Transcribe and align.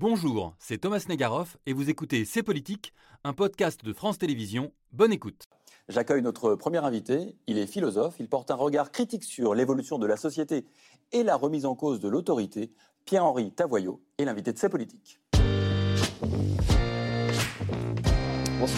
Bonjour, 0.00 0.54
c'est 0.58 0.78
Thomas 0.78 1.04
Negaroff 1.10 1.58
et 1.66 1.74
vous 1.74 1.90
écoutez 1.90 2.24
C'est 2.24 2.42
Politique, 2.42 2.94
un 3.22 3.34
podcast 3.34 3.84
de 3.84 3.92
France 3.92 4.16
Télévisions. 4.16 4.72
Bonne 4.92 5.12
écoute. 5.12 5.44
J'accueille 5.90 6.22
notre 6.22 6.54
premier 6.54 6.78
invité. 6.78 7.36
Il 7.46 7.58
est 7.58 7.66
philosophe. 7.66 8.14
Il 8.18 8.26
porte 8.26 8.50
un 8.50 8.54
regard 8.54 8.92
critique 8.92 9.24
sur 9.24 9.54
l'évolution 9.54 9.98
de 9.98 10.06
la 10.06 10.16
société 10.16 10.64
et 11.12 11.22
la 11.22 11.36
remise 11.36 11.66
en 11.66 11.74
cause 11.74 12.00
de 12.00 12.08
l'autorité. 12.08 12.72
Pierre-Henri 13.04 13.52
Tavoyot 13.52 14.00
est 14.16 14.24
l'invité 14.24 14.54
de 14.54 14.58
C'est 14.58 14.70
Politique. 14.70 15.20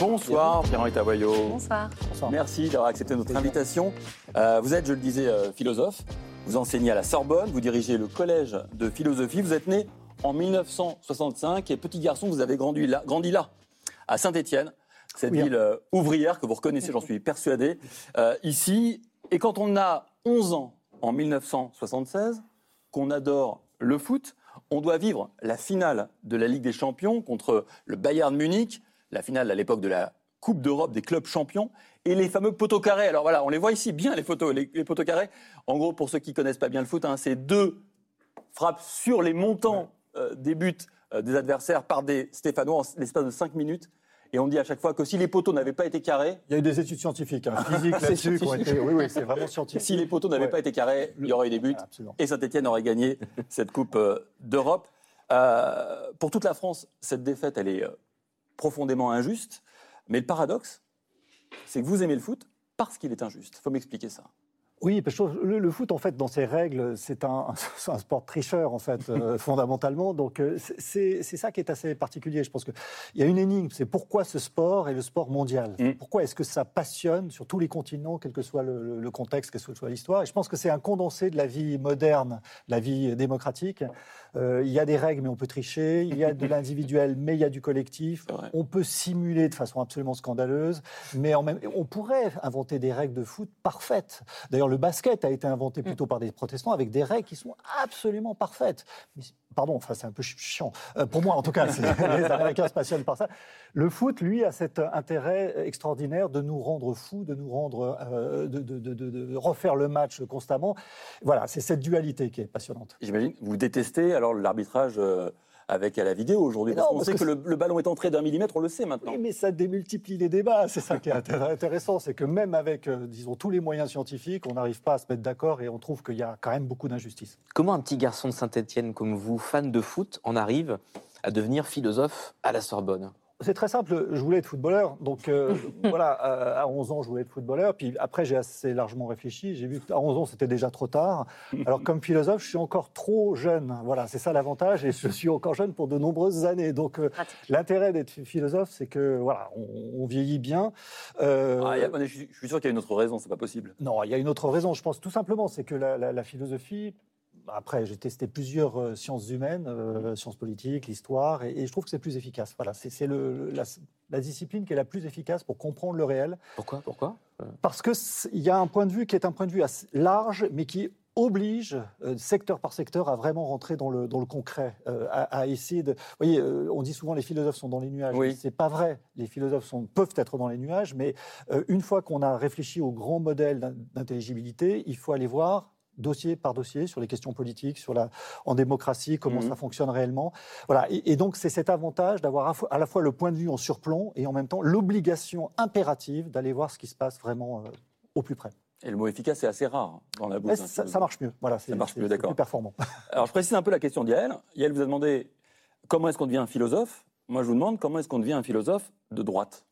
Bonsoir, 0.01 0.65
Pierre-Henri 0.65 0.91
Tavoyot. 0.91 1.51
Bonsoir. 1.51 1.89
Merci 2.33 2.69
d'avoir 2.69 2.87
accepté 2.87 3.15
notre 3.15 3.37
invitation. 3.37 3.95
Euh, 4.37 4.61
vous 4.61 4.75
êtes, 4.75 4.87
je 4.87 4.93
le 4.93 4.99
disais, 4.99 5.29
euh, 5.29 5.53
philosophe. 5.53 6.03
Vous 6.47 6.57
enseignez 6.57 6.91
à 6.91 6.97
la 6.97 7.05
Sorbonne, 7.05 7.49
vous 7.53 7.61
dirigez 7.61 7.97
le 7.97 8.09
collège 8.09 8.59
de 8.75 8.91
philosophie. 8.91 9.41
Vous 9.41 9.53
êtes 9.53 9.69
né 9.69 9.87
en 10.23 10.33
1965 10.33 11.71
et 11.71 11.77
petit 11.77 12.01
garçon, 12.01 12.29
vous 12.29 12.41
avez 12.41 12.57
grandi 12.57 12.87
là, 12.87 13.03
grandi 13.07 13.31
là 13.31 13.51
à 14.09 14.19
Saint-Étienne, 14.19 14.73
cette 15.17 15.33
Oui. 15.33 15.43
ville 15.43 15.55
euh, 15.55 15.77
ouvrière 15.93 16.39
que 16.39 16.47
vous 16.47 16.55
reconnaissez, 16.55 16.93
j'en 16.93 17.01
suis 17.01 17.21
persuadé, 17.21 17.79
euh, 18.17 18.37
ici. 18.43 19.03
Et 19.31 19.39
quand 19.39 19.59
on 19.59 19.77
a 19.77 20.07
11 20.25 20.53
ans 20.53 20.75
en 21.01 21.13
1976, 21.13 22.43
qu'on 22.91 23.11
adore 23.11 23.63
le 23.79 23.99
foot, 23.99 24.37
on 24.71 24.81
doit 24.81 24.99
vivre 24.99 25.31
la 25.43 25.57
finale 25.57 26.09
de 26.25 26.37
la 26.37 26.47
Ligue 26.47 26.63
des 26.63 26.73
Champions 26.73 27.23
contre 27.23 27.67
le 27.87 27.97
Bayern 27.97 28.35
Munich, 28.35 28.83
la 29.11 29.23
finale 29.23 29.51
à 29.51 29.55
l'époque 29.55 29.81
de 29.81 29.89
la 29.89 30.13
Coupe 30.41 30.61
d'Europe 30.61 30.93
des 30.93 31.03
clubs 31.03 31.27
champions, 31.27 31.71
et 32.05 32.15
les 32.15 32.29
fameux 32.29 32.53
poteaux 32.53 32.81
carrés. 32.81 33.07
Alors 33.07 33.23
voilà, 33.23 33.45
on 33.45 33.49
les 33.49 33.59
voit 33.59 33.73
ici 33.73 33.93
bien 33.93 34.15
les 34.15 34.25
photos, 34.25 34.53
les, 34.55 34.71
les 34.75 34.85
poteaux 34.85 35.05
carrés. 35.05 35.31
En 35.67 35.79
gros, 35.79 35.93
pour 35.93 36.09
ceux 36.11 36.19
qui 36.19 36.35
connaissent 36.35 36.59
pas 36.59 36.69
bien 36.69 36.81
le 36.81 36.87
foot, 36.87 37.05
hein, 37.05 37.17
c'est 37.17 37.37
deux 37.37 37.83
frappes 38.51 38.81
sur 38.81 39.23
les 39.23 39.33
montants 39.35 39.91
des 40.37 40.55
buts 40.55 40.77
euh, 41.15 41.23
des 41.23 41.37
adversaires 41.37 41.85
par 41.85 42.03
des 42.03 42.29
Stéphanois 42.33 42.81
en 42.81 42.83
l'espace 42.99 43.25
de 43.25 43.31
5 43.31 43.55
minutes. 43.55 43.91
Et 44.35 44.39
on 44.39 44.49
dit 44.49 44.59
à 44.59 44.65
chaque 44.65 44.81
fois 44.81 44.95
que 44.95 45.05
si 45.05 45.19
les 45.19 45.29
poteaux 45.29 45.53
n'avaient 45.53 45.75
pas 45.75 45.85
été 45.85 46.01
carrés, 46.01 46.39
Il 46.49 46.53
y 46.53 46.55
a 46.57 46.59
eu 46.59 46.63
des 46.63 46.81
études 46.81 46.99
scientifiques, 46.99 47.47
hein, 47.49 47.55
physiques 47.69 47.95
C'est 48.01 48.09
là-dessus. 48.09 48.35
été- 48.37 48.81
Oui, 48.81 48.95
oui, 48.95 49.11
c'est 49.11 49.21
vraiment 49.25 49.47
scientifique. 49.47 49.83
si 49.85 49.95
les 49.97 50.07
poteaux 50.07 50.29
n'avaient 50.29 50.45
Ouais. 50.47 50.51
pas 50.51 50.59
été 50.61 50.73
carrés, 50.73 51.15
il 51.21 51.27
y 51.27 51.33
aurait 51.33 51.49
eu 51.49 51.51
des 51.51 51.59
buts. 51.59 51.75
Absolument. 51.79 52.15
et 52.19 52.27
Saint-Etienne 52.27 52.67
aurait 52.67 52.83
gagné 52.83 53.19
cette 53.51 53.73
Coupe 53.73 53.95
euh, 53.97 54.21
d'Europe. 54.41 54.89
Euh, 55.31 56.11
pour 56.19 56.31
toute 56.31 56.45
la 56.45 56.55
France, 56.55 56.89
cette 57.03 57.23
défaite, 57.23 57.59
elle 57.59 57.69
est 57.69 57.85
euh, 57.85 57.91
profondément 58.57 59.11
injuste. 59.13 59.63
Mais 60.09 60.21
le 60.21 60.27
paradoxe, 60.27 60.83
c'est 61.67 61.83
que 61.83 61.87
vous 61.87 62.03
aimez 62.03 62.15
le 62.15 62.21
foot 62.21 62.47
parce 62.79 62.97
qu'il 62.97 63.13
est 63.13 63.23
injuste. 63.23 63.57
Il 63.59 63.63
faut 63.63 63.71
m'expliquer 63.71 64.09
ça. 64.09 64.25
Oui, 64.83 65.01
parce 65.01 65.17
que 65.17 65.23
le, 65.45 65.61
le 65.61 65.71
foot, 65.71 65.93
en 65.93 65.99
fait, 65.99 66.17
dans 66.17 66.27
ses 66.27 66.45
règles, 66.45 66.97
c'est 66.97 67.25
un, 67.25 67.55
sport 67.99 68.25
tricheur, 68.25 68.75
en 68.75 68.81
fait, 68.81 69.09
euh, 69.09 69.39
fondamentalement. 69.39 70.13
Donc, 70.13 70.41
euh, 70.41 70.57
c'est- 70.79 71.23
ça 71.23 71.53
qui 71.53 71.61
est 71.61 71.71
assez 71.71 71.95
particulier. 71.95 72.43
Je 72.43 72.51
pense 72.51 72.65
qu'il 72.65 72.75
y 73.15 73.23
a 73.23 73.27
une 73.27 73.39
énigme, 73.39 73.69
c'est 73.71 73.87
pourquoi 73.87 74.25
ce 74.25 74.39
sport 74.39 74.89
est 74.89 74.93
le 74.93 75.03
sport 75.03 75.31
mondial? 75.31 75.77
Mm. 75.79 75.93
Pourquoi 75.93 76.25
est-ce 76.25 76.35
que 76.35 76.45
ça 76.45 76.65
passionne 76.65 77.31
sur 77.31 77.47
tous 77.47 77.59
les 77.61 77.69
continents, 77.69 78.19
quel 78.19 78.33
que 78.33 78.43
soit 78.43 78.63
le, 78.63 79.11
contexte, 79.11 79.53
quelle 79.53 79.63
que 79.63 79.75
soit 79.75 79.89
l'histoire? 79.89 80.23
Et 80.23 80.27
je 80.27 80.33
pense 80.33 80.49
que 80.49 80.57
c'est 80.57 80.71
un 80.71 80.79
condensé 80.81 81.31
de 81.31 81.37
la 81.37 81.47
vie 81.47 81.79
moderne, 81.79 82.41
la 82.69 82.81
vie 82.81 83.15
démocratique. 83.15 83.85
Euh, 84.35 84.63
il 84.65 84.73
y 84.73 84.81
a 84.81 84.85
des 84.85 84.97
règles, 84.97 85.23
mais 85.23 85.29
on 85.29 85.37
peut 85.37 85.47
tricher. 85.47 86.03
Il 86.03 86.17
y 86.17 86.25
a 86.25 86.35
de 86.35 86.47
l'individuel, 86.49 87.15
mais 87.17 87.35
il 87.35 87.41
y 87.41 87.45
a 87.45 87.51
du 87.51 87.61
collectif. 87.61 88.27
On 88.53 88.65
peut 88.65 88.83
simuler 88.83 89.49
de 89.49 89.55
façon 89.55 89.81
absolument 89.81 90.15
scandaleuse, 90.15 90.83
mais 91.15 91.35
en 91.35 91.43
même, 91.43 91.61
on 91.77 91.85
pourrait 91.85 92.33
inventer 92.43 92.79
des 92.79 92.93
règles 92.93 93.15
de 93.15 93.25
foot 93.25 93.51
parfaites. 93.63 94.23
D'ailleurs, 94.51 94.69
le 94.73 94.79
basket 94.79 95.23
a 95.27 95.31
été 95.31 95.47
inventé 95.47 95.83
plutôt 95.83 96.07
par 96.07 96.19
des 96.19 96.33
protestants 96.33 96.73
avec 96.73 96.89
des 96.91 97.05
règles 97.05 97.29
qui 97.29 97.37
sont 97.37 97.55
absolument 97.85 98.35
parfaites. 98.35 98.87
Mais 99.17 99.23
pardon, 99.55 99.77
enfin, 99.77 99.93
c'est 99.93 100.07
un 100.07 100.13
peu 100.13 100.23
chi- 100.23 100.35
chiant. 100.39 100.73
Euh, 100.97 101.05
pour 101.05 101.21
moi, 101.23 101.35
en 101.35 101.43
tout 101.43 101.53
cas, 101.53 101.67
les 102.19 102.25
Américains 102.25 102.67
se 102.69 102.73
passionnent 102.73 103.05
par 103.05 103.19
ça. 103.19 103.29
Le 103.75 103.91
foot, 103.91 104.23
lui, 104.23 104.45
a 104.45 104.51
cet 104.51 104.79
intérêt 104.79 105.67
extraordinaire 105.67 106.31
de 106.31 106.41
nous 106.41 106.59
rendre 106.59 106.95
fous, 106.95 107.25
de 107.25 107.35
nous 107.35 107.51
rendre, 107.51 107.99
euh, 108.13 108.47
de, 108.49 108.61
de- 108.61 108.79
de- 108.79 108.95
de- 108.95 109.11
de 109.11 109.37
refaire 109.37 109.77
le 109.77 109.89
match 109.89 110.23
constamment. 110.25 110.75
Voilà, 111.23 111.47
c'est 111.47 111.61
cette 111.61 111.81
dualité 111.81 112.31
qui 112.31 112.41
est 112.41 112.47
passionnante. 112.47 112.97
J'imagine 113.03 113.35
vous 113.43 113.59
détestez 113.59 114.15
alors 114.15 114.33
l'arbitrage 114.33 114.95
euh, 114.97 115.31
avec 115.69 115.99
à 115.99 116.05
la 116.05 116.15
vidéo 116.15 116.41
aujourd'hui. 116.41 116.75
Parce 116.75 116.91
non, 116.91 116.99
qu'on 116.99 117.05
sait 117.05 117.13
que 117.15 117.19
que, 117.19 117.25
le, 117.25 117.41
le 117.45 117.57
ballon 117.57 117.79
est 117.79 117.87
entré 117.87 118.11
d'un 118.11 118.23
millimètre, 118.23 118.57
on 118.57 118.61
le 118.61 118.69
sait 118.69 118.85
maintenant. 118.85 119.13
Oui, 119.13 119.19
mais 119.19 119.33
ça 119.33 119.51
démultiplie 119.51 120.19
les 120.19 120.29
débats. 120.29 120.69
C'est 120.69 120.81
ça 120.81 120.99
qui 120.99 121.09
est 121.09 121.13
intér- 121.13 121.51
intéressant. 121.51 121.99
C'est 121.99 122.15
que 122.15 122.25
même 122.25 122.55
avec, 122.55 122.89
euh, 122.89 123.07
disons, 123.07 123.35
tous 123.35 123.51
les 123.51 123.61
moyens 123.61 123.91
scientifiques, 123.91 124.45
on 124.47 124.55
n'arrive 124.55 124.83
pas 124.83 124.95
à 124.95 124.99
se 124.99 125.07
mettre 125.09 125.23
d'accord 125.23 125.63
et 125.63 125.69
on 125.69 125.79
trouve 125.79 126.03
qu'il 126.03 126.17
y 126.17 126.23
a 126.23 126.37
quand 126.41 126.51
même 126.51 126.67
beaucoup 126.67 126.89
d'injustices. 126.89 127.39
Comment 127.55 127.75
un 127.75 127.81
petit 127.81 127.97
garçon 127.97 128.29
de 128.29 128.33
Saint-Etienne 128.33 128.95
comme 128.95 129.15
vous, 129.15 129.39
fan 129.39 129.71
de 129.71 129.81
foot, 129.81 130.21
en 130.25 130.37
arrive 130.37 130.79
à 131.23 131.31
devenir 131.31 131.67
philosophe 131.67 132.35
à 132.43 132.53
la 132.53 132.61
Sorbonne? 132.61 133.13
C'est 133.43 133.55
très 133.55 133.69
simple. 133.69 134.09
Je 134.13 134.21
voulais 134.21 134.39
être 134.39 134.47
footballeur. 134.47 134.97
Donc, 135.01 135.29
euh, 135.29 135.55
voilà, 135.85 136.11
à 136.13 136.63
à 136.63 136.67
11 136.67 136.93
ans, 136.93 137.03
je 137.03 137.09
voulais 137.09 137.23
être 137.23 137.31
footballeur. 137.31 137.75
Puis 137.75 137.95
après, 137.99 138.25
j'ai 138.25 138.37
assez 138.37 138.75
largement 138.75 139.07
réfléchi. 139.07 139.55
J'ai 139.55 139.67
vu 139.67 139.81
qu'à 139.81 139.99
11 139.99 140.17
ans, 140.19 140.25
c'était 140.27 140.47
déjà 140.47 140.71
trop 140.71 140.87
tard. 140.87 141.27
Alors, 141.67 141.83
comme 141.83 142.03
philosophe, 142.03 142.43
je 142.43 142.49
suis 142.49 142.59
encore 142.59 142.93
trop 142.93 143.35
jeune. 143.35 143.77
Voilà, 143.85 144.07
c'est 144.07 144.19
ça 144.19 144.33
l'avantage. 144.33 144.85
Et 144.85 144.93
je 144.93 145.09
suis 145.09 145.29
encore 145.29 145.55
jeune 145.55 145.73
pour 145.75 145.89
de 145.89 145.99
nombreuses 145.99 146.45
années. 146.45 146.73
Donc, 146.73 146.99
euh, 146.99 147.11
l'intérêt 147.49 147.93
d'être 147.93 148.11
philosophe, 148.25 148.71
c'est 148.71 148.87
que, 148.87 149.19
voilà, 149.19 149.51
on, 149.57 150.03
on 150.03 150.07
vieillit 150.07 150.39
bien. 150.39 150.73
Euh, 151.21 151.61
Ah, 151.65 151.71
a- 151.73 152.01
je, 152.01 152.05
suis, 152.07 152.29
je 152.31 152.39
suis 152.39 152.49
sûr 152.49 152.59
qu'il 152.61 152.67
y 152.67 152.69
a 152.69 152.73
une 152.73 152.79
autre 152.79 152.95
raison, 152.95 153.19
c'est 153.19 153.29
pas 153.29 153.37
possible. 153.37 153.75
Non, 153.81 154.03
il 154.03 154.11
y 154.11 154.15
a 154.15 154.19
une 154.19 154.29
autre 154.29 154.49
raison, 154.49 154.75
je 154.75 154.83
pense 154.83 155.01
tout 155.01 155.11
simplement, 155.11 155.49
c'est 155.49 155.65
que 155.65 155.75
la, 155.75 155.99
la- 155.99 156.13
la 156.13 156.23
philosophie, 156.25 156.95
après 157.49 157.87
j'ai 157.87 157.97
testé 157.97 158.27
plusieurs 158.27 158.81
euh, 158.81 158.95
sciences 158.95 159.31
humaines, 159.31 159.67
euh, 159.67 160.15
sciences 160.17 160.37
politiques, 160.37 160.87
l'histoire, 160.87 161.45
et, 161.45 161.53
et 161.53 161.67
je 161.67 161.73
trouve 161.73 161.85
que 161.85 161.91
c'est 161.91 161.99
plus 161.99 162.17
efficace. 162.17 162.55
Voilà, 162.57 162.73
c'est 162.75 163.07
la, 163.07 163.63
la 164.11 164.21
discipline 164.21 164.65
qui 164.65 164.73
est 164.73 164.77
la 164.77 164.85
plus 164.85 165.07
efficace 165.07 165.45
pour 165.45 165.59
comprendre 165.59 165.97
le 165.97 166.05
réel, 166.05 166.39
Pourquoi? 166.57 166.81
Pourquoi? 166.83 167.17
Euh, 167.41 167.47
parce 167.61 167.83
qu'il 167.83 168.41
y 168.41 168.51
a 168.51 168.59
un 168.59 168.67
point 168.67 168.87
de 168.87 168.93
vue 168.93 169.07
qui 169.07 169.17
est 169.17 169.25
un 169.25 169.33
point 169.33 169.47
de 169.47 169.53
vue 169.53 169.63
assez 169.63 169.87
large, 169.93 170.47
mais 170.53 170.67
qui 170.67 170.91
oblige, 171.15 171.77
euh, 172.03 172.17
secteur 172.17 172.59
par 172.59 172.73
secteur, 172.73 173.11
à 173.11 173.17
vraiment 173.17 173.45
rentrer 173.45 173.77
dans 173.77 173.91
le, 173.91 174.09
dans 174.09 174.21
le 174.21 174.25
concret, 174.25 174.79
euh, 174.87 175.07
à, 175.11 175.25
à 175.41 175.47
essayer 175.47 175.83
de... 175.83 175.93
Vous 175.93 175.99
voyez, 176.19 176.39
euh, 176.41 176.73
on 176.73 176.83
dit 176.83 176.95
souvent 176.95 177.13
les 177.13 177.21
philosophes 177.21 177.57
sont 177.57 177.69
dans 177.69 177.81
les 177.81 177.91
nuages. 177.91 178.17
Oui. 178.17 178.35
C'est 178.35 178.51
pas 178.51 178.69
vrai. 178.69 178.99
Les 179.17 179.27
philosophes 179.27 179.67
sont, 179.67 179.85
peuvent 179.85 180.15
être 180.17 180.39
dans 180.39 180.49
les 180.49 180.57
nuages, 180.57 180.95
mais 180.95 181.15
une 181.69 181.83
fois 181.83 182.01
qu'on 182.01 182.23
a 182.23 182.39
réfléchi 182.39 182.81
au 182.81 182.93
grand 182.93 183.21
modèle 183.21 183.61
d'in- 183.61 183.75
d'intelligibilité, 183.93 184.85
il 184.87 184.97
faut 184.97 185.13
aller 185.13 185.27
voir 185.27 185.71
dossier 185.99 186.37
par 186.37 186.55
dossier 186.55 186.87
sur 186.87 187.01
les 187.01 187.07
questions 187.07 187.33
politiques, 187.33 187.79
sur 187.79 187.95
la, 187.95 188.09
en 188.47 188.55
démocratie, 188.55 189.19
comment 189.19 189.41
Mhm. 189.43 189.49
ça 189.49 189.57
fonctionne 189.57 189.91
réellement. 189.91 190.33
Voilà. 190.67 190.91
Et, 190.91 191.13
et 191.13 191.17
donc, 191.17 191.37
c'est 191.37 191.51
cet 191.51 191.69
avantage 191.71 192.21
d'avoir 192.23 192.55
à, 192.71 192.79
la 192.79 192.87
fois 192.87 193.03
le 193.03 193.13
point 193.13 193.31
de 193.33 193.37
vue 193.37 193.49
en 193.49 193.57
surplomb 193.57 194.13
et 194.17 194.27
en 194.27 194.33
même 194.33 194.49
temps 194.49 194.63
l'obligation 194.63 195.51
impérative 195.59 196.31
d'aller 196.31 196.53
voir 196.53 196.71
ce 196.71 196.79
qui 196.79 196.87
se 196.87 196.95
passe 196.95 197.19
vraiment 197.21 197.61
euh, 197.61 197.71
au 198.15 198.23
plus 198.23 198.37
près. 198.37 198.51
Et 198.85 198.91
le 198.91 198.97
mot 198.97 199.07
efficace 199.07 199.43
est 199.45 199.47
assez 199.47 199.67
rare 199.67 200.01
dans 200.19 200.29
la. 200.29 200.41
Mais 200.41 200.57
d'un 200.57 200.67
ça, 200.67 200.87
ça 200.89 200.99
marche 200.99 201.21
mieux. 201.21 201.33
Voilà, 201.41 201.59
c'est 201.61 201.75
marche 201.77 201.95
c'est- 201.95 202.01
mieux, 202.01 202.07
c'est 202.07 202.17
d'accord. 202.17 202.31
plus 202.31 202.37
performant. 202.37 202.75
Alors, 203.13 203.27
je 203.27 203.33
précise 203.33 203.55
un 203.55 203.63
peu 203.63 203.71
la 203.71 203.79
question 203.79 204.03
d'Yael. 204.03 204.33
Yael 204.57 204.73
vous 204.73 204.81
a 204.81 204.85
demandé 204.85 205.31
comment 205.89 206.09
est-ce 206.09 206.19
qu'on 206.19 206.27
devient 206.27 206.39
un 206.39 206.47
philosophe? 206.49 207.05
Moi, 207.29 207.43
je 207.43 207.49
vous 207.49 207.55
demande 207.55 207.79
comment 207.79 208.01
est-ce 208.01 208.09
qu'on 208.09 208.19
devient 208.19 208.33
un 208.33 208.43
philosophe 208.43 208.91
de 209.13 209.23
droite? 209.23 209.65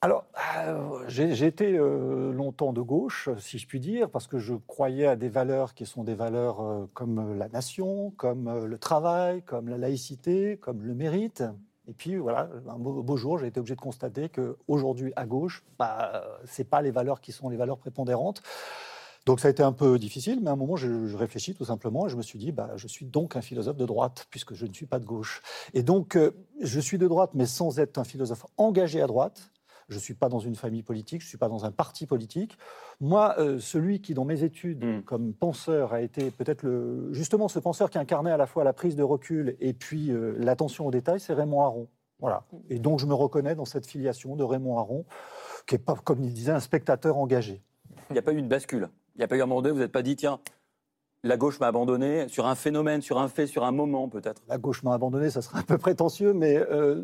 Alors, 0.00 0.26
euh, 0.58 1.02
j'ai 1.08 1.44
été 1.44 1.76
euh, 1.76 2.32
longtemps 2.32 2.72
de 2.72 2.80
gauche, 2.80 3.28
si 3.40 3.58
je 3.58 3.66
puis 3.66 3.80
dire, 3.80 4.08
parce 4.08 4.28
que 4.28 4.38
je 4.38 4.54
croyais 4.54 5.08
à 5.08 5.16
des 5.16 5.28
valeurs 5.28 5.74
qui 5.74 5.86
sont 5.86 6.04
des 6.04 6.14
valeurs 6.14 6.60
euh, 6.60 6.88
comme 6.94 7.36
la 7.36 7.48
nation, 7.48 8.12
comme 8.16 8.64
le 8.64 8.78
travail, 8.78 9.42
comme 9.42 9.68
la 9.68 9.76
laïcité, 9.76 10.56
comme 10.56 10.84
le 10.84 10.94
mérite. 10.94 11.42
Et 11.88 11.94
puis 11.94 12.14
voilà, 12.14 12.48
un 12.68 12.78
beau, 12.78 13.16
jour, 13.16 13.38
j'ai 13.38 13.48
été 13.48 13.58
obligé 13.58 13.74
de 13.74 13.80
constater 13.80 14.28
que 14.28 14.56
aujourd'hui 14.68 15.12
à 15.16 15.26
gauche, 15.26 15.64
bah, 15.80 16.24
c'est 16.44 16.68
pas 16.68 16.80
les 16.80 16.92
valeurs 16.92 17.20
qui 17.20 17.32
sont 17.32 17.48
les 17.48 17.56
valeurs 17.56 17.78
prépondérantes. 17.78 18.40
Donc 19.26 19.40
ça 19.40 19.48
a 19.48 19.50
été 19.50 19.64
un 19.64 19.72
peu 19.72 19.98
difficile, 19.98 20.38
mais 20.40 20.50
à 20.50 20.52
un 20.52 20.56
moment, 20.56 20.76
je, 20.76 21.16
réfléchis 21.16 21.54
tout 21.54 21.64
simplement 21.64 22.06
et 22.06 22.08
je 22.08 22.16
me 22.16 22.22
suis 22.22 22.38
dit, 22.38 22.52
bah, 22.52 22.70
je 22.76 22.86
suis 22.86 23.06
donc 23.06 23.34
un 23.34 23.40
philosophe 23.40 23.76
de 23.76 23.86
droite, 23.86 24.26
puisque 24.30 24.54
je 24.54 24.64
ne 24.64 24.72
suis 24.72 24.86
pas 24.86 25.00
de 25.00 25.06
gauche. 25.06 25.42
Et 25.74 25.82
donc, 25.82 26.16
je 26.60 26.80
suis 26.80 26.98
de 26.98 27.08
droite, 27.08 27.30
mais 27.34 27.46
sans 27.46 27.80
être 27.80 27.98
un 27.98 28.04
philosophe 28.04 28.46
engagé 28.58 29.02
à 29.02 29.08
droite. 29.08 29.50
Je 29.88 29.94
ne 29.94 30.00
suis 30.00 30.14
pas 30.14 30.28
dans 30.28 30.38
une 30.38 30.54
famille 30.54 30.82
politique, 30.82 31.22
je 31.22 31.26
ne 31.26 31.28
suis 31.30 31.38
pas 31.38 31.48
dans 31.48 31.64
un 31.64 31.70
parti 31.70 32.06
politique. 32.06 32.58
Moi, 33.00 33.34
euh, 33.38 33.58
celui 33.58 34.00
qui, 34.00 34.12
dans 34.14 34.24
mes 34.26 34.42
études, 34.44 34.84
Mm. 34.84 35.02
comme 35.02 35.32
penseur, 35.32 35.92
a 35.94 36.02
été 36.02 36.30
peut-être 36.30 36.62
le, 36.62 37.12
justement 37.12 37.48
ce 37.48 37.58
penseur 37.58 37.88
qui 37.88 37.98
incarnait 37.98 38.30
à 38.30 38.36
la 38.36 38.46
fois 38.46 38.64
la 38.64 38.72
prise 38.72 38.96
de 38.96 39.02
recul 39.02 39.56
et 39.60 39.72
puis 39.72 40.10
euh, 40.10 40.34
l'attention 40.38 40.86
aux 40.86 40.90
détails, 40.90 41.20
c'est 41.20 41.32
Raymond 41.32 41.62
Aron. 41.62 41.88
Voilà. 42.20 42.44
Et 42.68 42.78
donc, 42.80 42.98
je 42.98 43.06
me 43.06 43.14
reconnais 43.14 43.54
dans 43.54 43.64
cette 43.64 43.86
filiation 43.86 44.34
de 44.36 44.42
Raymond 44.42 44.78
Aron, 44.78 45.04
qui 45.66 45.76
est 45.76 45.78
pas, 45.78 45.94
comme 45.94 46.22
il 46.24 46.34
disait, 46.34 46.52
un 46.52 46.60
spectateur 46.60 47.16
engagé. 47.16 47.62
Il 48.10 48.14
n'y 48.14 48.18
a 48.18 48.22
pas 48.22 48.32
eu 48.32 48.38
une 48.38 48.48
bascule. 48.48 48.88
Il 49.14 49.18
n'y 49.18 49.24
a 49.24 49.28
pas 49.28 49.36
eu 49.36 49.42
un 49.42 49.46
moment 49.46 49.62
donné 49.62 49.72
où 49.72 49.76
vous 49.76 49.80
n'êtes 49.82 49.92
pas 49.92 50.02
dit, 50.02 50.16
tiens, 50.16 50.40
la 51.24 51.36
gauche 51.36 51.58
m'a 51.58 51.66
abandonné 51.66 52.28
sur 52.28 52.46
un 52.46 52.54
phénomène, 52.54 53.02
sur 53.02 53.18
un 53.18 53.28
fait, 53.28 53.46
sur 53.46 53.64
un 53.64 53.72
moment 53.72 54.08
peut-être. 54.08 54.42
La 54.48 54.58
gauche 54.58 54.82
m'a 54.82 54.94
abandonné, 54.94 55.30
ça 55.30 55.42
serait 55.42 55.58
un 55.58 55.62
peu 55.62 55.78
prétentieux, 55.78 56.32
mais 56.32 56.56
euh, 56.56 57.02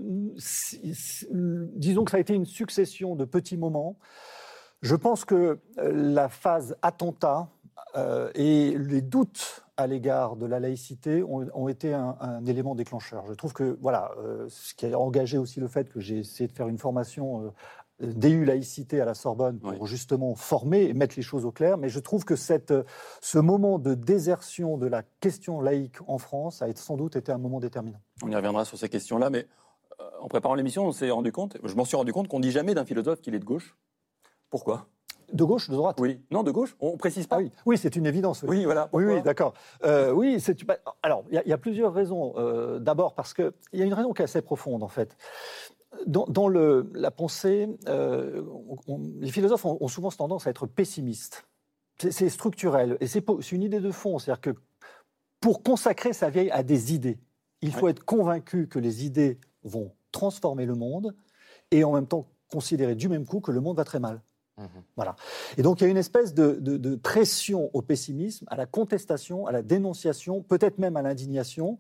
disons 1.31 2.05
que 2.05 2.11
ça 2.13 2.19
a 2.19 2.21
été 2.21 2.35
une 2.35 2.47
succession 2.47 3.17
de 3.17 3.25
petits 3.25 3.57
moments. 3.57 3.99
Je 4.83 4.95
pense 4.95 5.25
que 5.25 5.59
euh, 5.79 5.93
la 5.93 6.29
phase 6.29 6.77
attentat 6.83 7.49
euh, 7.97 8.31
et 8.35 8.77
les 8.79 9.03
doutes 9.03 9.65
à 9.77 9.89
l'égard 9.89 10.37
de 10.37 10.47
la 10.47 10.61
laïcité 10.61 11.25
ont, 11.25 11.69
été 11.69 11.93
un, 11.93 12.45
élément 12.47 12.77
déclencheur. 12.77 13.27
Je 13.27 13.33
trouve 13.33 13.53
que, 13.53 13.77
voilà, 13.81 14.13
ce 14.47 14.73
qui 14.73 14.87
a 14.87 14.97
engagé 14.97 15.37
aussi 15.37 15.59
le 15.59 15.67
fait 15.67 15.89
que 15.89 15.99
j'ai 15.99 16.19
essayé 16.19 16.47
de 16.47 16.53
faire 16.53 16.69
une 16.69 16.79
formation 16.79 17.53
DU 18.01 18.45
laïcité 18.45 19.01
à 19.01 19.05
la 19.05 19.15
Sorbonne 19.15 19.61
pour 19.61 19.71
Oui. 19.83 19.89
justement 19.89 20.35
former 20.35 20.83
et 20.83 20.95
mettre 20.95 21.15
les 21.17 21.23
choses 21.23 21.45
au 21.45 21.53
clair. 21.53 21.79
Mais 21.79 21.89
je 21.89 22.01
trouve 22.01 22.25
que 22.25 22.35
cette, 22.37 22.73
euh, 22.73 22.83
ce 23.21 23.39
moment 23.39 23.79
de 23.79 23.95
désertion 23.95 24.77
de 24.79 24.87
la 24.87 25.03
question 25.21 25.61
laïque 25.61 25.99
en 26.09 26.19
France 26.19 26.61
a 26.61 26.67
sans 26.75 26.97
doute 26.97 27.15
été 27.17 27.31
un 27.31 27.39
moment 27.39 27.61
déterminant. 27.61 28.01
On 28.23 28.31
y 28.31 28.35
reviendra 28.37 28.65
sur 28.65 28.77
ces 28.79 28.89
questions-là, 28.89 29.31
mais 29.31 29.47
euh, 30.01 30.05
en 30.21 30.27
préparant 30.29 30.55
l'émission, 30.57 30.87
on 30.87 30.93
s'est 30.93 31.11
rendu 31.11 31.31
compte, 31.31 31.57
je 31.63 31.75
m'en 31.77 31.85
suis 31.85 31.97
rendu 31.97 32.13
compte 32.13 32.27
qu'on 32.29 32.41
dit 32.41 32.51
jamais 32.51 32.75
d'un 32.75 32.85
philosophe 32.85 33.21
qu'il 33.21 33.35
est 33.35 33.39
de 33.39 33.45
gauche. 33.45 33.77
Pourquoi? 34.51 34.89
De 35.33 35.45
gauche, 35.45 35.71
de 35.71 35.75
droite? 35.77 35.99
Oui. 36.01 36.21
Non, 36.31 36.43
de 36.43 36.51
gauche 36.51 36.77
On 36.81 36.97
précise 36.97 37.27
pas 37.27 37.37
Ah 37.37 37.41
oui, 37.41 37.51
oui 37.65 37.79
c'est 37.79 37.95
une 37.97 38.07
évidence. 38.07 38.43
oui. 38.43 38.49
Oui, 38.59 38.65
voilà. 38.65 38.89
Oui, 38.93 39.05
Pourquoi? 39.05 39.15
oui, 39.19 39.23
d'accord. 39.23 39.55
Euh, 39.85 40.11
oui, 40.13 40.39
c'est. 40.41 40.65
bah, 40.65 40.77
alors, 41.03 41.25
il 41.31 41.35
y 41.37 41.39
a- 41.39 41.43
il 41.45 41.49
y, 41.49 41.53
a 41.53 41.59
plusieurs 41.59 41.95
raisons. 41.95 42.35
Euh, 42.37 42.79
D'abord, 42.81 43.15
parce 43.15 43.33
qu'il 43.35 43.53
y 43.73 43.83
a 43.83 43.85
une 43.85 43.95
raison 43.95 44.13
qui 44.13 44.21
est 44.23 44.25
assez 44.27 44.43
profonde, 44.43 44.83
en 44.83 44.89
fait. 44.89 45.17
Dans, 46.07 46.27
dans 46.27 46.49
le, 46.49 46.91
la 46.95 47.11
pensée, 47.11 47.69
euh, 47.89 48.43
on- 48.87 49.01
les 49.21 49.31
philosophes 49.31 49.65
ont, 49.65 49.79
ont 49.81 49.89
souvent 49.89 50.11
tendance 50.11 50.47
à 50.47 50.51
être 50.51 50.67
pessimistes. 50.67 51.47
C'est- 51.99 52.29
structurel. 52.29 52.97
Et 53.01 53.07
c'est 53.07 53.25
une 53.53 53.63
idée 53.63 53.81
de 53.81 53.91
fond. 53.91 54.19
C'est-à-dire 54.19 54.41
que 54.41 54.55
pour 55.41 55.63
consacrer 55.63 56.13
sa 56.13 56.31
vieille 56.31 56.51
à 56.51 56.63
des 56.63 56.93
idées, 56.95 57.19
il 57.63 57.73
faut 57.73 57.85
Ouais. 57.87 57.91
être 57.93 58.05
convaincu 58.05 58.67
que 58.69 58.79
les 58.79 59.05
idées 59.07 59.39
vont 59.63 59.93
transformer 60.13 60.67
le 60.67 60.75
monde 60.75 61.15
et 61.71 61.85
en 61.85 61.93
même 61.93 62.07
temps 62.07 62.27
considérer 62.51 62.95
du 62.95 63.09
même 63.09 63.25
coup 63.25 63.41
que 63.41 63.53
le 63.53 63.61
monde 63.61 63.77
va 63.77 63.85
très 63.85 64.01
mal. 64.01 64.23
Mhm. 64.59 64.69
Voilà. 64.97 65.17
Et 65.57 65.63
donc 65.63 65.81
il 65.81 65.85
y 65.85 65.87
a 65.87 65.91
une 65.91 65.97
espèce 65.97 66.33
de, 66.35 66.53
de- 66.61 66.77
de 66.77 66.95
pression 66.97 67.71
au 67.73 67.83
pessimisme, 67.83 68.45
à 68.49 68.57
la 68.57 68.67
contestation, 68.67 69.47
à 69.47 69.53
la 69.53 69.63
dénonciation, 69.63 70.43
peut-être 70.43 70.79
même 70.79 70.97
à 70.97 71.03
l'indignation. 71.03 71.79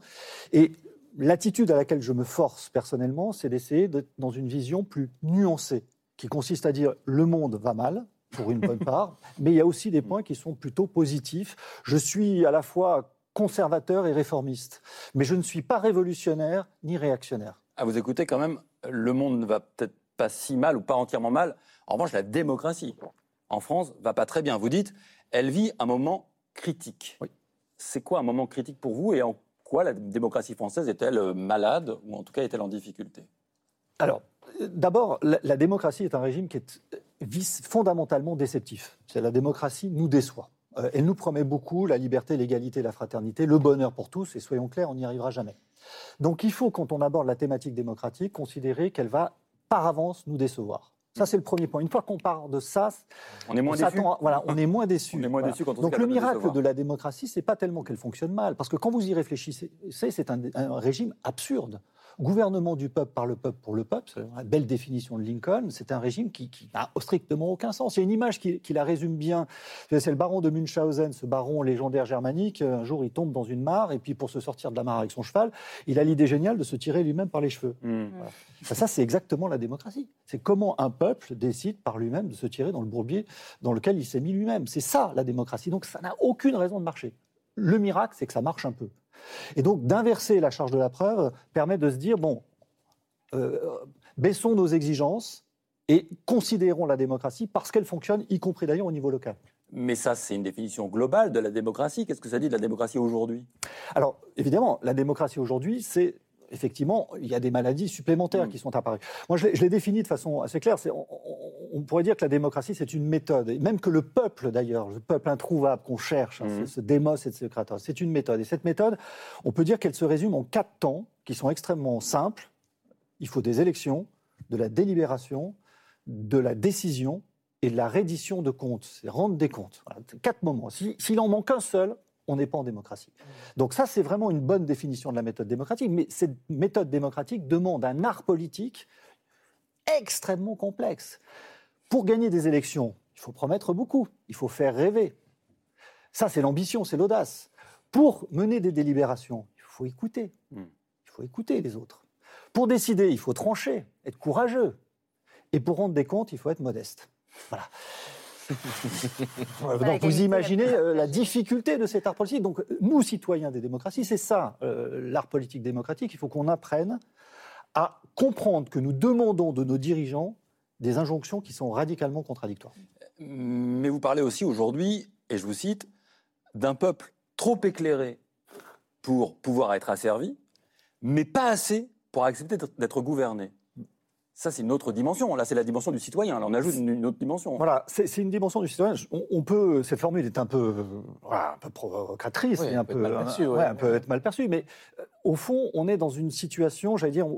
Et 0.52 0.72
l'attitude 1.16 1.70
à 1.70 1.76
laquelle 1.76 2.02
je 2.02 2.12
me 2.12 2.25
force 2.25 2.70
personnellement, 2.70 3.32
c'est 3.32 3.49
d'essayer 3.49 3.88
d'être 3.88 4.11
dans 4.19 4.31
une 4.31 4.49
vision 4.49 4.84
plus 4.84 5.11
nuancée, 5.22 5.84
qui 6.16 6.28
consiste 6.28 6.66
à 6.66 6.72
dire 6.72 6.94
le 7.05 7.26
monde 7.26 7.56
va 7.56 7.75
mal, 7.75 8.06
pour 8.31 8.50
une 8.50 8.61
bonne 8.61 8.78
part, 8.84 9.16
mais 9.38 9.52
il 9.52 9.56
y 9.56 9.61
a 9.61 9.66
aussi 9.66 9.90
des 9.90 10.02
points 10.02 10.22
qui 10.22 10.34
sont 10.34 10.55
plutôt 10.55 10.87
positifs. 10.87 11.56
Je 11.84 11.96
suis 11.96 12.44
à 12.44 12.50
la 12.50 12.62
fois 12.62 13.14
conservateur 13.32 14.06
et 14.06 14.12
réformiste, 14.12 14.82
mais 15.14 15.25
je 15.25 15.34
ne 15.34 15.43
suis 15.43 15.62
pas 15.62 15.78
révolutionnaire 15.78 16.69
ni 16.82 16.96
réactionnaire. 16.96 17.61
À 17.76 17.84
vous 17.84 17.99
écouter, 17.99 18.26
quand 18.26 18.38
même, 18.38 18.61
le 18.88 19.12
monde 19.12 19.40
ne 19.40 19.46
va 19.46 19.61
peut-être 19.61 19.94
pas 20.16 20.28
si 20.28 20.56
mal 20.56 20.76
ou 20.76 20.81
pas 20.81 20.94
entièrement 20.94 21.31
mal. 21.31 21.56
En 21.87 21.94
revanche, 21.94 22.12
la 22.12 22.22
démocratie 22.22 22.94
en 23.49 23.61
France 23.61 23.93
va 24.00 24.14
pas 24.14 24.26
très 24.26 24.43
bien. 24.43 24.56
Vous 24.56 24.69
dites, 24.69 24.94
elle 25.32 25.50
vit 25.50 25.72
un 25.78 25.87
moment 25.87 26.31
critique. 26.55 27.19
Oui. 27.20 27.28
C'est 27.76 28.02
quoi 28.02 28.20
un 28.20 28.22
moment 28.22 28.46
critique 28.46 28.81
pour 28.81 28.94
vous 28.94 29.14
et 29.14 29.22
en 29.22 29.37
la 29.82 29.94
démocratie 29.94 30.55
française 30.55 30.88
est-elle 30.88 31.19
euh, 31.19 31.35
malade 31.35 31.97
ou 32.05 32.15
en 32.15 32.23
tout 32.23 32.32
cas 32.32 32.43
est-elle 32.43 32.61
en 32.61 32.69
difficulté? 32.69 33.26
Alors, 33.99 34.23
d'abord, 34.61 35.19
la, 35.23 35.56
démocratie 35.56 36.05
est 36.05 36.15
un 36.15 36.21
régime 36.21 36.49
qui 36.49 36.59
est 36.59 36.82
euh, 36.94 37.41
fondamentalement 37.65 38.37
déceptif. 38.37 38.99
C'est 39.06 39.21
la 39.21 39.31
démocratie 39.31 39.91
nous 39.91 40.09
déçoit. 40.09 40.50
Euh, 40.79 40.91
elle 40.93 41.05
nous 41.05 41.15
promet 41.15 41.44
beaucoup 41.44 41.87
la 41.87 41.99
liberté, 41.99 42.37
l'égalité, 42.37 42.82
la 42.82 42.93
fraternité, 42.93 43.47
le 43.47 43.59
bonheur 43.59 43.93
pour 43.93 44.11
tous, 44.11 44.37
et 44.37 44.41
soyons 44.41 44.69
clairs, 44.69 44.91
on 44.91 44.94
n'y 44.94 45.05
arrivera 45.05 45.31
jamais. 45.31 45.56
Donc 46.21 46.44
il 46.44 46.53
faut, 46.53 46.71
quand 46.71 46.93
on 46.93 47.00
aborde 47.00 47.26
la 47.26 47.37
thématique 47.37 47.75
démocratique, 47.75 48.32
considérer 48.32 48.91
qu'elle 48.91 49.09
va 49.09 49.37
par 49.69 49.87
avance 49.87 50.26
nous 50.26 50.37
décevoir. 50.37 50.94
Ça, 51.16 51.26
c'est 51.26 51.37
le 51.37 51.44
premier 51.44 51.69
point. 51.69 51.81
Une 51.81 51.88
fois 51.88 52.02
qu'on 52.02 52.19
part 52.19 52.49
de 52.49 52.58
ça, 52.58 52.88
On 53.49 53.56
est 53.56 53.62
moins 53.62 53.76
déçu 53.76 53.99
voilà, 54.20 54.43
on 54.49 54.56
est 54.56 54.66
moins 54.66 54.84
déçu. 54.87 55.16
On 55.20 55.22
est 55.22 55.28
moins 55.28 55.40
Voilà. 55.43 55.52
déçu 55.52 55.64
quand 55.64 55.72
on 55.72 55.76
se 55.76 55.81
Donc 55.82 55.93
le 55.93 55.99
capable 55.99 56.08
de 56.08 56.20
miracle 56.20 56.52
de 56.52 56.61
la 56.61 56.75
démocratie, 56.75 57.28
c'est 57.28 57.43
pas 57.43 57.55
tellement 57.55 57.84
qu'elle 57.84 57.96
fonctionne 57.96 58.32
mal, 58.32 58.56
parce 58.56 58.69
que 58.69 58.76
quand 58.76 58.90
vous 58.90 59.06
y 59.06 59.14
réfléchissez, 59.14 59.70
c'est 59.93 60.11
c'est 60.11 60.28
un, 60.32 60.40
un 60.55 60.78
régime 60.81 61.14
absurde. 61.22 61.81
Gouvernement 62.20 62.76
du 62.76 62.88
peuple 62.88 63.12
par 63.12 63.26
le 63.26 63.34
peuple 63.34 63.58
pour 63.61 63.75
le 63.75 63.84
peuple, 63.84 64.11
c'est 64.14 64.20
la 64.37 64.44
belle 64.44 64.66
définition 64.66 65.19
de 65.19 65.25
Lincoln, 65.25 65.66
c'est 65.70 65.90
un 65.90 65.99
régime 65.99 66.31
qui 66.31 66.49
qui 66.49 66.70
n'a 66.72 66.90
strictement 67.00 67.50
aucun 67.50 67.72
sens. 67.72 67.96
Il 67.96 68.00
y 68.00 68.02
a 68.02 68.05
une 68.05 68.11
image 68.11 68.38
qui, 68.38 68.61
qui 68.61 68.72
la 68.72 68.84
résume 68.84 69.16
bien. 69.16 69.46
C'est 69.90 70.11
le 70.11 70.16
baron 70.16 70.40
de 70.40 70.50
Munchausen, 70.50 71.12
ce 71.12 71.26
baron 71.26 71.62
légendaire 71.62 72.06
germanique. 72.06 72.62
Un 72.62 72.84
jour, 72.84 73.05
il 73.05 73.11
tombe 73.11 73.32
dans 73.32 73.43
une 73.43 73.62
mare, 73.62 73.93
et 73.93 73.99
puis 73.99 74.14
pour 74.14 74.31
se 74.31 74.40
sortir 74.40 74.70
de 74.70 74.76
la 74.76 74.84
mare 74.84 74.99
avec 74.99 75.11
son 75.11 75.22
cheval, 75.22 75.50
il 75.87 75.99
a 75.99 76.05
l'idée 76.05 76.26
géniale 76.26 76.56
de 76.56 76.64
se 76.64 76.76
tirer 76.76 77.02
lui-même 77.02 77.28
par 77.28 77.40
les 77.40 77.50
cheveux. 77.50 77.75
Ça, 78.62 78.75
ça, 78.75 78.87
c'est 78.87 79.02
exactement 79.02 79.49
la 79.49 79.58
démocratie. 79.58 80.08
C'est 80.26 80.38
comment 80.38 80.81
un 80.81 80.90
peuple 80.90 81.34
décide 81.34 81.78
par 81.82 81.99
lui-même 81.99 82.28
de 82.28 82.34
se 82.34 82.46
tirer 82.46 82.72
dans 82.72 82.81
le 82.81 82.87
bourbier 82.87 83.26
dans 83.62 83.72
lequel 83.72 83.99
il 83.99 84.05
s'est 84.05 84.20
mis 84.20 84.32
lui-même. 84.32 84.66
C'est 84.66 84.81
ça 84.81 85.12
la 85.16 85.25
démocratie. 85.25 85.70
Donc 85.70 85.84
ça 85.84 86.00
n'a 86.00 86.14
aucune 86.20 86.56
raison 86.56 86.78
de 86.78 86.84
marcher. 86.84 87.12
Le 87.56 87.78
miracle, 87.78 88.14
c'est 88.16 88.26
que 88.26 88.32
ça 88.32 88.43
marche 88.43 88.66
un 88.66 88.72
peu. 88.72 88.88
Et 89.56 89.62
donc 89.62 89.87
d'inverser 89.87 90.40
la 90.40 90.50
charge 90.50 90.70
de 90.70 90.78
la 90.78 90.90
preuve 90.90 91.32
permet 91.52 91.78
de 91.78 91.90
se 91.90 91.96
dire, 91.96 92.19
bon, 92.19 92.43
euh, 93.34 93.58
baissons 94.16 94.55
nos 94.55 94.66
exigences 94.66 95.44
et 95.88 96.08
considérons 96.25 96.87
la 96.87 96.96
démocratie 96.96 97.46
parce 97.46 97.70
qu'elle 97.70 97.84
fonctionne, 97.84 98.25
y 98.31 98.40
compris 98.40 98.66
d'ailleurs 98.66 98.87
au 98.87 98.93
niveau 98.93 99.11
local. 99.11 99.37
Mais 99.72 99.96
ça, 99.96 100.14
c'est 100.14 100.37
une 100.37 100.43
définition 100.43 100.87
globale 100.87 101.32
de 101.32 101.40
la 101.40 101.50
démocratie. 101.50 102.06
Qu'est-ce 102.06 102.20
que 102.20 102.28
ça 102.28 102.38
dit 102.38 102.49
de 102.49 102.52
la 102.52 102.61
démocratie 102.61 102.99
aujourd'hui? 102.99 103.44
Alors, 103.94 104.20
évidemment, 104.37 104.78
la 104.82 104.94
démocratie 104.94 105.40
aujourd'hui, 105.40 105.82
c'est 105.82 106.14
effectivement, 106.55 107.09
il 107.21 107.27
y 107.27 107.35
a 107.35 107.41
des 107.41 107.51
maladies 107.51 107.89
supplémentaires 107.89 108.47
Mm. 108.47 108.51
qui 108.51 108.59
sont 108.59 108.75
apparues. 108.75 108.99
Moi, 109.29 109.37
je 109.37 109.49
l'ai- 109.49 109.69
défini 109.69 110.03
de 110.03 110.06
façon 110.06 110.41
assez 110.41 110.61
claire. 110.61 110.77
On, 111.73 111.83
pourrait 111.83 112.05
dire 112.05 112.17
que 112.17 112.25
la 112.25 112.29
démocratie, 112.29 112.75
c'est 112.75 112.95
une 112.95 113.05
méthode. 113.05 113.49
Et 113.51 113.59
même 113.59 113.81
que 113.81 113.91
le 113.91 114.03
peuple, 114.03 114.51
d'ailleurs, 114.53 114.89
le 114.89 115.01
peuple 115.01 115.29
introuvable 115.29 115.83
qu'on 115.83 115.97
cherche, 115.97 116.41
hein, 116.43 116.47
Mm. 116.62 116.67
ce, 116.67 116.81
démos 116.81 117.27
et 117.27 117.33
ce 117.33 117.45
Kratos, 117.47 117.83
c'est 117.83 118.01
une 118.01 118.11
méthode. 118.11 118.41
Et 118.41 118.45
cette 118.45 118.65
méthode, 118.65 118.97
on 119.45 119.53
peut 119.53 119.65
dire 119.65 119.79
qu'elle 119.79 119.95
se 119.95 120.05
résume 120.05 120.35
en 120.35 120.45
quatre 120.45 120.71
temps 120.79 121.06
qui 121.25 121.35
sont 121.35 121.51
extrêmement 121.51 122.01
simples. 122.01 122.51
Il 123.21 123.29
faut 123.29 123.43
des 123.43 123.61
élections, 123.61 124.07
de 124.50 124.57
la 124.57 124.69
délibération, 124.69 125.55
de 126.07 126.39
la 126.39 126.55
décision 126.55 127.23
et 127.62 127.71
de 127.71 127.77
la 127.77 127.89
reddition 127.89 128.43
de 128.43 128.50
comptes. 128.50 128.85
C'est 128.85 129.09
rendre 129.09 129.37
des 129.37 129.49
comptes. 129.49 129.83
Voilà, 129.87 130.00
quatre 130.23 130.43
moments. 130.43 130.71
Si- 130.71 130.95
S'il 130.99 131.19
en 131.19 131.29
manque 131.29 131.50
un 131.50 131.61
seul, 131.61 131.97
on 132.26 132.37
n'est 132.37 132.47
pas 132.47 132.59
en 132.59 132.65
démocratie. 132.65 133.12
Donc 133.56 133.75
ça, 133.75 133.87
c'est 133.87 134.03
vraiment 134.03 134.31
une 134.31 134.41
bonne 134.41 134.65
définition 134.65 135.11
de 135.11 135.17
la 135.17 135.23
méthode 135.23 135.49
démocratique. 135.49 135.91
Mais 135.91 136.06
cette 136.09 136.37
méthode 136.49 136.91
démocratique 136.91 137.47
demande 137.47 137.85
un 137.85 138.05
art 138.05 138.23
politique 138.23 138.88
extrêmement 139.99 140.56
complexe. 140.56 141.21
Pour 141.91 142.05
gagner 142.05 142.31
des 142.31 142.49
élections, 142.49 142.97
il 143.15 143.21
faut 143.21 143.32
promettre 143.32 143.75
beaucoup, 143.75 144.09
il 144.29 144.35
faut 144.35 144.49
faire 144.49 144.75
rêver. 144.75 145.15
Ça, 146.12 146.29
c'est 146.29 146.41
l'ambition, 146.41 146.85
c'est 146.85 146.97
l'audace. 146.97 147.50
Pour 147.91 148.26
mener 148.31 148.61
des 148.61 148.73
délibérations, 148.73 149.47
il 149.56 149.62
faut 149.62 149.85
écouter. 149.85 150.32
Hmm. 150.50 150.65
Il 151.06 151.11
faut 151.11 151.23
écouter 151.23 151.61
les 151.61 151.76
autres. 151.76 152.07
Pour 152.52 152.66
décider, 152.66 153.11
il 153.11 153.19
faut 153.19 153.33
trancher, 153.33 153.85
être 154.04 154.19
courageux. 154.19 154.78
Et 155.52 155.61
pour 155.61 155.76
rendre 155.76 155.95
des 155.95 156.04
comptes, 156.04 156.33
il 156.33 156.38
faut 156.38 156.50
être 156.50 156.61
modeste. 156.61 157.09
Voilà. 157.49 157.64
Donc 159.61 160.03
vous 160.03 160.21
imaginez 160.23 160.67
euh, 160.67 160.95
la 160.95 161.07
difficulté 161.21 161.79
de 161.79 161.87
cet 161.87 162.07
art 162.07 162.15
politique. 162.15 162.43
Donc 162.43 162.63
nous, 162.81 163.03
citoyens 163.03 163.51
des 163.51 163.61
démocraties, 163.61 164.05
c'est 164.05 164.17
ça, 164.17 164.57
euh, 164.63 165.01
l'art 165.11 165.27
politique 165.27 165.63
démocratique. 165.63 166.13
Il 166.13 166.19
faut 166.19 166.29
qu'on 166.29 166.49
apprenne 166.49 166.99
à 167.75 168.01
comprendre 168.15 168.71
que 168.71 168.79
nous 168.79 168.93
demandons 168.93 169.53
de 169.53 169.65
nos 169.65 169.79
dirigeants 169.79 170.37
des 170.81 170.99
injonctions 170.99 171.41
qui 171.41 171.53
sont 171.53 171.71
radicalement 171.71 172.23
contradictoires. 172.23 172.75
Mais 173.19 173.89
vous 173.89 174.01
parlez 174.01 174.23
aussi 174.23 174.45
aujourd'hui, 174.45 175.11
et 175.31 175.39
je 175.39 175.47
vous 175.47 175.55
cite, 175.55 175.89
d'un 176.55 176.75
peuple 176.75 177.15
trop 177.37 177.61
éclairé 177.65 178.21
pour 179.03 179.37
pouvoir 179.39 179.75
être 179.75 179.91
asservi, 179.91 180.39
mais 181.03 181.25
pas 181.25 181.49
assez 181.49 181.91
pour 182.13 182.25
accepter 182.25 182.57
d'être 182.79 183.03
gouverné. 183.03 183.53
Ça, 184.37 184.50
c'est 184.50 184.62
une 184.62 184.73
autre 184.73 184.91
dimension. 184.91 185.37
Là, 185.37 185.45
c'est 185.45 185.55
la 185.55 185.62
dimension 185.62 185.93
du 185.93 186.00
citoyen. 186.00 186.41
Là, 186.41 186.47
on 186.49 186.55
ajoute 186.55 186.75
une, 186.75 186.88
une 186.88 187.07
autre 187.07 187.19
dimension. 187.19 187.57
Voilà, 187.57 187.85
c'est 187.87 188.17
une 188.19 188.31
dimension 188.31 188.61
du 188.61 188.67
citoyen. 188.69 188.95
On, 189.12 189.25
on 189.31 189.43
peut, 189.43 189.85
cette 189.85 190.00
formule 190.00 190.26
est 190.26 190.38
un 190.38 190.47
peu, 190.47 190.85
voilà, 191.23 191.55
un 191.55 191.59
peu 191.59 191.71
provocatrice, 191.71 192.59
Oui, 192.61 192.67
et 192.67 192.71
elle 192.71 192.79
un 192.79 192.85
peut 192.85 192.95
peu, 192.95 193.05
être 193.05 193.12
mal 193.12 193.25
perçue, 193.25 193.43
euh, 193.43 193.57
ouais. 193.57 193.75
peut 193.75 193.95
être 193.95 194.09
mal 194.09 194.21
perçue, 194.21 194.49
mais 194.49 194.67
euh, 194.99 195.05
au 195.23 195.37
fond, 195.37 195.71
on 195.73 195.87
est 195.87 195.97
dans 195.97 196.09
une 196.11 196.33
situation, 196.33 196.97
j'allais 196.97 197.12
dire, 197.12 197.29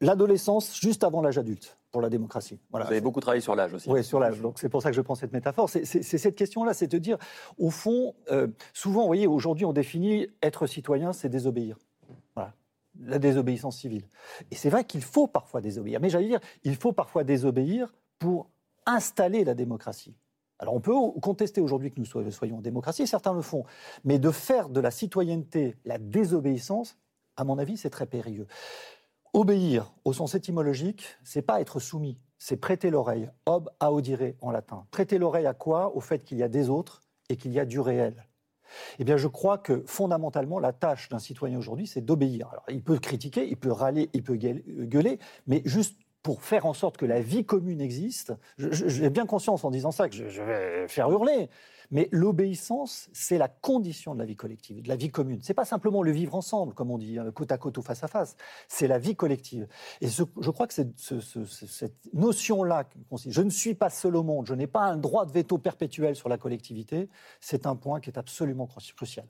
l'adolescence 0.00 0.74
juste 0.80 1.04
avant 1.04 1.20
l'âge 1.20 1.36
adulte 1.36 1.78
pour 1.90 2.00
la 2.00 2.08
démocratie. 2.08 2.58
Voilà. 2.70 2.86
Vous 2.86 2.92
avez 2.92 3.02
beaucoup 3.02 3.20
travaillé 3.20 3.42
sur 3.42 3.54
l'âge 3.54 3.74
aussi. 3.74 3.90
Oui, 3.90 4.02
sur 4.02 4.18
l'âge. 4.18 4.40
Donc 4.40 4.58
c'est 4.58 4.70
pour 4.70 4.80
ça 4.80 4.88
que 4.90 4.96
je 4.96 5.02
prends 5.02 5.14
cette 5.14 5.34
métaphore. 5.34 5.68
C'est 5.68 5.84
cette 5.84 6.34
question-là, 6.36 6.72
c'est 6.72 6.86
de 6.86 6.96
dire, 6.96 7.18
au 7.58 7.68
fond, 7.68 8.14
euh, 8.30 8.48
souvent, 8.72 9.02
vous 9.02 9.08
voyez, 9.08 9.26
aujourd'hui, 9.26 9.66
on 9.66 9.74
définit 9.74 10.28
être 10.42 10.66
citoyen, 10.66 11.12
c'est 11.12 11.28
désobéir. 11.28 11.76
Voilà. 12.34 12.54
La 13.00 13.18
désobéissance 13.18 13.78
civile. 13.78 14.08
Et 14.50 14.54
c'est 14.54 14.70
vrai 14.70 14.84
qu'il 14.84 15.02
faut 15.02 15.26
parfois 15.26 15.60
désobéir. 15.60 16.00
Mais 16.00 16.10
j'allais 16.10 16.28
dire, 16.28 16.40
il 16.64 16.76
faut 16.76 16.92
parfois 16.92 17.24
désobéir 17.24 17.94
pour 18.18 18.50
installer 18.86 19.44
la 19.44 19.54
démocratie. 19.54 20.14
Alors 20.58 20.74
on 20.74 20.80
peut 20.80 20.94
contester 21.20 21.60
aujourd'hui 21.60 21.90
que 21.90 21.98
nous 21.98 22.30
soyons 22.30 22.58
en 22.58 22.60
démocratie, 22.60 23.06
certains 23.06 23.32
le 23.32 23.42
font. 23.42 23.64
Mais 24.04 24.18
de 24.18 24.30
faire 24.30 24.68
de 24.68 24.80
la 24.80 24.90
citoyenneté 24.90 25.76
la 25.84 25.98
désobéissance, 25.98 26.98
à 27.36 27.44
mon 27.44 27.58
avis, 27.58 27.76
c'est 27.76 27.90
très 27.90 28.06
périlleux. 28.06 28.46
Obéir, 29.32 29.92
au 30.04 30.12
sens 30.12 30.34
étymologique, 30.34 31.16
c'est 31.24 31.42
pas 31.42 31.60
être 31.60 31.80
soumis, 31.80 32.18
c'est 32.38 32.58
prêter 32.58 32.90
l'oreille. 32.90 33.30
Ob 33.46 33.70
audire 33.80 34.34
en 34.40 34.50
latin. 34.50 34.86
Prêter 34.90 35.18
l'oreille 35.18 35.46
à 35.46 35.54
quoi? 35.54 35.96
Au 35.96 36.00
fait 36.00 36.22
qu'il 36.22 36.38
y 36.38 36.42
a 36.42 36.48
des 36.48 36.68
autres 36.68 37.02
et 37.28 37.36
qu'il 37.36 37.52
y 37.52 37.58
a 37.58 37.64
du 37.64 37.80
réel. 37.80 38.26
Eh 38.98 39.04
bien, 39.04 39.16
je 39.16 39.28
crois 39.28 39.58
que 39.58 39.82
fondamentalement, 39.86 40.58
la 40.58 40.72
tâche 40.72 41.08
d'un 41.08 41.18
citoyen 41.18 41.58
aujourd'hui, 41.58 41.86
c'est 41.86 42.04
d'obéir. 42.04 42.48
Alors, 42.50 42.64
il 42.68 42.82
peut 42.82 42.98
critiquer, 42.98 43.46
il 43.48 43.56
peut 43.56 43.72
râler, 43.72 44.10
il 44.12 44.22
peut 44.22 44.36
gueuler, 44.36 45.18
mais 45.46 45.62
juste 45.64 45.96
pour 46.22 46.42
faire 46.42 46.66
en 46.66 46.72
sorte 46.72 46.96
que 46.96 47.06
la 47.06 47.20
vie 47.20 47.44
commune 47.44 47.80
existe, 47.80 48.32
j'ai 48.56 49.10
bien 49.10 49.26
conscience 49.26 49.64
en 49.64 49.70
disant 49.70 49.90
ça 49.90 50.08
que 50.08 50.14
je, 50.14 50.42
vais 50.42 50.86
faire 50.86 51.10
hurler, 51.10 51.50
mais 51.90 52.08
l'obéissance, 52.12 53.10
c'est 53.12 53.38
la 53.38 53.48
condition 53.48 54.14
de 54.14 54.20
la 54.20 54.24
vie 54.24 54.36
collective, 54.36 54.82
de 54.82 54.88
la 54.88 54.96
vie 54.96 55.10
commune. 55.10 55.40
C'est 55.42 55.52
pas 55.52 55.64
simplement 55.64 56.02
le 56.02 56.12
vivre 56.12 56.34
ensemble, 56.34 56.74
comme 56.74 56.90
on 56.90 56.98
dit, 56.98 57.18
hein, 57.18 57.30
côte 57.32 57.50
à 57.50 57.58
côte 57.58 57.76
ou 57.76 57.82
face 57.82 58.04
à 58.04 58.08
face. 58.08 58.36
C'est 58.68 58.86
la 58.86 58.98
vie 58.98 59.16
collective. 59.16 59.66
Et 60.00 60.08
je 60.08 60.50
crois 60.50 60.66
que 60.68 60.74
cette 60.74 62.14
notion-là, 62.14 62.88
je 63.26 63.42
ne 63.42 63.50
suis 63.50 63.74
pas 63.74 63.90
seul 63.90 64.16
au 64.16 64.22
monde, 64.22 64.46
je 64.46 64.54
n'ai 64.54 64.68
pas 64.68 64.84
un 64.84 64.96
droit 64.96 65.26
de 65.26 65.32
veto 65.32 65.58
perpétuel 65.58 66.14
sur 66.14 66.28
la 66.28 66.38
collectivité, 66.38 67.08
c'est 67.40 67.66
un 67.66 67.74
point 67.74 68.00
qui 68.00 68.10
est 68.10 68.18
absolument 68.18 68.68
crucial. 68.96 69.26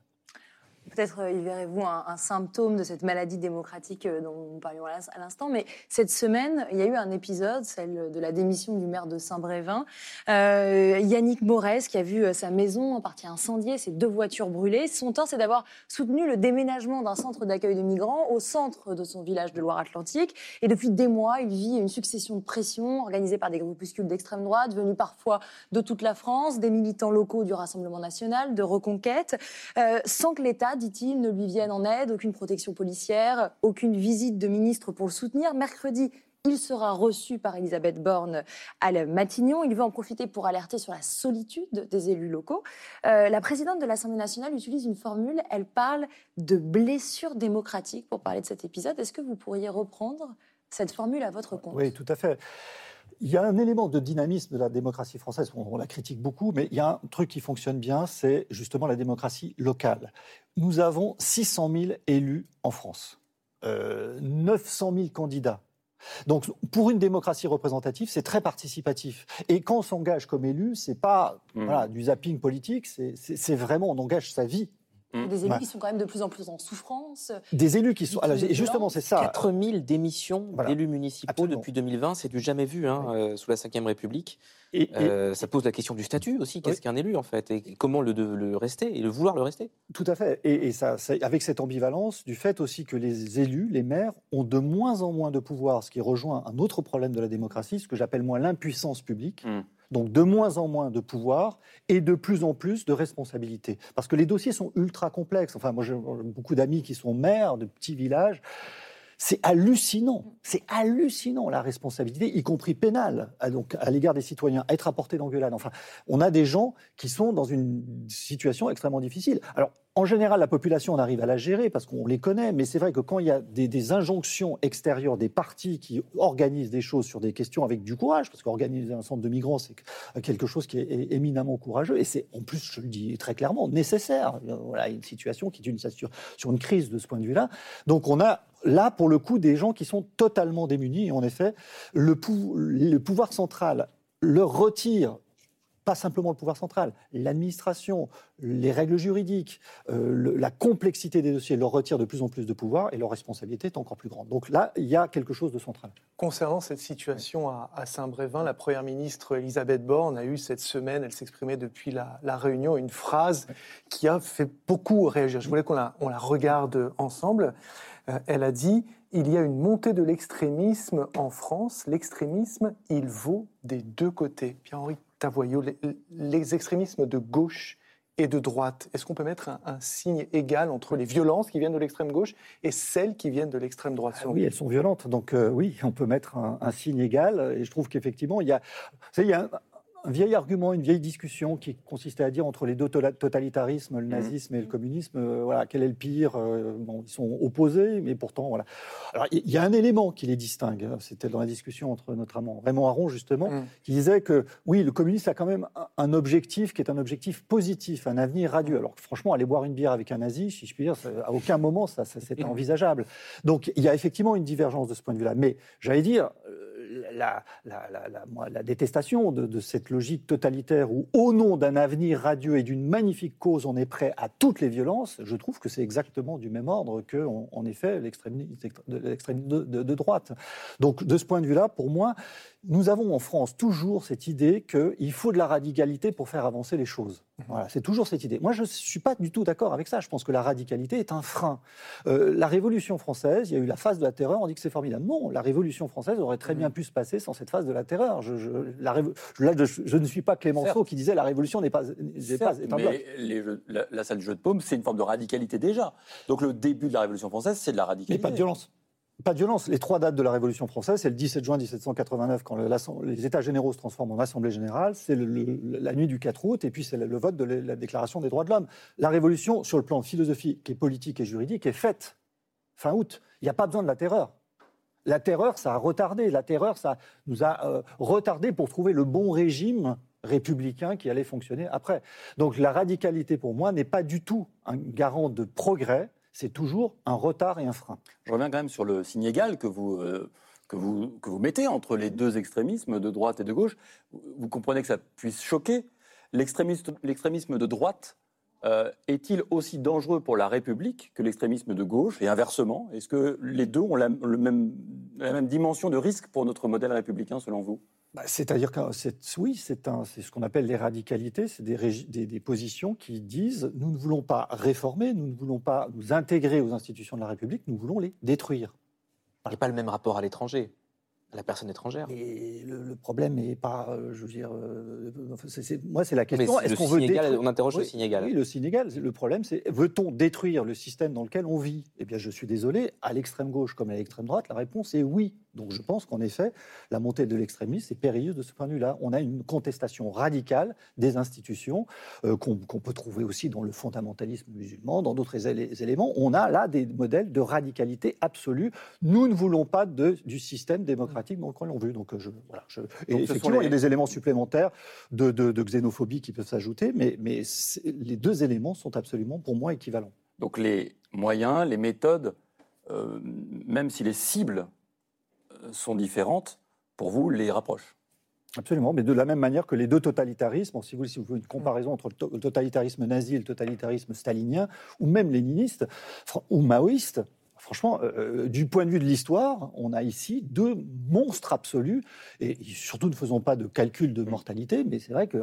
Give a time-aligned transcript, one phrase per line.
[0.91, 5.19] Peut-être y euh, verrez-vous un, symptôme de cette maladie démocratique euh, dont nous parlions à
[5.19, 8.87] l'instant, mais cette semaine, il y a eu un épisode, celle de la démission du
[8.87, 9.87] maire de Saint-Brévin,
[10.29, 14.89] euh, Yannick Morez, qui a vu sa maison en partie incendiée, ses deux voitures brûlées.
[14.89, 19.05] Son tort, c'est d'avoir soutenu le déménagement d'un centre d'accueil de migrants au centre de
[19.05, 20.35] son village de Loire-Atlantique.
[20.63, 24.45] Et depuis des mois, il vit une succession de pressions organisées par des groupuscules d'extrême
[24.45, 29.41] droite, venus parfois de toute la France, des militants locaux du Rassemblement national, de Reconquête,
[30.05, 34.49] sans que l'État dit-il, ne lui vienne en aide, aucune protection policière, aucune visite de
[34.49, 35.55] ministre pour le soutenir.
[35.55, 36.11] Mercredi,
[36.45, 38.43] il sera reçu par Elisabeth Borne
[38.81, 39.63] à Matignon.
[39.63, 42.65] Il veut en profiter pour alerter sur la solitude des élus locaux.
[43.07, 46.07] Euh, la présidente de l'Assemblée nationale utilise une formule, elle parle
[46.39, 48.99] de blessure démocratique pour parler de cet épisode.
[48.99, 50.35] Est-ce que vous pourriez reprendre
[50.69, 51.75] cette formule à votre compte?
[51.77, 52.39] Oui, tout à fait.
[53.25, 56.51] Il y a un élément de dynamisme de la démocratie française, on, la critique beaucoup,
[56.51, 60.13] mais il y a un truc qui fonctionne bien, c'est justement la démocratie locale.
[60.57, 63.21] Nous avons 600 000 élus en France,
[63.65, 65.61] euh, 900 000 candidats.
[66.27, 69.25] Donc, pour une démocratie représentative, c'est très participatif.
[69.49, 71.87] Et quand on s'engage comme élu, c'est pas mmh.
[71.91, 74.69] du zapping politique, c'est vraiment on engage sa vie
[75.13, 75.29] Mmh.
[75.29, 77.33] Des élus qui sont quand même de plus en plus en souffrance.
[77.53, 78.19] Des élus qui sont.
[78.21, 79.31] Alors, justement, c'est ça.
[79.33, 83.87] 4000 démissions d'élus municipaux depuis 2020, c'est du jamais vu hein, euh, sous la Ve
[83.87, 84.39] République.
[84.75, 86.63] Et, euh, ça pose la question du statut aussi.
[86.63, 89.71] Qu'est-ce qu'un élu, en fait Et comment le, le, rester et le vouloir le rester?
[89.93, 90.41] Tout à fait.
[90.45, 94.59] Et, ça, avec cette ambivalence du fait aussi que les élus, les maires, ont de
[94.59, 97.89] moins en moins de pouvoir, ce qui rejoint un autre problème de la démocratie, ce
[97.89, 99.45] que j'appelle moi l'impuissance publique.
[99.45, 99.61] Mmh.
[99.93, 103.79] Donc de moins en moins de pouvoir et de plus en plus de responsabilités.
[103.95, 105.55] Parce que les dossiers sont ultra complexes.
[105.55, 108.41] Enfin, moi j'ai beaucoup d'amis qui sont maires de petits villages.
[109.25, 114.65] C'est hallucinant, c'est hallucinant la responsabilité, y compris pénale, à, donc à l'égard des citoyens,
[114.69, 115.55] être apporté d'engueulade.
[115.55, 115.71] Enfin,
[116.09, 119.39] on a des gens qui sont dans une situation extrêmement difficile.
[119.55, 122.65] Alors, en général, la population, on arrive à la gérer parce qu'on les connaît, mais
[122.65, 126.81] c'est vrai que quand il y a des, injonctions extérieures des partis qui organisent des
[126.81, 129.77] choses sur des questions avec du courage, parce qu'organiser un centre de migrants, c'est
[130.21, 133.69] quelque chose qui est éminemment courageux, et c'est en plus, je le dis très clairement,
[133.69, 134.41] nécessaire.
[134.67, 137.51] Voilà, une situation qui est une, sur une crise de ce point de vue-là.
[137.87, 141.23] Donc on a là, pour le coup, des gens qui sont totalement démunis, et en
[141.23, 141.55] effet,
[141.95, 142.19] le,
[142.57, 143.89] le pouvoir central
[144.21, 145.19] leur retire
[145.85, 148.09] pas simplement le pouvoir central, l'administration,
[148.39, 149.61] les règles juridiques,
[149.91, 153.11] euh, la complexité des dossiers leur retire de plus en plus de pouvoir et leur
[153.11, 154.29] responsabilité est encore plus grande.
[154.29, 155.91] Donc là, il y a quelque chose de central.
[156.17, 161.13] Concernant cette situation à, Saint-Brévin, la Première ministre Elisabeth Borne a eu cette semaine, elle
[161.13, 163.47] s'exprimait depuis la, Réunion, une phrase
[163.91, 165.41] qui a fait beaucoup réagir.
[165.41, 167.55] Je voulais qu'on la, regarde ensemble.
[168.09, 171.85] Euh, elle a dit il y a une montée de l'extrémisme en France.
[171.87, 174.57] L'extrémisme, il vaut des deux côtés.
[174.65, 175.63] Pierre-Henri Tavoyot,
[176.11, 177.79] les, extrémismes de gauche
[178.19, 181.73] et de droite, est-ce qu'on peut mettre un, signe égal entre les violences qui viennent
[181.73, 184.21] de l'extrême gauche et celles qui viennent de l'extrême droite?
[184.21, 185.07] Ah Oui, elles sont violentes.
[185.07, 187.55] Donc euh, oui, on peut mettre un, un, signe égal.
[187.57, 188.61] Et je trouve qu'effectivement, il y a,
[189.17, 189.49] il y a
[190.05, 194.07] un vieil argument, une vieille discussion qui consistait à dire entre les deux totalitarismes, le
[194.07, 194.11] mmh.
[194.11, 198.01] nazisme et le communisme, euh, voilà, quel est le pire euh, bon, Ils sont opposés,
[198.01, 198.65] mais pourtant, voilà.
[199.15, 200.89] Alors, il y, a un élément qui les distingue.
[200.99, 203.65] C'était dans la discussion entre notamment Raymond Aron, justement, mmh.
[203.85, 207.43] qui disait que, oui, le communisme a quand même un, objectif qui est un objectif
[207.45, 208.79] positif, un avenir radieux.
[208.79, 210.95] Alors, franchement, aller boire une bière avec un nazi, si je puis dire,
[211.25, 212.45] à aucun moment, ça, ça mmh.
[212.51, 213.07] envisageable.
[213.45, 215.35] Donc, il y a effectivement une divergence de ce point de vue-là.
[215.35, 216.72] Mais, j'allais dire, euh,
[217.13, 222.87] la, la, détestation de, cette logique totalitaire où, au nom d'un avenir radieux et d'une
[222.87, 226.51] magnifique cause, on est prêt à toutes les violences, je trouve que c'est exactement du
[226.51, 228.47] même ordre que, en, effet, l'extrême
[228.87, 230.33] de, de, droite.
[230.81, 232.15] Donc, de ce point de vue-là, pour moi,
[232.65, 236.77] nous avons en France toujours cette idée qu'il faut de la radicalité pour faire avancer
[236.77, 237.25] les choses.
[237.49, 238.39] Voilà, c'est toujours cette idée.
[238.41, 240.01] Moi, je ne suis pas du tout d'accord avec ça.
[240.01, 241.61] Je pense que la radicalité est un frein.
[242.07, 244.55] Euh, la Révolution française, il y a eu la phase de la terreur, on dit
[244.55, 245.05] que c'est formidable.
[245.05, 247.85] Non, la Révolution française aurait très bien pu se passer sans cette phase de la
[247.85, 248.23] terreur.
[248.23, 248.33] Je,
[248.81, 248.95] la
[249.39, 253.45] là, je, ne suis pas Clémenceau qui disait la Révolution n'est pas, pas un mais
[253.69, 255.95] la, la, salle du jeu de paume, c'est une forme de radicalité déjà.
[256.29, 258.15] Donc le début de la Révolution française, c'est de la radicalité.
[258.15, 258.71] Mais pas de violence
[259.23, 259.69] pas de violence.
[259.69, 263.41] Les trois dates de la Révolution française, c'est le 17 juin 1789, quand les États
[263.41, 266.97] généraux se transforment en Assemblée générale, c'est la nuit du 4 août, et puis c'est
[266.97, 268.67] le, vote de la Déclaration des droits de l'homme.
[268.99, 272.17] La Révolution, sur le plan philosophique, et politique et juridique, est faite
[272.77, 273.23] fin août.
[273.41, 274.33] Il n'y a pas besoin de la terreur.
[275.05, 276.31] La terreur, ça a retardé.
[276.31, 281.25] La terreur, ça nous a euh, retardé pour trouver le bon régime républicain qui allait
[281.25, 282.03] fonctionner après.
[282.39, 286.97] Donc la radicalité, pour moi, n'est pas du tout un garant de progrès c'est toujours
[287.07, 287.99] un retard et un frein.
[288.25, 290.31] Je reviens quand même sur le signe égal que vous, euh,
[290.69, 293.77] que vous, que vous mettez entre les deux extrémismes de droite et de gauche.
[294.13, 295.87] Vous comprenez que ça puisse choquer.
[296.33, 298.17] L'extrémisme de droite
[298.65, 302.23] euh, est-il aussi dangereux pour la République que l'extrémisme de gauche?
[302.23, 304.73] Et inversement Est-ce que les deux ont la même
[305.49, 307.81] dimension de risque pour notre modèle républicain selon vous?
[308.15, 308.81] Bah, c'est-à-dire que
[309.39, 313.97] oui, c'est ce qu'on appelle les radicalités, c'est des, des, positions qui disent nous ne
[313.97, 317.77] voulons pas réformer, nous ne voulons pas nous intégrer aux institutions de la République, nous
[317.77, 318.75] voulons les détruire.
[319.47, 320.75] Il n'y a pas le même rapport à l'étranger
[321.35, 322.07] la personne étrangère.
[322.11, 325.13] Et le, problème n'est pas, euh, je veux dire, euh,
[325.85, 326.61] moi c'est la question.
[326.61, 327.41] Est-ce qu'on veut détruire...
[327.41, 328.25] On interroge le signe égal.
[328.25, 328.89] Oui, le signe égal.
[328.95, 331.85] Le problème, c'est veut-on détruire le système dans lequel on vit?
[331.99, 335.03] Eh bien, je suis désolé, à l'extrême gauche comme à l'extrême droite, la réponse est
[335.03, 335.35] oui.
[335.55, 336.53] Donc, je pense qu'en effet,
[336.91, 338.97] la montée de l'extrémisme est périlleuse de ce point de vue-là.
[339.03, 341.87] On a une contestation radicale des institutions
[342.25, 346.13] euh, qu'on peut trouver aussi dans le fondamentalisme musulman, dans d'autres éléments.
[346.17, 348.73] On a là des modèles de radicalité absolue.
[349.03, 351.93] Nous ne voulons pas de, du système démocratique donc on l'a vu.
[351.93, 352.65] Donc, je, voilà,
[353.09, 354.71] effectivement, il y a des éléments supplémentaires
[355.11, 357.43] de, xénophobie qui peuvent s'ajouter, mais, mais
[357.85, 360.13] les deux éléments sont absolument, pour moi, équivalents.
[360.39, 362.35] Donc les moyens, les méthodes,
[362.91, 364.67] euh, même si les cibles
[365.53, 366.59] euh, sont différentes,
[366.97, 367.97] pour vous, les rapprochent
[368.59, 371.41] Absolument, mais de la même manière que les deux totalitarismes, si vous, si vous voulez
[371.41, 374.69] une comparaison entre le totalitarisme nazi et le totalitarisme stalinien,
[375.01, 375.87] ou même léniniste
[376.51, 377.23] ou maoïste,
[377.63, 382.03] franchement, euh, euh, du point de vue de l'histoire, on a ici deux monstres absolus,
[382.41, 385.39] et surtout ne faisons pas de calcul de mortalité, mais c'est vrai que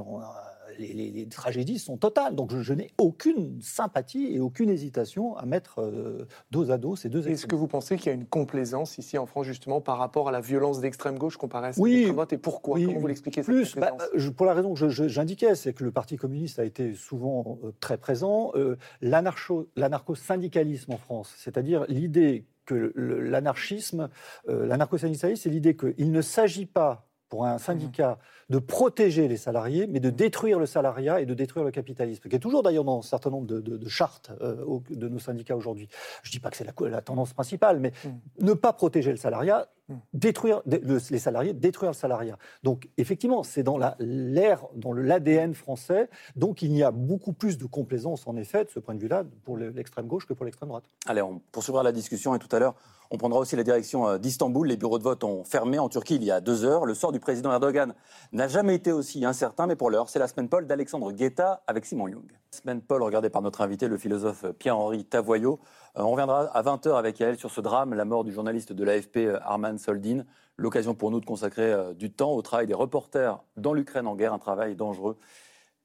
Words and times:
les, 0.79 1.27
tragédies 1.27 1.79
sont 1.79 1.98
totales. 1.98 2.36
Donc 2.36 2.55
je, 2.55 2.74
n'ai 2.74 2.91
aucune 2.98 3.62
sympathie 3.62 4.33
et 4.33 4.39
aucune 4.39 4.69
hésitation 4.69 5.36
à 5.38 5.45
mettre 5.45 5.81
euh, 5.81 6.27
dos 6.51 6.71
à 6.71 6.77
dos 6.77 6.95
ces 6.95 7.09
deux 7.09 7.27
Est-ce 7.27 7.48
que 7.48 7.55
vous 7.55 7.67
pensez 7.67 7.98
qu'il 7.98 8.07
y 8.07 8.09
a 8.09 8.13
une 8.13 8.25
complaisance 8.25 8.98
ici 8.98 9.17
en 9.17 9.25
France 9.25 9.46
justement 9.46 9.81
par 9.81 9.98
rapport 9.98 10.29
à 10.29 10.31
la 10.31 10.39
violence 10.42 10.79
d'extrême 10.79 11.18
gauche 11.18 11.37
comparée 11.37 11.68
à 11.68 11.74
celle 11.74 11.83
oui, 11.83 11.92
d'extrême 11.92 12.15
droite? 12.15 12.33
Et 12.33 12.37
pourquoi? 12.37 12.79
Comment 12.79 13.00
vous 13.00 13.07
l'expliquez 13.07 13.42
plus, 13.42 13.75
bah, 13.75 13.96
Pour 14.35 14.46
la 14.46 14.53
raison 14.53 14.74
que 14.74 14.89
j'indiquais, 14.89 15.55
c'est 15.55 15.74
que 15.74 15.83
le 15.83 15.92
Parti 15.92 16.18
communiste 16.18 16.59
a 16.59 16.65
été 16.65 16.94
souvent 16.94 17.59
euh, 17.63 17.72
très 17.79 17.98
présent. 17.98 18.51
Euh, 18.55 18.77
L'anarcho-syndicalisme 19.01 20.94
en 20.94 20.98
France, 20.98 21.33
c'est-à-dire 21.37 21.85
l'idée 21.87 22.46
que 22.65 22.94
l'anarchisme, 22.96 24.09
l'anarcho-syndicalisme, 24.48 25.42
c'est 25.42 25.50
l'idée 25.50 25.75
qu'il 25.75 26.11
ne 26.11 26.22
s'agit 26.22 26.68
pas 26.68 27.08
pour 27.29 27.46
un 27.46 27.57
syndicat 27.59 28.18
de 28.50 28.57
protéger 28.57 29.27
les 29.27 29.37
salariés, 29.37 29.87
mais 29.87 30.00
de 30.00 30.09
détruire 30.09 30.59
le 30.59 30.65
salariat 30.65 31.22
et 31.22 31.25
de 31.25 31.33
détruire 31.35 31.63
le 31.63 31.72
capitalisme, 31.72 32.27
qui 32.27 32.35
est 32.35 32.39
toujours 32.39 32.63
d'ailleurs 32.63 32.83
dans 32.83 33.00
un 33.00 33.03
certain 33.03 33.29
nombre 33.29 33.46
de, 33.46 33.87
chartes 33.87 34.31
euh, 34.42 34.79
de 34.89 35.07
nos 35.07 35.20
syndicats 35.20 35.55
aujourd'hui. 35.55 35.87
Je 36.24 36.29
ne 36.29 36.31
dis 36.31 36.39
pas 36.39 36.50
que 36.50 36.57
c'est 36.57 36.65
la, 36.65 37.01
tendance 37.01 37.33
principale, 37.33 37.79
mais 37.79 37.92
mm. 38.03 38.46
ne 38.46 38.53
pas 38.53 38.74
protéger 38.74 39.11
le 39.11 39.18
salariat, 39.18 39.68
mm. 39.87 39.96
détruire 40.13 40.61
les 40.65 41.20
salariés, 41.20 41.53
détruire 41.53 41.92
le 41.92 41.96
salariat. 41.96 42.37
Donc 42.63 42.89
effectivement, 42.98 43.44
c'est 43.44 43.63
dans 43.63 43.77
l'air, 44.00 44.65
dans 44.75 44.94
l'ADN 44.94 45.53
français, 45.53 46.09
donc 46.35 46.63
il 46.63 46.75
y 46.75 46.81
a 46.81 46.89
beaucoup 46.89 47.33
plus 47.33 47.59
de 47.59 47.65
complaisance 47.65 48.27
en 48.27 48.35
effet 48.35 48.65
de 48.65 48.70
ce 48.70 48.79
point 48.79 48.96
de 48.96 49.00
vue-là 49.00 49.24
pour 49.44 49.57
l'extrême 49.57 50.07
gauche 50.07 50.25
que 50.25 50.33
pour 50.33 50.46
l'extrême 50.46 50.70
droite. 50.70 50.85
Allez, 51.05 51.22
on 51.22 51.39
poursuivra 51.51 51.83
la 51.83 51.92
discussion 51.92 52.33
et 52.33 52.39
tout 52.39 52.53
à 52.55 52.59
l'heure, 52.59 52.75
on 53.11 53.17
prendra 53.17 53.39
aussi 53.39 53.55
la 53.55 53.63
direction 53.63 54.07
euh, 54.07 54.17
d'Istanbul. 54.17 54.67
Les 54.67 54.77
bureaux 54.77 55.00
de 55.00 55.03
vote 55.03 55.24
ont 55.24 55.43
fermé 55.43 55.79
en 55.79 55.89
Turquie 55.89 56.15
il 56.15 56.24
y 56.24 56.31
a 56.31 56.41
deux 56.41 56.63
heures. 56.63 56.85
Le 56.85 56.93
sort 56.93 57.11
du 57.11 57.19
président 57.19 57.51
Erdogan 57.51 57.93
n'a 58.33 58.48
jamais 58.48 58.75
été 58.75 58.91
aussi 58.91 59.25
incertain, 59.25 59.65
mais 59.65 59.75
pour 59.75 59.89
l'heure, 59.89 60.09
c'est 60.09 60.19
la 60.19 60.27
semaine 60.27 60.48
Paul 60.48 60.67
d'Alexandre 60.67 61.11
Guetta 61.11 61.63
avec 61.65 61.85
Simon 61.85 62.07
Young. 62.07 62.31
Semaine 62.51 62.81
Paul 62.81 63.01
regardée 63.01 63.29
par 63.29 63.41
notre 63.41 63.61
invité, 63.61 63.87
le 63.87 63.98
philosophe 63.98 64.45
Pierre-Henri 64.59 65.05
Tavoyot. 65.05 65.59
Euh, 65.98 66.03
on 66.03 66.11
reviendra 66.11 66.45
à 66.55 66.61
20h 66.61 66.95
avec 66.98 67.19
elle 67.19 67.37
sur 67.37 67.50
ce 67.50 67.61
drame, 67.61 67.95
la 67.95 68.05
mort 68.05 68.24
du 68.24 68.31
journaliste 68.31 68.74
de 68.74 68.83
l'AFP 68.83 69.17
euh, 69.17 69.39
Arman 69.41 69.79
Soldin. 69.79 70.24
L'occasion 70.57 70.93
pour 70.93 71.09
nous 71.09 71.19
de 71.19 71.25
consacrer 71.25 71.74
du 71.95 72.11
temps 72.11 72.33
au 72.33 72.41
travail 72.41 72.67
des 72.67 72.74
reporters 72.74 73.39
dans 73.55 73.74
l'Ukraine 73.74 74.07
en 74.07 74.15
guerre, 74.17 74.33
un 74.33 74.39
travail 74.39 74.75
dangereux 74.75 75.17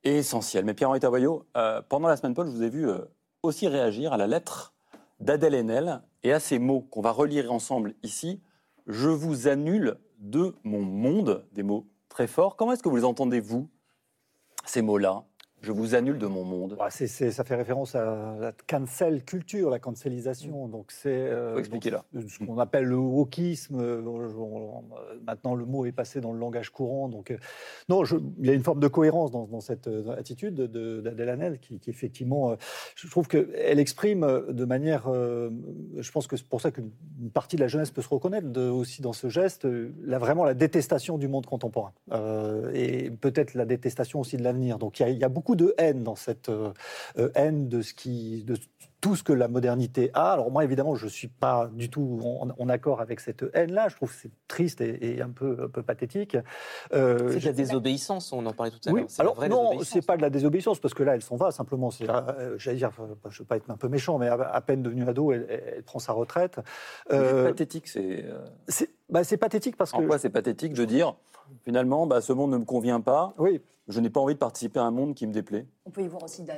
et 0.03 0.17
essentiel. 0.17 0.65
Mais 0.65 0.75
Pierre-Henri 0.75 0.99
Tavoyot, 0.99 1.47
pendant 1.89 2.09
la 2.09 2.17
semaine 2.17 2.35
Paul, 2.35 2.47
je 2.47 2.51
vous 2.51 2.63
ai 2.65 2.71
vu 2.71 2.89
aussi 3.45 3.69
réagir 3.69 4.13
à 4.13 4.17
la 4.17 4.27
lettre 4.27 4.74
d'Adèle 5.21 5.55
Haenel 5.55 6.03
et 6.23 6.33
à 6.33 6.41
ces 6.41 6.59
mots 6.59 6.83
qu'on 6.83 7.01
va 7.01 7.11
relire 7.11 7.53
ensemble 7.53 7.95
ici. 8.03 8.43
Je 8.87 9.09
vous 9.09 9.49
annule 9.49 9.99
de 10.19 10.55
mon 10.65 10.83
monde, 10.83 11.47
des 11.53 11.63
mots 11.63 11.87
très 12.09 12.27
forts. 12.27 12.57
Comment 12.57 12.73
est-ce 12.73 12.83
que 12.83 12.89
vous 12.89 12.97
les 12.97 13.05
entendez, 13.05 13.41
vous, 13.41 13.69
ces 14.65 14.83
mots-là? 14.83 15.25
Je 15.65 15.73
vous 15.73 15.95
annule 15.95 16.19
de 16.19 16.27
mon 16.27 16.45
monde. 16.45 16.77
Bah, 16.79 16.91
ça 16.91 17.45
fait 17.45 17.55
référence 17.55 17.95
à 17.95 18.37
la 18.39 18.53
cancel 18.67 19.25
culture, 19.25 19.71
la 19.71 19.79
cancelisation. 19.79 20.69
Donc 20.69 20.93
c'est 20.93 21.09
euh, 21.09 21.63
ce 21.65 22.45
qu'on 22.45 22.59
appelle 22.59 22.85
le 22.85 22.97
wokisme. 22.97 23.81
Euh, 23.81 24.03
maintenant, 25.27 25.55
le 25.55 25.65
mot 25.65 25.87
est 25.87 25.93
passé 25.93 26.21
dans 26.21 26.33
le 26.33 26.39
langage 26.39 26.71
courant. 26.71 27.09
Donc 27.09 27.31
euh, 27.31 27.39
non, 27.89 28.05
il 28.39 28.47
y 28.47 28.51
a 28.51 28.53
une 28.53 28.63
forme 28.63 28.81
de 28.81 28.89
cohérence 28.89 29.31
dans, 29.31 29.61
cette 29.61 29.89
attitude 30.19 30.55
d'Adèle 30.55 31.29
Hanel 31.31 31.59
qui, 31.59 31.81
effectivement, 31.87 32.57
je 32.97 33.09
trouve 33.09 33.29
qu'elle 33.29 33.79
exprime 33.79 34.45
de 34.49 34.65
manière. 34.65 35.05
je 35.11 36.11
pense 36.13 36.27
que 36.27 36.37
c'est 36.37 36.47
pour 36.47 36.61
ça 36.61 36.71
qu'une 36.71 36.91
partie 37.33 37.57
de 37.57 37.63
la 37.63 37.69
jeunesse 37.69 37.91
peut 37.91 38.03
se 38.03 38.09
reconnaître 38.09 38.61
aussi 38.61 39.01
dans 39.01 39.15
ce 39.15 39.29
geste, 39.29 39.67
là, 40.03 40.19
vraiment 40.19 40.45
la 40.45 40.53
détestation 40.53 41.17
du 41.17 41.29
monde 41.29 41.47
contemporain 41.47 41.93
et 42.75 43.11
peut-être 43.11 43.55
la 43.55 43.65
détestation 43.65 44.21
aussi 44.21 44.37
de 44.37 44.43
l'avenir. 44.43 44.79
Donc 44.79 45.01
il 45.01 45.09
y, 45.09 45.15
y 45.15 45.25
a 45.25 45.29
beaucoup 45.29 45.54
de 45.55 45.75
haine 45.79 46.03
dans 46.05 46.17
cette 46.17 46.49
euh, 46.49 46.73
euh, 47.19 47.31
haine 47.35 47.69
de 47.69 47.83
ce 47.83 47.95
qui, 47.95 48.45
de 48.45 48.57
tout 49.05 49.17
ce 49.17 49.23
que 49.23 49.35
la 49.35 49.49
modernité 49.49 50.11
a. 50.15 50.33
Alors 50.33 50.51
moi, 50.51 50.65
évidemment, 50.65 50.95
je 50.95 51.05
ne 51.05 51.11
suis 51.11 51.29
pas 51.29 51.69
du 51.75 51.91
tout 51.91 52.23
en, 52.59 52.69
accord 52.71 53.03
avec 53.03 53.21
cette 53.21 53.45
haine-là. 53.53 53.89
Je 53.91 53.97
trouve 53.97 54.09
que 54.09 54.17
c'est 54.17 54.31
triste 54.49 54.81
et, 54.81 55.21
un, 55.21 55.29
peu, 55.29 55.65
un 55.65 55.69
peu 55.69 55.83
pathétique. 55.83 56.39
Euh, 56.95 57.29
c'est 57.31 57.41
de 57.41 57.45
la 57.45 57.53
désobéissance, 57.53 58.33
on 58.33 58.47
en 58.47 58.55
parlait 58.55 58.73
tout 58.73 58.79
à 58.87 58.93
l'heure. 58.93 59.05
Oui, 59.07 59.15
alors 59.19 59.47
non, 59.47 59.81
c'est 59.83 60.01
pas 60.01 60.17
de 60.17 60.23
la 60.23 60.31
désobéissance, 60.31 60.79
parce 60.79 60.95
que 60.95 61.03
là, 61.03 61.15
elle 61.15 61.21
s'en 61.21 61.37
va 61.37 61.51
simplement. 61.51 61.91
J'allais 62.57 62.79
dire, 62.79 62.93
je 62.97 63.03
ne 63.03 63.09
veux 63.39 63.45
pas 63.45 63.57
être 63.57 63.71
un 63.71 63.77
peu 63.77 63.89
méchant, 63.89 64.17
mais 64.17 64.29
à, 64.29 64.61
peine 64.63 64.83
devenue 64.83 65.07
ado, 65.07 65.33
elle, 65.33 65.83
prend 65.85 65.99
sa 65.99 66.15
retraite. 66.15 66.61
c'est 67.11 67.45
pathétique, 67.45 67.89
c'est... 67.89 68.25
Bah, 69.11 69.23
c'est 69.23 69.37
pathétique 69.37 69.77
parce 69.77 69.93
que... 69.93 69.99
En 69.99 70.07
quoi 70.07 70.17
c'est 70.17 70.31
pathétique 70.31 70.73
de 70.73 70.87
dire, 70.87 71.15
finalement, 71.63 72.07
bah, 72.07 72.23
ce 72.23 72.33
monde 72.33 72.53
ne 72.53 72.57
me 72.57 72.65
convient 72.65 73.03
pas 73.03 73.35
Oui. 73.37 73.61
Je 73.87 74.01
n'ai 74.01 74.09
pas 74.09 74.21
envie 74.21 74.33
de 74.33 74.39
participer 74.39 74.81
à 74.81 74.85
un 74.85 74.91
monde 74.91 75.15
qui 75.15 75.27
me 75.27 75.33
déplaît. 75.33 75.67
On 75.85 75.91
peut 75.91 76.03
y 76.03 76.09
voir 76.09 76.23
aussi 76.23 76.43
de 76.43 76.49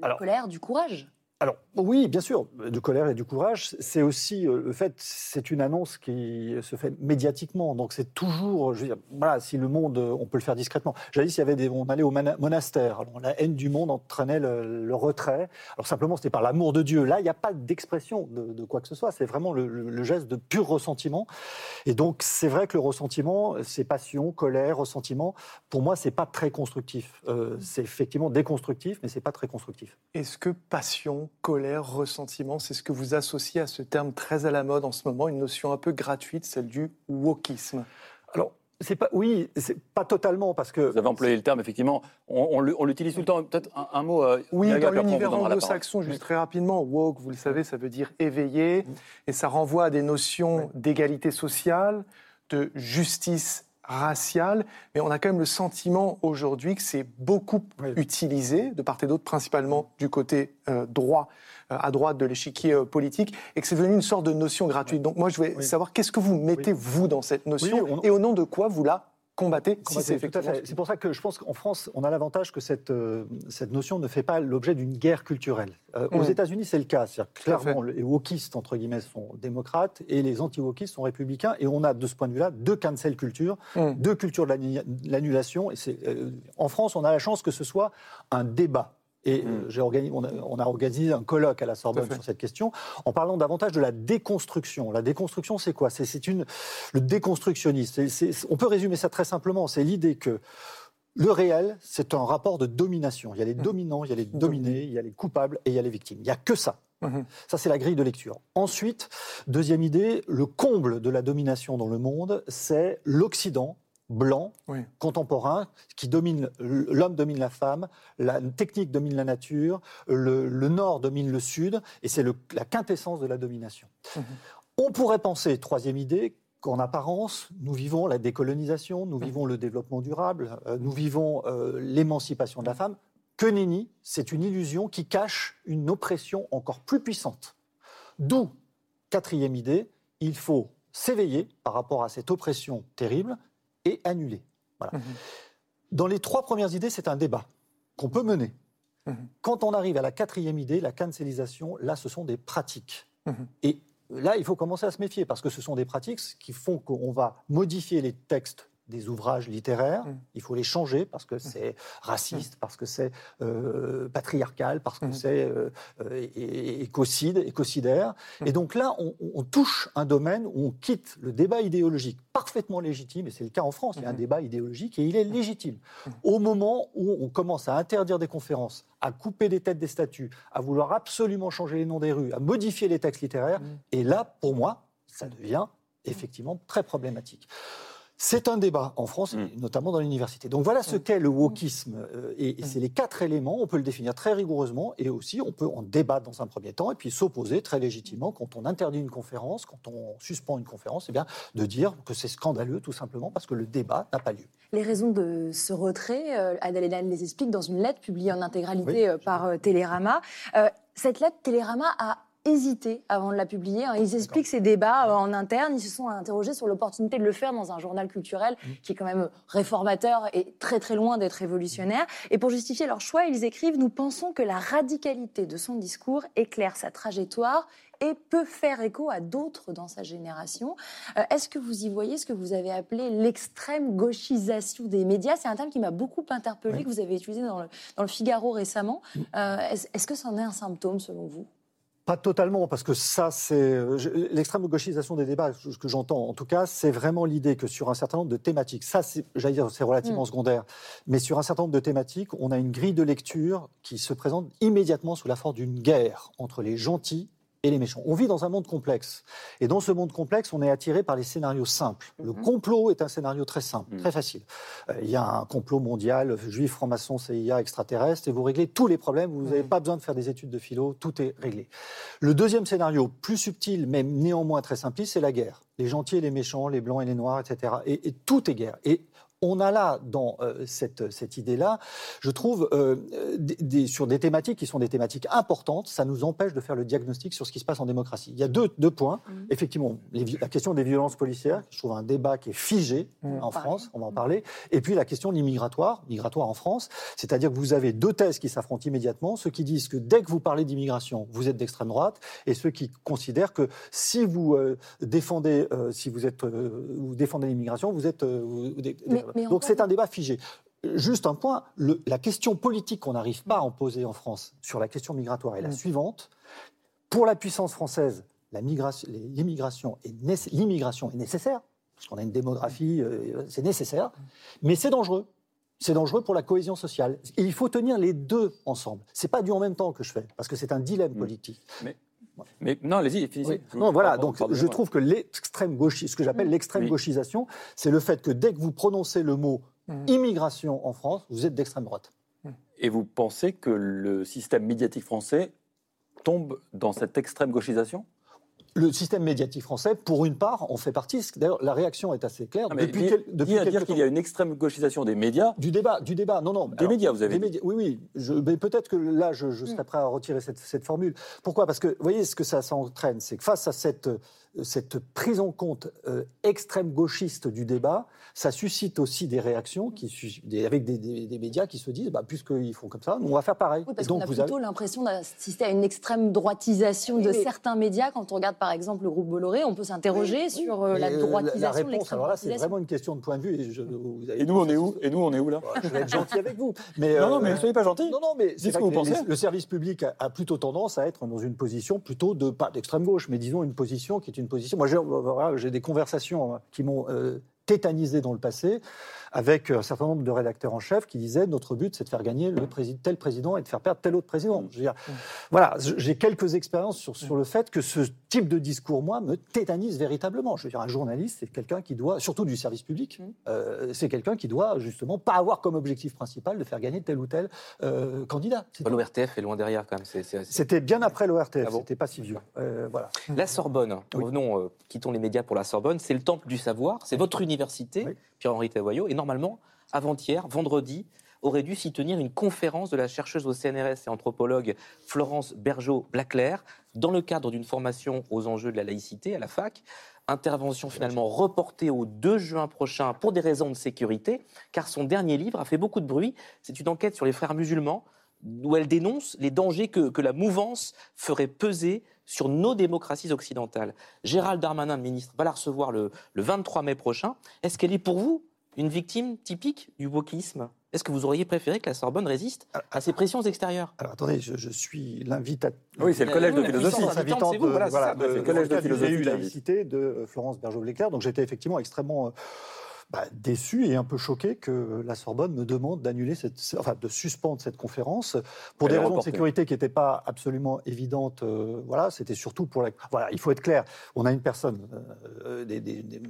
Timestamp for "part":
58.82-58.98, 350.36-350.70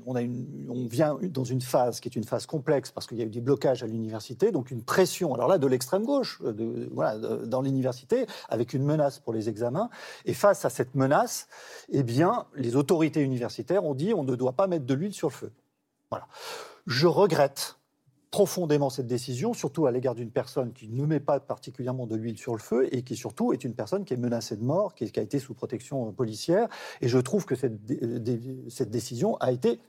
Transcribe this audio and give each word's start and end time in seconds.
on 0.04 0.16
a 0.16 0.20
une, 0.20 0.66
on 0.68 0.86
vient 0.86 1.18
dans 1.22 1.44
une 1.44 1.62
phase 1.62 1.98
qui 2.00 2.08
est 2.08 2.16
une 2.16 2.24
phase 2.24 2.44
complexe 2.44 2.90
parce 2.90 3.06
qu'il 3.06 3.16
y 3.16 3.22
a 3.22 3.24
eu 3.24 3.30
des 3.30 3.40
blocages 3.40 3.82
à 3.82 3.86
l'université, 3.86 4.52
donc 4.52 4.70
une 4.70 4.82
pression. 4.82 5.34
Alors 5.34 5.48
là, 5.48 5.56
de 5.56 5.66
l'extrême 5.66 6.04
gauche, 6.04 6.42
de, 6.42 6.90
voilà, 6.92 7.16
dans 7.46 7.62
l'université, 7.62 8.26
avec 8.50 8.74
une 8.74 8.84
menace 8.84 9.18
pour 9.18 9.32
les 9.32 9.48
examens. 9.48 9.88
Et 10.26 10.34
face 10.34 10.66
à 10.66 10.70
cette 10.70 10.94
menace, 10.94 11.48
eh 11.88 12.02
bien, 12.02 12.46
les 12.54 12.76
autorités 12.76 13.22
universitaires 13.22 13.84
ont 13.84 13.94
dit 13.94 14.12
on 14.12 14.24
ne 14.24 14.36
doit 14.36 14.52
pas 14.52 14.66
mettre 14.66 14.84
de 14.84 14.92
l'huile 14.92 15.14
sur 15.14 15.28
le 15.28 15.34
feu. 15.34 15.52
Je 16.86 17.06
regrette 17.06 17.78
profondément 18.30 18.90
cette 18.90 19.06
décision, 19.06 19.54
surtout 19.54 19.86
à 19.86 19.92
l'égard 19.92 20.14
d'une 20.14 20.30
personne 20.30 20.72
qui 20.72 20.88
ne 20.88 21.06
met 21.06 21.20
pas 21.20 21.40
particulièrement 21.40 22.06
de 22.06 22.16
l'huile 22.16 22.36
sur 22.36 22.52
le 22.52 22.58
feu 22.58 22.94
et 22.94 23.02
qui 23.02 23.16
surtout 23.16 23.52
est 23.52 23.64
une 23.64 23.74
personne 23.74 24.04
qui 24.04 24.14
est 24.14 24.18
menacée 24.18 24.56
de 24.56 24.64
mort, 24.64 24.94
qui, 24.94 25.10
a 25.16 25.22
été 25.22 25.38
sous 25.38 25.54
protection 25.54 26.12
policière. 26.12 26.68
Et 27.00 27.08
je 27.08 27.18
trouve 27.18 27.46
que 27.46 27.54
cette, 27.54 27.78
cette 28.68 28.90
décision 28.90 29.36
a 29.38 29.52
été 29.52 29.80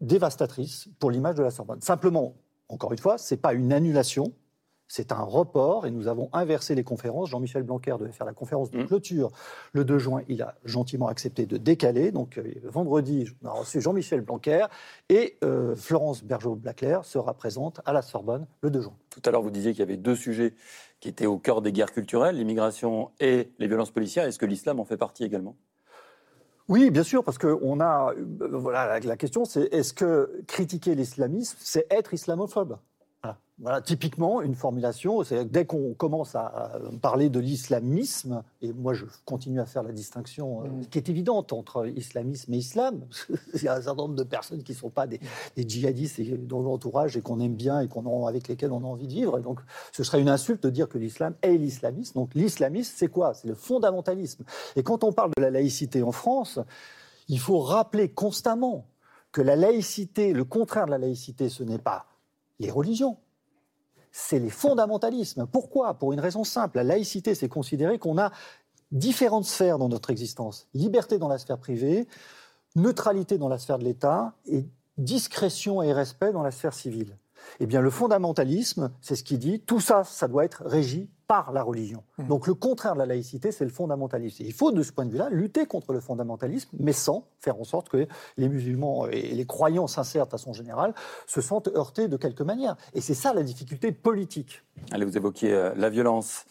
dévastatrice 0.00 0.88
pour 0.98 1.10
l'image 1.10 1.34
de 1.34 1.42
la 1.42 1.50
Sorbonne. 1.50 1.80
Simplement, 1.80 2.34
encore 2.68 2.92
une 2.92 2.98
fois, 2.98 3.18
ce 3.18 3.34
n'est 3.34 3.40
pas 3.40 3.52
une 3.52 3.72
annulation, 3.72 4.32
c'est 4.88 5.12
un 5.12 5.22
report 5.22 5.86
et 5.86 5.90
nous 5.90 6.08
avons 6.08 6.28
inversé 6.32 6.74
les 6.74 6.84
conférences. 6.84 7.30
Jean-Michel 7.30 7.62
Blanquer 7.62 7.96
devait 7.98 8.12
faire 8.12 8.26
la 8.26 8.32
conférence 8.32 8.70
de 8.70 8.78
mmh. 8.78 8.86
clôture 8.86 9.32
le 9.72 9.84
2 9.84 9.98
juin. 9.98 10.22
Il 10.28 10.42
a 10.42 10.54
gentiment 10.64 11.08
accepté 11.08 11.46
de 11.46 11.56
décaler. 11.56 12.12
Donc 12.12 12.38
euh, 12.38 12.52
vendredi, 12.64 13.28
on 13.42 13.48
a 13.48 13.52
reçu 13.52 13.80
Jean-Michel 13.80 14.20
Blanquer 14.20 14.66
et 15.08 15.36
euh, 15.42 15.74
Florence 15.74 16.22
Bergeau-Blaclair 16.22 17.04
sera 17.04 17.34
présente 17.34 17.80
à 17.84 17.92
la 17.92 18.02
Sorbonne 18.02 18.46
le 18.60 18.70
2 18.70 18.80
juin. 18.80 18.96
Tout 19.10 19.22
à 19.24 19.30
l'heure, 19.30 19.42
vous 19.42 19.50
disiez 19.50 19.72
qu'il 19.72 19.80
y 19.80 19.82
avait 19.82 19.96
deux 19.96 20.16
sujets 20.16 20.54
qui 21.00 21.08
étaient 21.08 21.26
au 21.26 21.38
cœur 21.38 21.62
des 21.62 21.72
guerres 21.72 21.92
culturelles, 21.92 22.36
l'immigration 22.36 23.10
et 23.20 23.52
les 23.58 23.66
violences 23.66 23.90
policières. 23.90 24.24
Est-ce 24.24 24.38
que 24.38 24.46
l'islam 24.46 24.80
en 24.80 24.84
fait 24.84 24.96
partie 24.96 25.24
également? 25.24 25.56
Oui, 26.68 26.90
bien 26.90 27.02
sûr, 27.02 27.22
parce 27.24 27.36
que 27.36 27.58
on 27.60 27.78
a, 27.80 28.14
euh, 28.14 28.48
voilà, 28.52 28.98
la 28.98 29.16
question 29.16 29.44
c'est 29.44 29.64
est-ce 29.72 29.92
que 29.92 30.42
critiquer 30.46 30.94
l'islamisme, 30.94 31.58
c'est 31.60 31.86
être 31.90 32.14
islamophobe? 32.14 32.78
Voilà, 33.60 33.80
typiquement, 33.80 34.42
une 34.42 34.56
formulation, 34.56 35.22
c'est 35.22 35.44
dès 35.44 35.64
qu'on 35.64 35.94
commence 35.94 36.34
à 36.34 36.72
parler 37.00 37.28
de 37.28 37.38
l'islamisme, 37.38 38.42
et 38.62 38.72
moi 38.72 38.94
je 38.94 39.04
continue 39.24 39.60
à 39.60 39.66
faire 39.66 39.84
la 39.84 39.92
distinction 39.92 40.64
euh, 40.64 40.68
mm. 40.68 40.86
qui 40.86 40.98
est 40.98 41.08
évidente 41.08 41.52
entre 41.52 41.86
islamisme 41.86 42.52
et 42.52 42.56
islam, 42.56 43.06
il 43.54 43.62
y 43.62 43.68
a 43.68 43.74
un 43.74 43.80
certain 43.80 44.02
nombre 44.02 44.16
de 44.16 44.24
personnes 44.24 44.64
qui 44.64 44.72
ne 44.72 44.76
sont 44.76 44.90
pas 44.90 45.06
des, 45.06 45.20
djihadistes 45.56 46.18
et 46.18 46.36
dans 46.36 46.60
l'entourage 46.60 47.16
et 47.16 47.20
qu'on 47.20 47.38
aime 47.38 47.54
bien 47.54 47.80
et 47.80 47.86
qu'on 47.86 48.26
avec 48.26 48.48
lesquels 48.48 48.72
on 48.72 48.82
a 48.82 48.86
envie 48.86 49.06
de 49.06 49.12
vivre. 49.12 49.38
donc 49.38 49.60
ce 49.92 50.02
serait 50.02 50.20
une 50.20 50.28
insulte 50.28 50.64
de 50.64 50.70
dire 50.70 50.88
que 50.88 50.98
l'islam 50.98 51.34
est 51.42 51.56
l'islamisme. 51.56 52.14
Donc 52.14 52.34
l'islamisme, 52.34 52.92
c'est 52.96 53.08
quoi? 53.08 53.34
C'est 53.34 53.46
le 53.46 53.54
fondamentalisme. 53.54 54.44
Et 54.74 54.82
quand 54.82 55.04
on 55.04 55.12
parle 55.12 55.30
de 55.36 55.42
la 55.42 55.50
laïcité 55.50 56.02
en 56.02 56.12
France, 56.12 56.58
il 57.28 57.38
faut 57.38 57.60
rappeler 57.60 58.08
constamment 58.08 58.86
que 59.30 59.42
la 59.42 59.56
laïcité, 59.56 60.32
le 60.32 60.44
contraire 60.44 60.86
de 60.86 60.90
la 60.90 60.98
laïcité, 60.98 61.48
ce 61.48 61.62
n'est 61.62 61.78
pas 61.78 62.06
les 62.58 62.70
religions. 62.70 63.18
C'est 64.12 64.38
les 64.38 64.50
fondamentalismes. 64.50 65.46
Pourquoi? 65.46 65.94
Pour 65.94 66.12
une 66.12 66.20
raison 66.20 66.44
simple. 66.44 66.76
La 66.76 66.84
laïcité, 66.84 67.34
c'est 67.34 67.48
considérer 67.48 67.98
qu'on 67.98 68.18
a 68.18 68.30
différentes 68.92 69.44
sphères 69.44 69.78
dans 69.78 69.88
notre 69.88 70.10
existence. 70.10 70.68
Liberté 70.72 71.18
dans 71.18 71.28
la 71.28 71.38
sphère 71.38 71.58
privée, 71.58 72.06
neutralité 72.76 73.38
dans 73.38 73.48
la 73.48 73.58
sphère 73.58 73.78
de 73.78 73.84
l'État 73.84 74.34
et 74.46 74.66
discrétion 74.98 75.82
et 75.82 75.92
respect 75.92 76.32
dans 76.32 76.42
la 76.42 76.52
sphère 76.52 76.74
civile. 76.74 77.18
Eh 77.60 77.66
bien, 77.66 77.80
le 77.80 77.90
fondamentalisme, 77.90 78.92
c'est 79.00 79.16
ce 79.16 79.24
qui 79.24 79.36
dit 79.38 79.60
tout 79.60 79.80
ça, 79.80 80.04
ça 80.04 80.28
doit 80.28 80.44
être 80.44 80.62
régi 80.64 81.10
par 81.26 81.52
la 81.52 81.62
religion. 81.62 82.02
Mmh. 82.18 82.26
Donc, 82.26 82.46
le 82.46 82.54
contraire 82.54 82.94
de 82.94 82.98
la 82.98 83.06
laïcité, 83.06 83.52
c'est 83.52 83.64
le 83.64 83.70
fondamentalisme. 83.70 84.42
il 84.44 84.52
faut, 84.52 84.72
de 84.72 84.82
ce 84.82 84.92
point 84.92 85.06
de 85.06 85.10
vue-là, 85.10 85.28
lutter 85.30 85.66
contre 85.66 85.92
le 85.92 86.00
fondamentalisme, 86.00 86.70
mais 86.78 86.92
sans 86.92 87.26
faire 87.40 87.60
en 87.60 87.64
sorte 87.64 87.88
que 87.88 88.06
les 88.36 88.48
musulmans 88.48 89.06
et 89.06 89.34
les 89.34 89.46
croyants 89.46 89.86
sincères, 89.86 90.26
de 90.26 90.30
façon 90.30 90.52
générale, 90.52 90.94
se 91.26 91.40
sentent 91.40 91.68
heurtés 91.68 92.08
de 92.08 92.16
quelque 92.16 92.42
manière. 92.42 92.76
Et 92.94 93.00
c'est 93.00 93.14
ça 93.14 93.32
la 93.32 93.42
difficulté 93.42 93.92
politique. 93.92 94.62
Allez, 94.90 95.04
vous 95.04 95.16
évoquiez 95.16 95.52
euh, 95.52 95.72
la 95.76 95.90
violence 95.90 96.46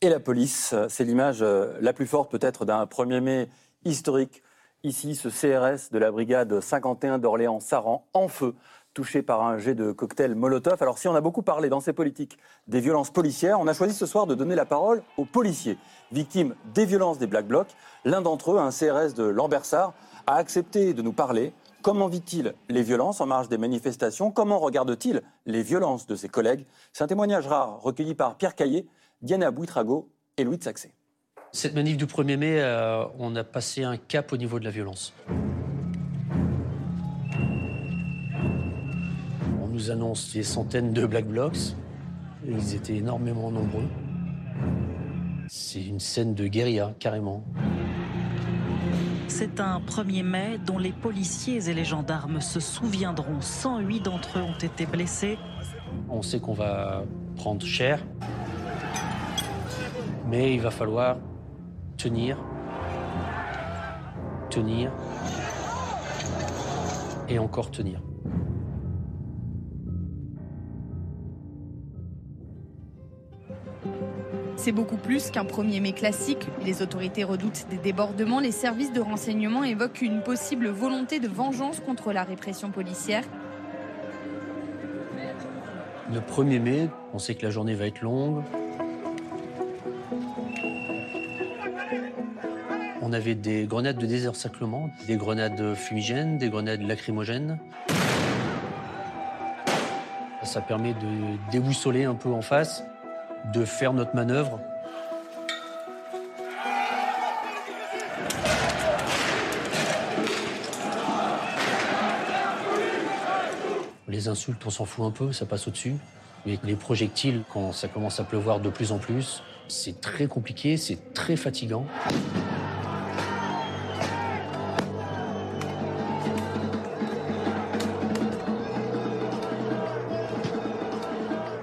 et 0.00 0.08
la 0.08 0.20
police. 0.20 0.74
C'est 0.88 1.04
l'image 1.04 1.42
euh, 1.42 1.76
la 1.80 1.92
plus 1.92 2.06
forte, 2.06 2.30
peut-être, 2.30 2.64
d'un 2.64 2.84
1er 2.84 3.20
mai 3.20 3.48
historique. 3.84 4.42
Ici, 4.82 5.14
ce 5.14 5.28
CRS 5.28 5.90
de 5.92 5.98
la 5.98 6.10
brigade 6.10 6.60
51 6.60 7.18
d'Orléans-Saran, 7.18 8.06
en 8.14 8.28
feu 8.28 8.54
touché 8.94 9.22
par 9.22 9.42
un 9.42 9.58
jet 9.58 9.74
de 9.74 9.92
cocktail 9.92 10.34
Molotov. 10.34 10.82
Alors 10.82 10.98
si 10.98 11.08
on 11.08 11.14
a 11.14 11.20
beaucoup 11.20 11.42
parlé 11.42 11.68
dans 11.68 11.80
ces 11.80 11.92
politiques 11.92 12.38
des 12.66 12.80
violences 12.80 13.10
policières, 13.10 13.60
on 13.60 13.66
a 13.66 13.72
choisi 13.72 13.94
ce 13.94 14.06
soir 14.06 14.26
de 14.26 14.34
donner 14.34 14.54
la 14.54 14.64
parole 14.64 15.02
aux 15.16 15.24
policiers, 15.24 15.78
victimes 16.12 16.54
des 16.74 16.86
violences 16.86 17.18
des 17.18 17.26
Black 17.26 17.46
Blocs. 17.46 17.70
L'un 18.04 18.20
d'entre 18.20 18.52
eux, 18.52 18.58
un 18.58 18.70
CRS 18.70 19.14
de 19.14 19.24
Lambersart, 19.24 19.94
a 20.26 20.36
accepté 20.36 20.94
de 20.94 21.02
nous 21.02 21.12
parler. 21.12 21.52
Comment 21.82 22.08
vit-il 22.08 22.54
les 22.68 22.82
violences 22.82 23.20
en 23.20 23.26
marge 23.26 23.48
des 23.48 23.58
manifestations? 23.58 24.30
Comment 24.30 24.58
regarde-t-il 24.58 25.22
les 25.46 25.62
violences 25.62 26.06
de 26.06 26.14
ses 26.14 26.28
collègues? 26.28 26.66
C'est 26.92 27.04
un 27.04 27.06
témoignage 27.06 27.46
rare 27.46 27.80
recueilli 27.80 28.14
par 28.14 28.36
Pierre 28.36 28.54
Caillé, 28.54 28.86
Diana 29.22 29.50
Bouitrago 29.50 30.10
et 30.36 30.44
Louis 30.44 30.58
de 30.58 30.64
Saxé. 30.64 30.92
Cette 31.52 31.74
manif 31.74 31.96
du 31.96 32.06
1er 32.06 32.36
mai, 32.36 32.60
euh, 32.60 33.04
on 33.18 33.34
a 33.34 33.44
passé 33.44 33.82
un 33.82 33.96
cap 33.96 34.32
au 34.32 34.36
niveau 34.36 34.58
de 34.58 34.64
la 34.64 34.70
violence. 34.70 35.14
Nous 39.80 39.90
annonce 39.90 40.34
des 40.34 40.42
centaines 40.42 40.92
de 40.92 41.06
Black 41.06 41.26
Blocs. 41.26 41.74
Ils 42.46 42.74
étaient 42.74 42.96
énormément 42.96 43.50
nombreux. 43.50 43.88
C'est 45.48 45.82
une 45.82 46.00
scène 46.00 46.34
de 46.34 46.46
guérilla, 46.48 46.92
carrément. 46.98 47.42
C'est 49.26 49.58
un 49.58 49.80
1er 49.80 50.22
mai 50.22 50.58
dont 50.66 50.76
les 50.76 50.92
policiers 50.92 51.70
et 51.70 51.72
les 51.72 51.86
gendarmes 51.86 52.42
se 52.42 52.60
souviendront. 52.60 53.40
108 53.40 54.00
d'entre 54.00 54.38
eux 54.38 54.42
ont 54.42 54.58
été 54.58 54.84
blessés. 54.84 55.38
On 56.10 56.20
sait 56.20 56.40
qu'on 56.40 56.52
va 56.52 57.04
prendre 57.36 57.64
cher, 57.64 58.04
mais 60.26 60.54
il 60.54 60.60
va 60.60 60.70
falloir 60.70 61.16
tenir, 61.96 62.36
tenir 64.50 64.92
et 67.30 67.38
encore 67.38 67.70
tenir. 67.70 68.02
C'est 74.62 74.72
beaucoup 74.72 74.98
plus 74.98 75.30
qu'un 75.30 75.44
1er 75.44 75.80
mai 75.80 75.92
classique. 75.92 76.46
Les 76.66 76.82
autorités 76.82 77.24
redoutent 77.24 77.64
des 77.70 77.78
débordements. 77.78 78.40
Les 78.40 78.52
services 78.52 78.92
de 78.92 79.00
renseignement 79.00 79.64
évoquent 79.64 80.02
une 80.02 80.22
possible 80.22 80.68
volonté 80.68 81.18
de 81.18 81.28
vengeance 81.28 81.80
contre 81.80 82.12
la 82.12 82.24
répression 82.24 82.70
policière. 82.70 83.24
Le 86.12 86.20
1er 86.20 86.60
mai, 86.60 86.88
on 87.14 87.18
sait 87.18 87.34
que 87.36 87.42
la 87.46 87.50
journée 87.50 87.72
va 87.72 87.86
être 87.86 88.02
longue. 88.02 88.42
On 93.00 93.14
avait 93.14 93.36
des 93.36 93.64
grenades 93.64 93.96
de 93.96 94.04
désencerclement, 94.04 94.90
des 95.06 95.16
grenades 95.16 95.74
fumigènes, 95.74 96.36
des 96.36 96.50
grenades 96.50 96.82
lacrymogènes. 96.82 97.58
Ça 100.42 100.60
permet 100.60 100.92
de 100.92 101.50
déboussoler 101.50 102.04
un 102.04 102.14
peu 102.14 102.28
en 102.28 102.42
face 102.42 102.84
de 103.52 103.64
faire 103.64 103.92
notre 103.92 104.14
manœuvre. 104.14 104.60
Les 114.08 114.28
insultes, 114.28 114.62
on 114.66 114.70
s'en 114.70 114.84
fout 114.84 115.04
un 115.04 115.10
peu, 115.10 115.32
ça 115.32 115.46
passe 115.46 115.68
au-dessus. 115.68 115.94
Mais 116.46 116.58
les 116.64 116.74
projectiles, 116.74 117.42
quand 117.52 117.72
ça 117.72 117.88
commence 117.88 118.18
à 118.18 118.24
pleuvoir 118.24 118.60
de 118.60 118.70
plus 118.70 118.92
en 118.92 118.98
plus, 118.98 119.42
c'est 119.68 120.00
très 120.00 120.26
compliqué, 120.26 120.76
c'est 120.76 121.14
très 121.14 121.36
fatigant. 121.36 121.86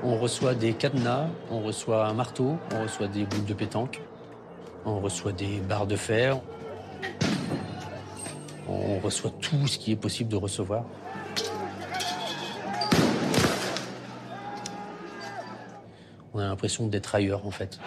On 0.10 0.16
reçoit 0.16 0.56
des 0.56 0.72
cadenas, 0.72 1.28
on 1.52 1.60
reçoit 1.60 2.08
un 2.08 2.14
marteau, 2.14 2.58
on 2.74 2.84
reçoit 2.84 3.10
des 3.10 3.26
boules 3.26 3.44
de 3.44 3.54
pétanque, 3.54 4.02
on 4.86 5.02
reçoit 5.02 5.34
des 5.34 5.60
barres 5.60 5.86
de 5.86 5.98
fer, 5.98 6.40
on 8.70 9.00
reçoit 9.00 9.32
tout 9.42 9.68
ce 9.68 9.78
qui 9.78 9.92
est 9.92 9.98
possible 9.98 10.30
de 10.30 10.38
recevoir. 10.38 10.86
On 16.34 16.40
a 16.40 16.44
l'impression 16.44 16.88
d'être 16.88 17.14
ailleurs 17.14 17.46
en 17.46 17.52
fait. 17.52 17.78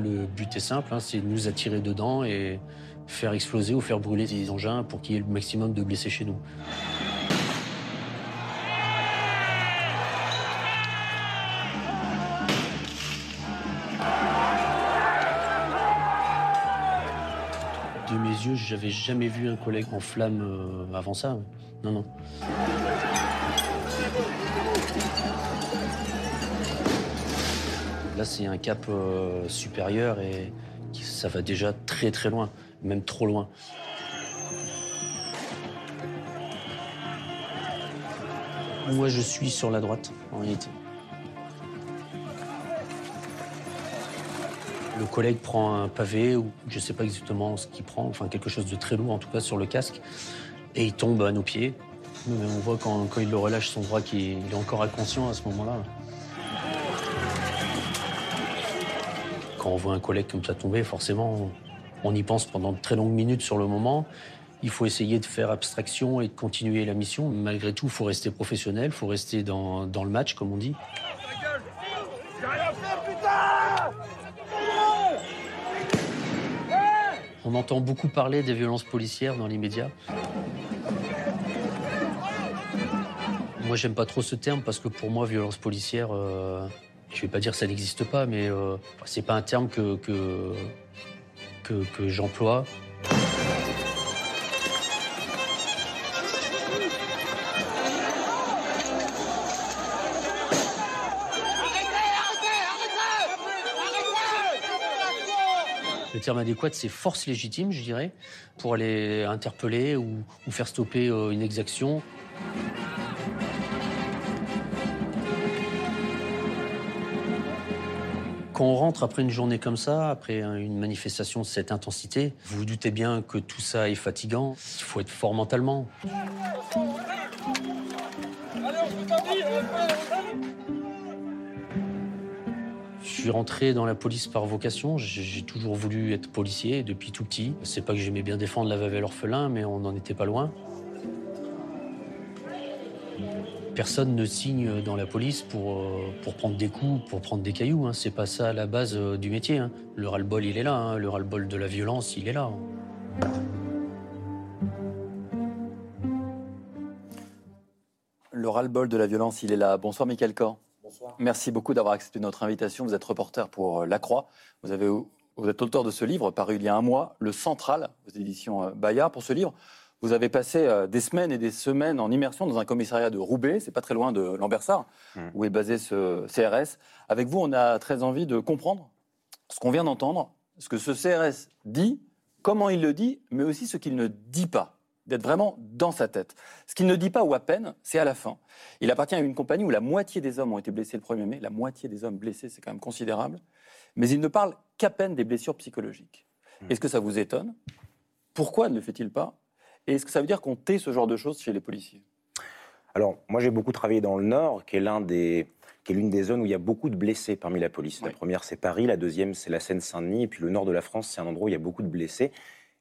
Le 0.00 0.26
but 0.26 0.56
est 0.56 0.60
simple, 0.60 0.92
hein, 0.92 1.00
c'est 1.00 1.20
de 1.20 1.26
nous 1.26 1.48
attirer 1.48 1.80
dedans 1.80 2.24
et 2.24 2.58
faire 3.06 3.32
exploser 3.32 3.74
ou 3.74 3.80
faire 3.80 4.00
brûler 4.00 4.26
des 4.26 4.50
engins 4.50 4.82
pour 4.82 5.00
qu'il 5.00 5.14
y 5.14 5.18
ait 5.18 5.22
le 5.22 5.26
maximum 5.26 5.72
de 5.72 5.82
blessés 5.82 6.10
chez 6.10 6.24
nous. 6.24 6.36
De 18.10 18.18
mes 18.18 18.28
yeux, 18.28 18.54
j'avais 18.56 18.90
jamais 18.90 19.28
vu 19.28 19.48
un 19.48 19.56
collègue 19.56 19.86
en 19.92 20.00
flamme 20.00 20.40
euh, 20.42 20.96
avant 20.96 21.14
ça. 21.14 21.38
Non, 21.84 21.92
non. 21.92 22.04
C'est 28.24 28.46
un 28.46 28.58
cap 28.58 28.86
euh, 28.88 29.48
supérieur 29.48 30.20
et 30.20 30.52
ça 30.92 31.28
va 31.28 31.42
déjà 31.42 31.72
très 31.72 32.10
très 32.10 32.30
loin 32.30 32.50
même 32.82 33.02
trop 33.02 33.26
loin. 33.26 33.48
Moi, 38.92 39.08
je 39.08 39.20
suis 39.20 39.50
sur 39.50 39.70
la 39.70 39.80
droite, 39.80 40.12
en 40.32 40.40
réalité. 40.40 40.68
Le 44.98 45.06
collègue 45.06 45.38
prend 45.38 45.80
un 45.82 45.88
pavé, 45.88 46.36
ou 46.36 46.50
je 46.68 46.76
ne 46.76 46.80
sais 46.80 46.92
pas 46.92 47.04
exactement 47.04 47.56
ce 47.56 47.66
qu'il 47.68 47.84
prend, 47.84 48.06
enfin 48.06 48.28
quelque 48.28 48.50
chose 48.50 48.66
de 48.66 48.76
très 48.76 48.96
lourd 48.96 49.12
en 49.12 49.18
tout 49.18 49.28
cas 49.28 49.40
sur 49.40 49.56
le 49.56 49.64
casque, 49.64 50.02
et 50.74 50.84
il 50.84 50.92
tombe 50.92 51.22
à 51.22 51.32
nos 51.32 51.42
pieds. 51.42 51.74
on 52.28 52.58
voit 52.58 52.76
quand, 52.76 53.06
quand 53.06 53.20
il 53.20 53.30
le 53.30 53.38
relâche 53.38 53.68
son 53.70 53.80
bras 53.80 54.02
qu'il 54.02 54.38
est 54.50 54.54
encore 54.54 54.82
inconscient 54.82 55.28
à 55.28 55.34
ce 55.34 55.42
moment-là. 55.48 55.82
Quand 59.60 59.68
on 59.68 59.76
voit 59.76 59.92
un 59.92 60.00
collègue 60.00 60.26
comme 60.26 60.42
ça 60.42 60.54
tomber, 60.54 60.82
forcément, 60.82 61.50
on 62.02 62.14
y 62.14 62.22
pense 62.22 62.46
pendant 62.46 62.72
de 62.72 62.78
très 62.78 62.96
longues 62.96 63.12
minutes 63.12 63.42
sur 63.42 63.58
le 63.58 63.66
moment. 63.66 64.06
Il 64.62 64.70
faut 64.70 64.86
essayer 64.86 65.18
de 65.18 65.26
faire 65.26 65.50
abstraction 65.50 66.22
et 66.22 66.28
de 66.28 66.32
continuer 66.32 66.86
la 66.86 66.94
mission. 66.94 67.28
Malgré 67.28 67.74
tout, 67.74 67.84
il 67.84 67.92
faut 67.92 68.06
rester 68.06 68.30
professionnel, 68.30 68.86
il 68.86 68.90
faut 68.90 69.06
rester 69.06 69.42
dans, 69.42 69.84
le 69.84 70.08
match, 70.08 70.32
comme 70.32 70.50
on 70.50 70.56
dit. 70.56 70.74
On 77.44 77.54
entend 77.54 77.80
beaucoup 77.80 78.08
parler 78.08 78.42
des 78.42 78.54
violences 78.54 78.84
policières 78.84 79.36
dans 79.36 79.46
les 79.46 79.58
médias. 79.58 79.90
Moi, 83.66 83.76
j'aime 83.76 83.94
pas 83.94 84.06
trop 84.06 84.22
ce 84.22 84.36
terme 84.36 84.62
parce 84.62 84.78
que 84.78 84.88
pour 84.88 85.10
moi, 85.10 85.26
violence 85.26 85.58
policière, 85.58 86.08
euh, 86.12 86.66
je 87.12 87.22
vais 87.22 87.28
pas 87.28 87.40
dire 87.40 87.52
que 87.52 87.58
ça 87.58 87.66
n'existe 87.66 88.04
pas, 88.04 88.26
mais 88.26 88.48
euh, 88.48 88.76
c'est 89.04 89.22
pas 89.22 89.34
un 89.34 89.42
terme 89.42 89.68
que, 89.68 89.96
que 91.64 92.08
j'emploie. 92.08 92.64
Le 106.12 106.24
terme 106.24 106.38
adéquat, 106.38 106.68
c'est 106.72 106.88
force 106.88 107.26
légitime, 107.26 107.70
je 107.70 107.82
dirais, 107.82 108.10
pour 108.58 108.74
aller 108.74 109.24
interpeller 109.24 109.96
ou, 109.96 110.24
ou 110.46 110.50
faire 110.50 110.66
stopper 110.66 111.08
euh, 111.08 111.30
une 111.30 111.40
exaction. 111.40 112.02
Quand 118.60 118.66
on 118.66 118.76
rentre 118.76 119.04
après 119.04 119.22
une 119.22 119.30
journée 119.30 119.58
comme 119.58 119.78
ça, 119.78 120.10
après 120.10 120.42
une 120.42 120.78
manifestation 120.78 121.40
de 121.40 121.46
cette 121.46 121.72
intensité, 121.72 122.34
vous 122.44 122.66
doutez 122.66 122.90
bien 122.90 123.22
que 123.22 123.38
tout 123.38 123.62
ça 123.62 123.88
est 123.88 123.94
fatigant. 123.94 124.54
Il 124.80 124.82
faut 124.82 125.00
être 125.00 125.08
fort 125.08 125.32
mentalement. 125.32 125.88
Je 133.02 133.08
suis 133.08 133.30
rentré 133.30 133.72
dans 133.72 133.86
la 133.86 133.94
police 133.94 134.26
par 134.26 134.44
vocation. 134.44 134.98
J'ai 134.98 135.22
j'ai 135.22 135.40
toujours 135.40 135.74
voulu 135.74 136.12
être 136.12 136.30
policier 136.30 136.82
depuis 136.82 137.12
tout 137.12 137.24
petit. 137.24 137.54
C'est 137.62 137.82
pas 137.82 137.94
que 137.94 137.98
j'aimais 137.98 138.22
bien 138.22 138.36
défendre 138.36 138.68
la 138.68 138.76
veuve 138.76 138.92
et 138.92 139.00
l'orphelin, 139.00 139.48
mais 139.48 139.64
on 139.64 139.80
n'en 139.80 139.96
était 139.96 140.12
pas 140.12 140.26
loin. 140.26 140.52
Personne 143.74 144.14
ne 144.14 144.24
signe 144.26 144.82
dans 144.82 144.96
la 144.96 145.06
police 145.06 145.42
pour, 145.42 145.78
euh, 145.80 146.12
pour 146.22 146.34
prendre 146.34 146.56
des 146.56 146.68
coups, 146.68 147.08
pour 147.08 147.20
prendre 147.22 147.42
des 147.42 147.52
cailloux. 147.52 147.86
Hein. 147.86 147.92
C'est 147.92 148.10
pas 148.10 148.26
ça 148.26 148.52
la 148.52 148.66
base 148.66 148.96
euh, 148.96 149.16
du 149.16 149.30
métier. 149.30 149.58
hein. 149.58 149.70
Le 149.94 150.08
ras-le-bol, 150.08 150.44
il 150.44 150.58
est 150.58 150.62
là. 150.62 150.74
hein. 150.74 150.96
Le 150.98 151.08
ras-le-bol 151.08 151.48
de 151.48 151.56
la 151.56 151.66
violence, 151.66 152.16
il 152.16 152.28
est 152.28 152.32
là. 152.32 152.50
Le 158.32 158.48
ras-le-bol 158.48 158.88
de 158.88 158.96
la 158.96 159.06
violence, 159.06 159.42
il 159.42 159.52
est 159.52 159.56
là. 159.56 159.76
Bonsoir, 159.76 160.06
Michael 160.06 160.34
Corr. 160.34 160.58
Bonsoir. 160.82 161.14
Merci 161.18 161.50
beaucoup 161.50 161.74
d'avoir 161.74 161.94
accepté 161.94 162.20
notre 162.20 162.42
invitation. 162.42 162.84
Vous 162.84 162.94
êtes 162.94 163.04
reporter 163.04 163.48
pour 163.48 163.82
euh, 163.82 163.86
La 163.86 163.98
Croix. 163.98 164.26
Vous, 164.62 164.72
avez, 164.72 164.88
vous 164.88 165.48
êtes 165.48 165.62
auteur 165.62 165.84
de 165.84 165.90
ce 165.90 166.04
livre, 166.04 166.30
paru 166.30 166.56
il 166.56 166.62
y 166.62 166.68
a 166.68 166.76
un 166.76 166.82
mois, 166.82 167.16
Le 167.18 167.32
Central, 167.32 167.90
aux 168.06 168.18
éditions 168.18 168.70
Bayard. 168.74 169.10
Pour 169.10 169.22
ce 169.22 169.32
livre, 169.32 169.52
vous 170.02 170.12
avez 170.12 170.28
passé 170.28 170.66
euh, 170.66 170.86
des 170.86 171.00
semaines 171.00 171.32
et 171.32 171.38
des 171.38 171.50
semaines 171.50 172.00
en 172.00 172.10
immersion 172.10 172.46
dans 172.46 172.58
un 172.58 172.64
commissariat 172.64 173.10
de 173.10 173.18
Roubaix, 173.18 173.60
c'est 173.60 173.70
pas 173.70 173.80
très 173.80 173.94
loin 173.94 174.12
de 174.12 174.20
Lambersart, 174.20 174.86
où 175.34 175.44
est 175.44 175.50
basé 175.50 175.78
ce 175.78 176.26
CRS. 176.26 176.78
Avec 177.08 177.28
vous, 177.28 177.38
on 177.40 177.52
a 177.52 177.78
très 177.78 178.02
envie 178.02 178.26
de 178.26 178.38
comprendre 178.38 178.90
ce 179.50 179.60
qu'on 179.60 179.70
vient 179.70 179.84
d'entendre, 179.84 180.32
ce 180.58 180.68
que 180.68 180.78
ce 180.78 180.92
CRS 180.92 181.48
dit, 181.64 182.00
comment 182.42 182.70
il 182.70 182.80
le 182.80 182.94
dit, 182.94 183.20
mais 183.30 183.44
aussi 183.44 183.66
ce 183.66 183.76
qu'il 183.76 183.94
ne 183.94 184.06
dit 184.06 184.46
pas 184.46 184.76
d'être 185.06 185.22
vraiment 185.22 185.56
dans 185.58 185.90
sa 185.90 186.08
tête. 186.08 186.34
Ce 186.66 186.74
qu'il 186.74 186.86
ne 186.86 186.94
dit 186.94 187.10
pas 187.10 187.24
ou 187.24 187.34
à 187.34 187.40
peine, 187.40 187.74
c'est 187.82 187.98
à 187.98 188.04
la 188.04 188.14
fin. 188.14 188.38
Il 188.80 188.90
appartient 188.90 189.14
à 189.14 189.18
une 189.18 189.34
compagnie 189.34 189.64
où 189.64 189.70
la 189.70 189.80
moitié 189.80 190.20
des 190.20 190.38
hommes 190.38 190.52
ont 190.52 190.58
été 190.58 190.70
blessés 190.70 190.96
le 190.96 191.02
1er 191.02 191.26
mai. 191.26 191.40
La 191.40 191.50
moitié 191.50 191.88
des 191.88 192.04
hommes 192.04 192.16
blessés, 192.16 192.48
c'est 192.48 192.60
quand 192.60 192.70
même 192.70 192.80
considérable. 192.80 193.40
Mais 193.96 194.08
il 194.08 194.20
ne 194.20 194.28
parle 194.28 194.54
qu'à 194.78 194.88
peine 194.88 195.16
des 195.16 195.24
blessures 195.24 195.56
psychologiques. 195.56 196.26
Est-ce 196.68 196.78
que 196.78 196.88
ça 196.88 197.00
vous 197.00 197.18
étonne? 197.18 197.54
Pourquoi 198.34 198.68
ne 198.68 198.76
le 198.76 198.80
fait-il 198.80 199.10
pas? 199.10 199.36
Et 199.86 199.94
est-ce 199.94 200.04
que 200.04 200.10
ça 200.10 200.20
veut 200.20 200.26
dire 200.26 200.40
qu'on 200.40 200.56
tait 200.56 200.78
ce 200.78 200.92
genre 200.92 201.06
de 201.06 201.16
choses 201.16 201.40
chez 201.40 201.52
les 201.52 201.60
policiers? 201.60 202.02
Alors, 202.94 203.18
moi, 203.28 203.40
j'ai 203.40 203.50
beaucoup 203.50 203.72
travaillé 203.72 204.00
dans 204.00 204.18
le 204.18 204.24
Nord, 204.24 204.64
qui 204.64 204.76
est 204.76 204.80
l'un 204.80 205.00
des 205.00 205.46
qui 205.82 205.92
est 205.92 205.94
l'une 205.94 206.10
des 206.10 206.24
zones 206.24 206.42
où 206.42 206.44
il 206.44 206.50
y 206.50 206.54
a 206.54 206.58
beaucoup 206.58 206.90
de 206.90 206.96
blessés 206.96 207.36
parmi 207.36 207.58
la 207.58 207.70
police. 207.70 208.02
La 208.02 208.08
Oui. 208.08 208.14
première, 208.14 208.44
c'est 208.44 208.56
Paris, 208.56 208.86
la 208.86 208.98
deuxième, 208.98 209.32
c'est 209.32 209.48
la 209.48 209.60
Seine-Saint-Denis, 209.60 210.24
et 210.24 210.26
puis 210.26 210.42
le 210.42 210.50
nord 210.50 210.66
de 210.66 210.72
la 210.72 210.82
France, 210.82 211.08
c'est 211.08 211.22
un 211.22 211.26
endroit 211.26 211.46
où 211.46 211.48
il 211.48 211.52
y 211.52 211.54
a 211.54 211.58
beaucoup 211.58 211.82
de 211.82 211.88
blessés. 211.88 212.32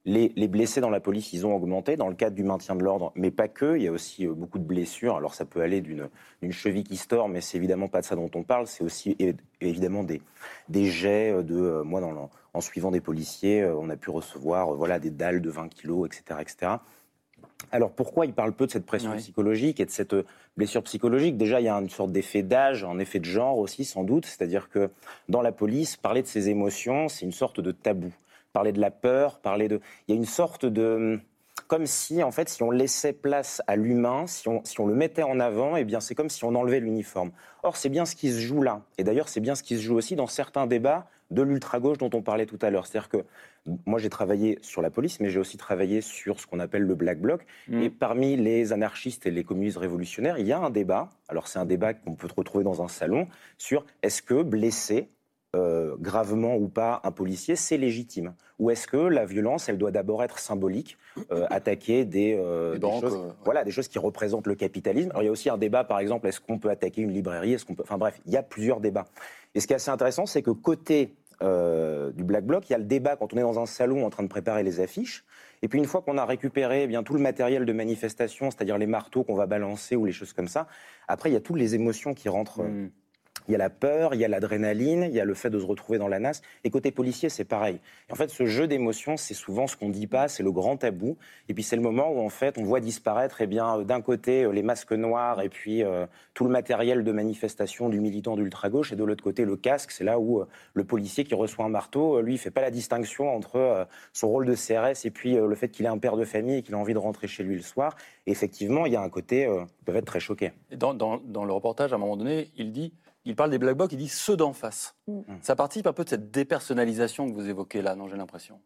Les, 0.04 0.34
les 0.36 0.48
blessés 0.50 0.82
dans 0.82 0.90
la 0.90 1.00
police, 1.00 1.32
ils 1.32 1.46
ont 1.46 1.56
augmenté 1.56 1.96
dans 1.96 2.10
le 2.10 2.16
cadre 2.16 2.36
du 2.36 2.44
maintien 2.44 2.76
de 2.76 2.84
l'ordre, 2.84 3.14
mais 3.16 3.32
pas 3.32 3.48
que. 3.48 3.78
Il 3.78 3.84
y 3.84 3.88
a 3.88 3.92
aussi 3.92 4.28
euh, 4.28 4.34
beaucoup 4.34 4.60
de 4.60 4.64
blessures. 4.66 5.16
Alors, 5.16 5.34
ça 5.34 5.46
peut 5.46 5.62
aller 5.62 5.80
d'une 5.82 6.10
cheville 6.52 6.84
qui 6.84 6.98
se 6.98 7.08
tord, 7.08 7.30
mais 7.30 7.40
c'est 7.40 7.58
évidemment 7.58 7.88
pas 7.88 8.02
de 8.02 8.06
ça 8.06 8.16
dont 8.16 8.30
on 8.36 8.44
parle. 8.44 8.68
C'est 8.68 8.84
aussi 8.84 9.16
évidemment 9.62 10.04
des, 10.04 10.22
des 10.68 10.86
jets 10.86 11.42
de. 11.44 11.56
euh, 11.56 11.84
moi, 11.84 12.02
dans 12.02 12.30
en 12.54 12.62
suivant 12.62 12.92
des 12.92 13.02
policiers, 13.02 13.62
euh, 13.62 13.76
on 13.76 13.90
a 13.90 13.96
pu 13.96 14.10
recevoir 14.10 14.74
euh, 14.74 14.76
voilà, 14.76 15.00
des 15.00 15.12
dalles 15.12 15.42
de 15.42 15.50
20 15.50 15.70
kilos, 15.70 16.08
etc. 16.08 16.40
etc. 16.42 16.72
Alors 17.72 17.92
pourquoi 17.92 18.26
il 18.26 18.34
parle 18.34 18.54
peu 18.54 18.66
de 18.66 18.72
cette 18.72 18.86
pression 18.86 19.12
Ouais. 19.12 19.18
psychologique 19.18 19.80
et 19.80 19.86
de 19.86 19.92
cette 19.92 20.14
euh, 20.14 20.26
blessure 20.58 20.84
psychologique? 20.84 21.38
Déjà, 21.38 21.60
il 21.62 21.66
y 21.66 21.70
a 21.70 21.76
une 21.76 21.90
sorte 21.90 22.12
d'effet 22.12 22.42
d'âge, 22.42 22.84
un 22.84 23.00
effet 23.00 23.20
de 23.20 23.26
genre 23.26 23.58
aussi, 23.58 23.86
sans 23.86 24.04
doute. 24.04 24.26
C'est-à-dire 24.26 24.70
que 24.70 24.90
dans 25.28 25.42
la 25.42 25.52
police, 25.52 25.96
parler 25.98 26.22
de 26.22 26.28
ses 26.28 26.50
émotions, 26.50 27.08
c'est 27.10 27.26
une 27.26 27.32
sorte 27.32 27.60
de 27.60 27.72
tabou. 27.72 28.12
Parler 28.54 28.72
de 28.72 28.80
la 28.82 28.92
peur, 28.92 29.40
parler 29.40 29.68
de... 29.68 29.80
Il 30.08 30.16
y 30.16 30.18
a 30.18 30.18
une 30.18 30.26
sorte 30.26 30.66
de... 30.66 31.20
Comme 31.68 31.86
si, 31.86 32.24
en 32.24 32.32
fait, 32.32 32.50
si 32.50 32.64
on 32.64 32.72
laissait 32.72 33.14
place 33.14 33.62
à 33.68 33.76
l'humain, 33.76 34.26
si 34.26 34.48
on, 34.48 34.64
si 34.64 34.80
on 34.80 34.88
le 34.88 34.96
mettait 34.96 35.22
en 35.22 35.40
avant, 35.40 35.76
eh 35.76 35.84
bien, 35.84 36.00
c'est 36.00 36.16
comme 36.16 36.30
si 36.30 36.44
on 36.44 36.56
enlevait 36.56 36.80
l'uniforme. 36.80 37.32
Or, 37.62 37.78
c'est 37.78 37.90
bien 37.90 38.06
ce 38.06 38.16
qui 38.16 38.32
se 38.32 38.40
joue 38.40 38.64
là. 38.64 38.82
Et 38.98 39.04
d'ailleurs, 39.04 39.30
c'est 39.30 39.40
bien 39.42 39.54
ce 39.54 39.62
qui 39.62 39.76
se 39.78 39.82
joue 39.84 39.96
aussi 39.96 40.16
dans 40.16 40.26
certains 40.26 40.66
débats 40.66 41.08
de 41.32 41.42
l'ultra-gauche 41.42 41.98
dont 41.98 42.10
on 42.14 42.22
parlait 42.22 42.46
tout 42.46 42.60
à 42.62 42.70
l'heure. 42.70 42.88
C'est-à-dire 42.88 43.10
que 43.10 43.18
moi, 43.86 44.00
j'ai 44.00 44.10
travaillé 44.10 44.58
sur 44.62 44.82
la 44.82 44.90
police, 44.90 45.20
mais 45.20 45.30
j'ai 45.30 45.40
aussi 45.40 45.58
travaillé 45.58 46.02
sur 46.02 46.40
ce 46.40 46.48
qu'on 46.48 46.60
appelle 46.60 46.84
le 46.84 46.96
Black 46.96 47.20
Bloc. 47.20 47.46
Mm. 47.68 47.82
Et 47.82 47.90
parmi 47.90 48.36
les 48.36 48.74
anarchistes 48.74 49.26
et 49.26 49.32
les 49.32 49.44
communistes 49.44 49.78
révolutionnaires, 49.78 50.40
il 50.40 50.48
y 50.48 50.52
a 50.52 50.60
un 50.60 50.70
débat. 50.70 51.10
Alors, 51.28 51.48
c'est 51.48 51.60
un 51.60 51.66
débat 51.66 51.94
qu'on 51.94 52.16
peut 52.16 52.28
retrouver 52.36 52.64
dans 52.64 52.82
un 52.82 52.88
salon 52.88 53.28
sur 53.58 53.86
est-ce 54.02 54.22
que 54.22 54.42
blesser 54.42 55.10
euh, 55.56 55.96
gravement 56.00 56.56
ou 56.56 56.68
pas 56.68 57.02
un 57.04 57.12
policier, 57.12 57.56
c'est 57.56 57.78
légitime? 57.78 58.34
Ou 58.60 58.70
est-ce 58.70 58.88
que 58.88 58.98
la 58.98 59.26
violence, 59.26 59.68
elle 59.68 59.78
doit 59.78 59.90
d'abord 59.90 60.22
être 60.22 60.38
symbolique, 60.38 60.98
euh, 61.32 61.48
attaquer 61.50 62.06
des, 62.06 62.36
euh, 62.38 62.74
Des 62.74 62.80
des 62.80 62.82
banques, 62.82 63.02
choses, 63.02 63.16
ouais. 63.16 63.32
voilà, 63.46 63.64
des 63.64 63.72
choses 63.72 63.88
qui 63.88 63.98
représentent 63.98 64.46
le 64.46 64.54
capitalisme? 64.54 65.10
Alors, 65.10 65.24
il 65.24 65.26
y 65.26 65.30
a 65.30 65.32
aussi 65.32 65.50
un 65.50 65.58
débat, 65.58 65.84
par 65.84 66.00
exemple, 66.00 66.28
est-ce 66.28 66.40
qu'on 66.40 66.60
peut 66.60 66.70
attaquer 66.70 67.02
une 67.02 67.12
librairie? 67.12 67.54
Est-ce 67.54 67.66
qu'on 67.66 67.74
peut... 67.74 67.84
Enfin 67.84 67.98
bref, 67.98 68.20
il 68.28 68.32
y 68.32 68.38
a 68.38 68.44
plusieurs 68.44 68.80
débats. 68.80 69.06
Et 69.56 69.60
ce 69.60 69.68
qui 69.68 69.74
est 69.74 69.78
assez 69.78 69.92
intéressant, 69.92 70.26
c'est 70.26 70.42
que 70.42 70.52
côté 70.52 71.16
euh, 71.42 72.12
du 72.12 72.24
Black 72.24 72.46
Bloc, 72.46 72.70
il 72.70 72.74
y 72.74 72.76
a 72.76 72.80
le 72.80 72.86
débat 72.86 73.16
quand 73.16 73.34
on 73.34 73.38
est 73.38 73.42
dans 73.42 73.60
un 73.60 73.66
salon 73.66 74.06
en 74.06 74.10
train 74.10 74.24
de 74.24 74.28
préparer 74.28 74.64
les 74.64 74.80
affiches. 74.80 75.24
Et 75.62 75.68
puis 75.68 75.80
une 75.80 75.86
fois 75.86 76.02
qu'on 76.02 76.18
a 76.18 76.26
récupéré 76.26 76.84
eh 76.84 76.88
bien 76.88 77.04
tout 77.04 77.14
le 77.14 77.20
matériel 77.20 77.66
de 77.66 77.74
manifestation, 77.74 78.52
c'est-à-dire 78.52 78.78
les 78.78 78.88
marteaux 78.88 79.24
qu'on 79.24 79.36
va 79.36 79.46
balancer 79.46 79.96
ou 79.96 80.06
les 80.06 80.12
choses 80.12 80.34
comme 80.34 80.48
ça, 80.48 80.68
après 81.08 81.30
il 81.30 81.34
y 81.34 81.38
a 81.38 81.42
toutes 81.42 81.58
les 81.58 81.76
émotions 81.76 82.14
qui 82.14 82.30
rentrent. 82.30 82.64
Mm. 82.64 82.92
Il 83.50 83.54
y 83.54 83.56
a 83.56 83.58
la 83.58 83.72
peur, 83.72 84.14
il 84.14 84.22
y 84.22 84.26
a 84.26 84.28
l'adrénaline, 84.28 85.08
il 85.10 85.16
y 85.16 85.20
a 85.20 85.26
le 85.26 85.34
fait 85.34 85.50
de 85.50 85.60
se 85.60 85.66
retrouver 85.66 85.98
dans 85.98 86.08
la 86.08 86.20
nasse. 86.20 86.44
Et 86.64 86.70
côté 86.70 86.92
policier, 86.92 87.30
c'est 87.30 87.46
pareil. 87.46 87.80
Et 88.08 88.14
en 88.14 88.16
fait, 88.16 88.30
ce 88.30 88.46
jeu 88.46 88.68
d'émotions, 88.68 89.18
c'est 89.18 89.34
souvent 89.34 89.66
ce 89.66 89.76
qu'on 89.76 89.90
dit 89.90 90.06
pas, 90.06 90.28
c'est 90.28 90.44
le 90.44 90.52
grand 90.52 90.78
tabou. 90.78 91.18
Et 91.48 91.56
puis 91.56 91.64
c'est 91.64 91.76
le 91.76 91.82
moment 91.82 92.12
où 92.12 92.20
en 92.20 92.30
fait 92.30 92.60
on 92.60 92.64
voit 92.64 92.80
disparaître, 92.80 93.42
eh 93.42 93.48
bien 93.48 93.80
euh, 93.80 93.84
d'un 93.84 94.02
côté 94.02 94.44
euh, 94.44 94.52
les 94.52 94.62
masques 94.62 94.92
noirs 94.92 95.42
et 95.42 95.50
puis 95.50 95.84
euh, 95.84 96.06
tout 96.36 96.44
le 96.44 96.52
matériel 96.52 97.04
de 97.04 97.12
manifestation 97.12 97.90
du 97.90 98.00
militant 98.00 98.36
d'ultra 98.36 98.70
gauche, 98.70 98.94
et 98.94 98.96
de 98.96 99.04
l'autre 99.04 99.24
côté 99.24 99.46
le 99.46 99.56
casque. 99.56 99.90
C'est 99.90 100.04
là 100.04 100.20
où 100.20 100.44
le 100.76 100.84
policier 100.84 101.24
qui 101.24 101.34
reçoit 101.34 101.66
un 101.66 101.70
marteau, 101.70 102.22
lui, 102.22 102.36
il 102.36 102.38
fait 102.38 102.52
pas 102.52 102.62
la 102.62 102.70
distinction 102.70 103.36
entre 103.36 103.88
son 104.14 104.30
rôle 104.30 104.46
de 104.46 104.54
CRS 104.54 105.06
et 105.06 105.10
puis 105.10 105.34
le 105.34 105.56
fait 105.56 105.70
qu'il 105.70 105.88
est 105.88 105.90
un 105.90 105.98
père 105.98 106.18
de 106.18 106.24
famille 106.24 106.58
et 106.58 106.62
qu'il 106.62 106.76
a 106.76 106.78
envie 106.78 106.94
de 106.94 107.00
rentrer 107.00 107.28
chez 107.28 107.42
lui 107.42 107.56
le 107.56 107.64
soir. 107.64 107.96
Et 108.28 108.32
effectivement, 108.32 108.86
il 108.86 108.94
y 108.94 108.96
a 108.96 109.02
un 109.02 109.10
côté, 109.10 109.44
ils 109.44 109.86
peuvent 109.86 109.96
être 109.96 110.06
très 110.06 110.20
choqués. 110.20 110.52
Dans 110.72 110.94
le 110.94 111.52
reportage, 111.52 111.94
à 111.94 111.96
un 111.96 112.00
moment 112.00 112.16
donné, 112.16 112.50
il 112.58 112.72
dit, 112.72 112.94
il 113.26 113.36
parle 113.36 113.52
des 113.52 113.58
black 113.58 113.78
blocs, 113.78 113.92
il 113.92 113.98
dit 113.98 114.10
ceux 114.10 114.38
d'en 114.38 114.54
face. 114.54 114.96
Mm. 115.10 115.24
Ça 115.42 115.56
participe 115.56 115.88
un 115.88 115.94
peu 115.94 116.04
de 116.04 116.10
cette 116.10 116.32
dépersonnalisation 116.32 117.30
que 117.30 117.34
vous 117.34 117.50
évoquez 117.50 117.82
là, 117.82 117.96
non 117.96 118.08
J'ai 118.08 118.18
l'impression. 118.18 118.60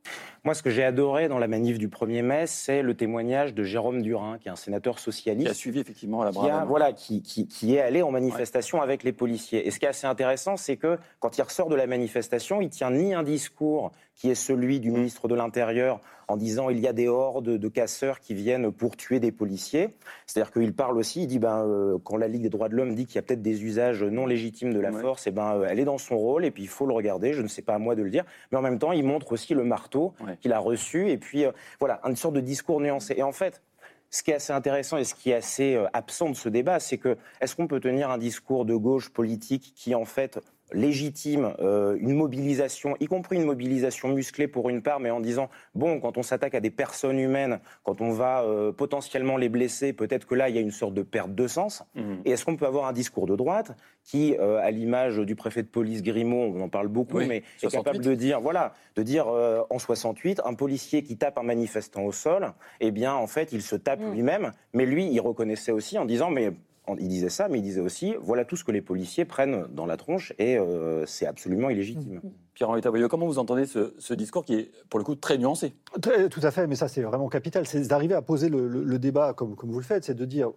Moi, 0.43 0.53
ce 0.53 0.63
que 0.63 0.69
j'ai 0.69 0.83
adoré 0.83 1.27
dans 1.27 1.39
la 1.39 1.47
manif 1.47 1.77
du 1.77 1.87
1er 1.87 2.21
mai, 2.21 2.47
c'est 2.47 2.81
le 2.81 2.93
témoignage 2.95 3.53
de 3.53 3.63
Jérôme 3.63 4.01
Durin, 4.01 4.37
qui 4.39 4.47
est 4.47 4.51
un 4.51 4.55
sénateur 4.55 4.95
Qui 4.95 5.01
a 5.01 5.03
socialiste. 5.03 5.53
suivi 5.53 5.79
effectivement 5.79 6.21
à 6.21 6.25
la 6.25 6.31
Qui, 6.31 6.49
a- 6.49 6.65
voilà, 6.65 6.91
qui, 6.93 7.21
qui- 7.21 7.47
qui 7.47 7.75
est 7.75 7.81
allé 7.81 8.01
en 8.01 8.11
manifestation 8.11 8.81
avec 8.81 9.03
les 9.03 9.13
policiers. 9.13 9.67
Et 9.67 9.71
ce 9.71 9.79
qui 9.79 9.85
est 9.85 9.89
assez 9.89 10.07
intéressant, 10.07 10.57
c'est 10.57 10.77
que 10.77 10.97
quand 11.19 11.37
il 11.37 11.41
ressort 11.41 11.69
de 11.69 11.75
la 11.75 11.87
manifestation, 11.87 12.61
il 12.61 12.69
tient 12.69 12.91
ni 12.91 13.13
un 13.13 13.23
discours 13.23 13.91
qui 14.15 14.29
est 14.29 14.35
celui 14.35 14.79
du 14.79 14.91
ministre 14.91 15.27
de 15.27 15.35
l'Intérieur 15.35 15.99
en 16.29 16.37
disant 16.37 16.69
il 16.69 16.79
y 16.79 16.87
a 16.87 16.93
des 16.93 17.07
hordes 17.07 17.49
de 17.57 17.67
casseurs 17.67 18.19
qui 18.19 18.33
viennent 18.33 18.71
pour 18.71 18.95
tuer 18.95 19.19
des 19.19 19.31
policiers. 19.31 19.89
C'est-à-dire 20.25 20.51
qu'il 20.53 20.73
parle 20.73 20.97
aussi, 20.97 21.23
il 21.23 21.27
dit 21.27 21.39
ben, 21.39 21.65
euh, 21.67 21.97
quand 22.03 22.15
la 22.17 22.27
Ligue 22.27 22.43
des 22.43 22.49
droits 22.49 22.69
de 22.69 22.75
l'homme 22.75 22.95
dit 22.95 23.05
qu'il 23.05 23.15
y 23.15 23.19
a 23.19 23.21
peut-être 23.23 23.41
des 23.41 23.63
usages 23.63 24.03
non 24.03 24.25
légitimes 24.25 24.73
de 24.73 24.79
la 24.79 24.91
Ouais. 24.91 25.01
force, 25.01 25.27
et 25.27 25.31
ben, 25.31 25.55
euh, 25.55 25.67
elle 25.69 25.79
est 25.79 25.85
dans 25.85 25.97
son 25.97 26.17
rôle 26.17 26.32
et 26.41 26.51
puis 26.51 26.63
il 26.63 26.69
faut 26.69 26.85
le 26.85 26.93
regarder. 26.93 27.33
Je 27.33 27.41
ne 27.41 27.47
sais 27.47 27.61
pas 27.61 27.75
à 27.75 27.79
moi 27.79 27.95
de 27.95 28.01
le 28.03 28.09
dire. 28.09 28.23
Mais 28.51 28.57
en 28.57 28.61
même 28.61 28.79
temps, 28.79 28.91
il 28.91 29.03
montre 29.03 29.31
aussi 29.31 29.53
le 29.53 29.63
marteau 29.63 30.13
Ouais. 30.25 30.37
qu'il 30.41 30.53
a 30.53 30.59
reçu. 30.59 31.09
Et 31.09 31.17
puis, 31.17 31.45
euh, 31.45 31.51
voilà, 31.79 31.99
une 32.05 32.15
sorte 32.15 32.33
de 32.35 32.39
discours 32.41 32.79
nuancé. 32.81 33.13
Et 33.17 33.23
en 33.23 33.31
fait, 33.31 33.61
ce 34.09 34.21
qui 34.23 34.31
est 34.31 34.35
assez 34.35 34.53
intéressant 34.53 34.97
et 34.97 35.03
ce 35.03 35.15
qui 35.15 35.31
est 35.31 35.35
assez 35.35 35.75
euh, 35.75 35.85
absent 35.93 36.29
de 36.29 36.35
ce 36.35 36.47
débat, 36.49 36.79
c'est 36.79 36.97
que 36.97 37.17
est-ce 37.41 37.55
qu'on 37.55 37.67
peut 37.67 37.79
tenir 37.79 38.09
un 38.09 38.17
discours 38.17 38.65
de 38.65 38.75
gauche 38.75 39.09
politique 39.09 39.73
qui, 39.75 39.95
en 39.95 40.05
fait, 40.05 40.39
légitime 40.73 41.53
euh, 41.59 41.95
une 41.99 42.13
mobilisation, 42.13 42.95
y 42.99 43.05
compris 43.07 43.37
une 43.37 43.45
mobilisation 43.45 44.09
musclée 44.09 44.47
pour 44.47 44.69
une 44.69 44.81
part, 44.81 44.99
mais 44.99 45.09
en 45.11 45.19
disant 45.19 45.49
bon, 45.75 45.99
quand 45.99 46.17
on 46.17 46.23
s'attaque 46.23 46.55
à 46.55 46.59
des 46.59 46.71
personnes 46.71 47.19
humaines, 47.19 47.59
quand 47.83 48.01
on 48.01 48.11
va 48.11 48.43
euh, 48.43 48.71
potentiellement 48.71 49.37
les 49.37 49.49
blesser, 49.49 49.93
peut-être 49.93 50.25
que 50.27 50.35
là 50.35 50.49
il 50.49 50.55
y 50.55 50.57
a 50.57 50.61
une 50.61 50.71
sorte 50.71 50.93
de 50.93 51.01
perte 51.03 51.33
de 51.33 51.47
sens. 51.47 51.83
Mhm. 51.95 52.21
Et 52.25 52.31
est-ce 52.31 52.45
qu'on 52.45 52.55
peut 52.55 52.65
avoir 52.65 52.85
un 52.87 52.93
discours 52.93 53.27
de 53.27 53.35
droite 53.35 53.71
qui, 54.03 54.35
euh, 54.39 54.57
à 54.61 54.69
l'image 54.71 55.17
du 55.19 55.35
préfet 55.35 55.63
de 55.63 55.67
police 55.67 56.03
Grimaud, 56.03 56.53
on 56.55 56.61
en 56.61 56.69
parle 56.69 56.87
beaucoup, 56.89 57.17
Oui, 57.17 57.27
mais 57.27 57.37
est 57.37 57.43
68. 57.59 57.83
capable 57.83 58.03
de 58.03 58.15
dire, 58.15 58.41
voilà, 58.41 58.73
de 58.95 59.03
dire 59.03 59.27
euh, 59.29 59.61
en 59.69 59.79
68, 59.79 60.41
un 60.43 60.53
policier 60.55 61.03
qui 61.03 61.15
tape 61.17 61.37
un 61.37 61.43
manifestant 61.43 62.03
au 62.03 62.11
sol, 62.11 62.51
eh 62.81 62.91
bien, 62.91 63.13
en 63.13 63.27
fait, 63.27 63.51
il 63.53 63.61
se 63.61 63.75
tape 63.75 64.01
Mm. 64.01 64.11
lui-même, 64.13 64.51
mais 64.73 64.85
lui, 64.85 65.07
il 65.07 65.19
reconnaissait 65.21 65.71
aussi 65.71 65.97
en 65.97 66.05
disant, 66.05 66.29
mais 66.29 66.51
il 66.99 67.07
disait 67.07 67.29
ça, 67.29 67.47
mais 67.47 67.59
il 67.59 67.61
disait 67.61 67.81
aussi 67.81 68.15
voilà 68.21 68.45
tout 68.45 68.55
ce 68.55 68.63
que 68.63 68.71
les 68.71 68.81
policiers 68.81 69.25
prennent 69.25 69.65
dans 69.71 69.85
la 69.85 69.97
tronche 69.97 70.33
et 70.37 70.57
euh, 70.57 71.05
c'est 71.05 71.25
absolument 71.25 71.69
illégitime. 71.69 72.15
Mmh. 72.15 72.29
Pierre-Henri 72.53 72.81
Tavoyot, 72.81 73.07
comment 73.07 73.25
vous 73.25 73.39
entendez 73.39 73.65
ce, 73.65 74.13
discours 74.13 74.45
qui 74.45 74.53
est 74.53 74.71
pour 74.89 74.99
le 74.99 75.05
coup 75.05 75.15
très 75.15 75.39
nuancé? 75.39 75.73
Tout 76.01 76.39
à 76.43 76.51
fait, 76.51 76.67
mais 76.67 76.75
ça 76.75 76.87
c'est 76.87 77.01
vraiment 77.01 77.27
capital. 77.27 77.65
C'est 77.65 77.87
d'arriver 77.87 78.13
à 78.13 78.21
poser 78.21 78.49
le, 78.49 78.99
débat 78.99 79.33
comme, 79.33 79.55
comme, 79.55 79.71
vous 79.71 79.79
le 79.79 79.85
faites, 79.85 80.03
c'est 80.03 80.13
de 80.13 80.25
dire 80.25 80.51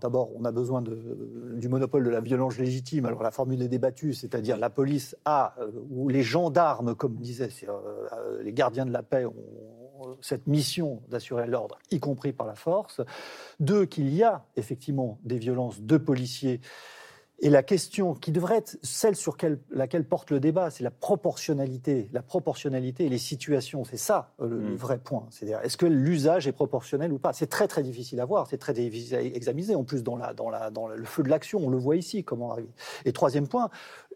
d'abord 0.00 0.30
on 0.34 0.44
a 0.44 0.52
besoin 0.52 0.80
de, 0.80 0.98
du 1.56 1.68
monopole 1.68 2.04
de 2.04 2.10
la 2.10 2.20
violence 2.20 2.58
légitime. 2.58 3.04
Alors 3.04 3.22
la 3.22 3.30
formule 3.30 3.60
est 3.60 3.68
débattue, 3.68 4.14
c'est-à-dire 4.14 4.56
la 4.56 4.70
police 4.70 5.14
a, 5.24 5.54
euh, 5.60 5.70
ou 5.90 6.08
les 6.08 6.22
gendarmes, 6.22 6.94
comme 6.94 7.16
disaient 7.16 7.50
euh, 7.68 8.42
les 8.42 8.52
gardiens 8.52 8.86
de 8.86 8.92
la 8.92 9.02
paix, 9.02 9.26
ont 9.26 9.34
cette 10.22 10.46
mission 10.46 11.02
d'assurer 11.08 11.46
l'ordre, 11.46 11.78
y 11.90 12.00
compris 12.00 12.32
par 12.32 12.46
la 12.46 12.54
force. 12.54 13.00
Deux, 13.60 13.84
qu'il 13.84 14.08
y 14.14 14.22
a 14.22 14.46
effectivement 14.56 15.18
des 15.24 15.38
violences 15.38 15.80
de 15.82 15.96
policiers 15.98 16.60
et 17.44 17.50
la 17.50 17.64
question 17.64 18.14
qui 18.14 18.30
devrait 18.30 18.58
être 18.58 18.78
celle 18.82 19.16
sur 19.16 19.36
laquelle 19.72 20.04
porte 20.04 20.30
le 20.30 20.38
débat, 20.38 20.70
c'est 20.70 20.84
la 20.84 20.92
proportionnalité. 20.92 22.08
La 22.12 22.22
proportionnalité 22.22 23.06
et 23.06 23.08
les 23.08 23.18
situations, 23.18 23.82
c'est 23.82 23.96
ça 23.96 24.32
euh, 24.40 24.48
le, 24.48 24.56
mm. 24.56 24.74
vrai 24.76 24.98
point. 24.98 25.26
C'est-à-dire, 25.30 25.58
est-ce 25.64 25.76
que 25.76 25.86
l'usage 25.86 26.46
est 26.46 26.52
proportionnel 26.52 27.12
ou 27.12 27.18
pas? 27.18 27.32
C'est 27.32 27.48
très 27.48 27.66
très 27.66 27.82
difficile 27.82 28.20
à 28.20 28.24
voir, 28.24 28.46
c'est 28.46 28.58
très 28.58 28.72
difficile 28.72 29.16
à 29.16 29.22
examiner. 29.22 29.74
En 29.74 29.82
plus, 29.82 30.04
dans, 30.04 30.16
la, 30.16 30.34
dans, 30.34 30.50
la, 30.50 30.70
dans 30.70 30.86
le 30.86 31.04
feu 31.04 31.24
de 31.24 31.28
l'action, 31.28 31.58
on 31.64 31.68
le 31.68 31.78
voit 31.78 31.96
ici, 31.96 32.22
comment 32.22 32.52
arriver. 32.52 32.70
Et 33.06 33.12
troisième 33.12 33.48
point, 33.48 33.70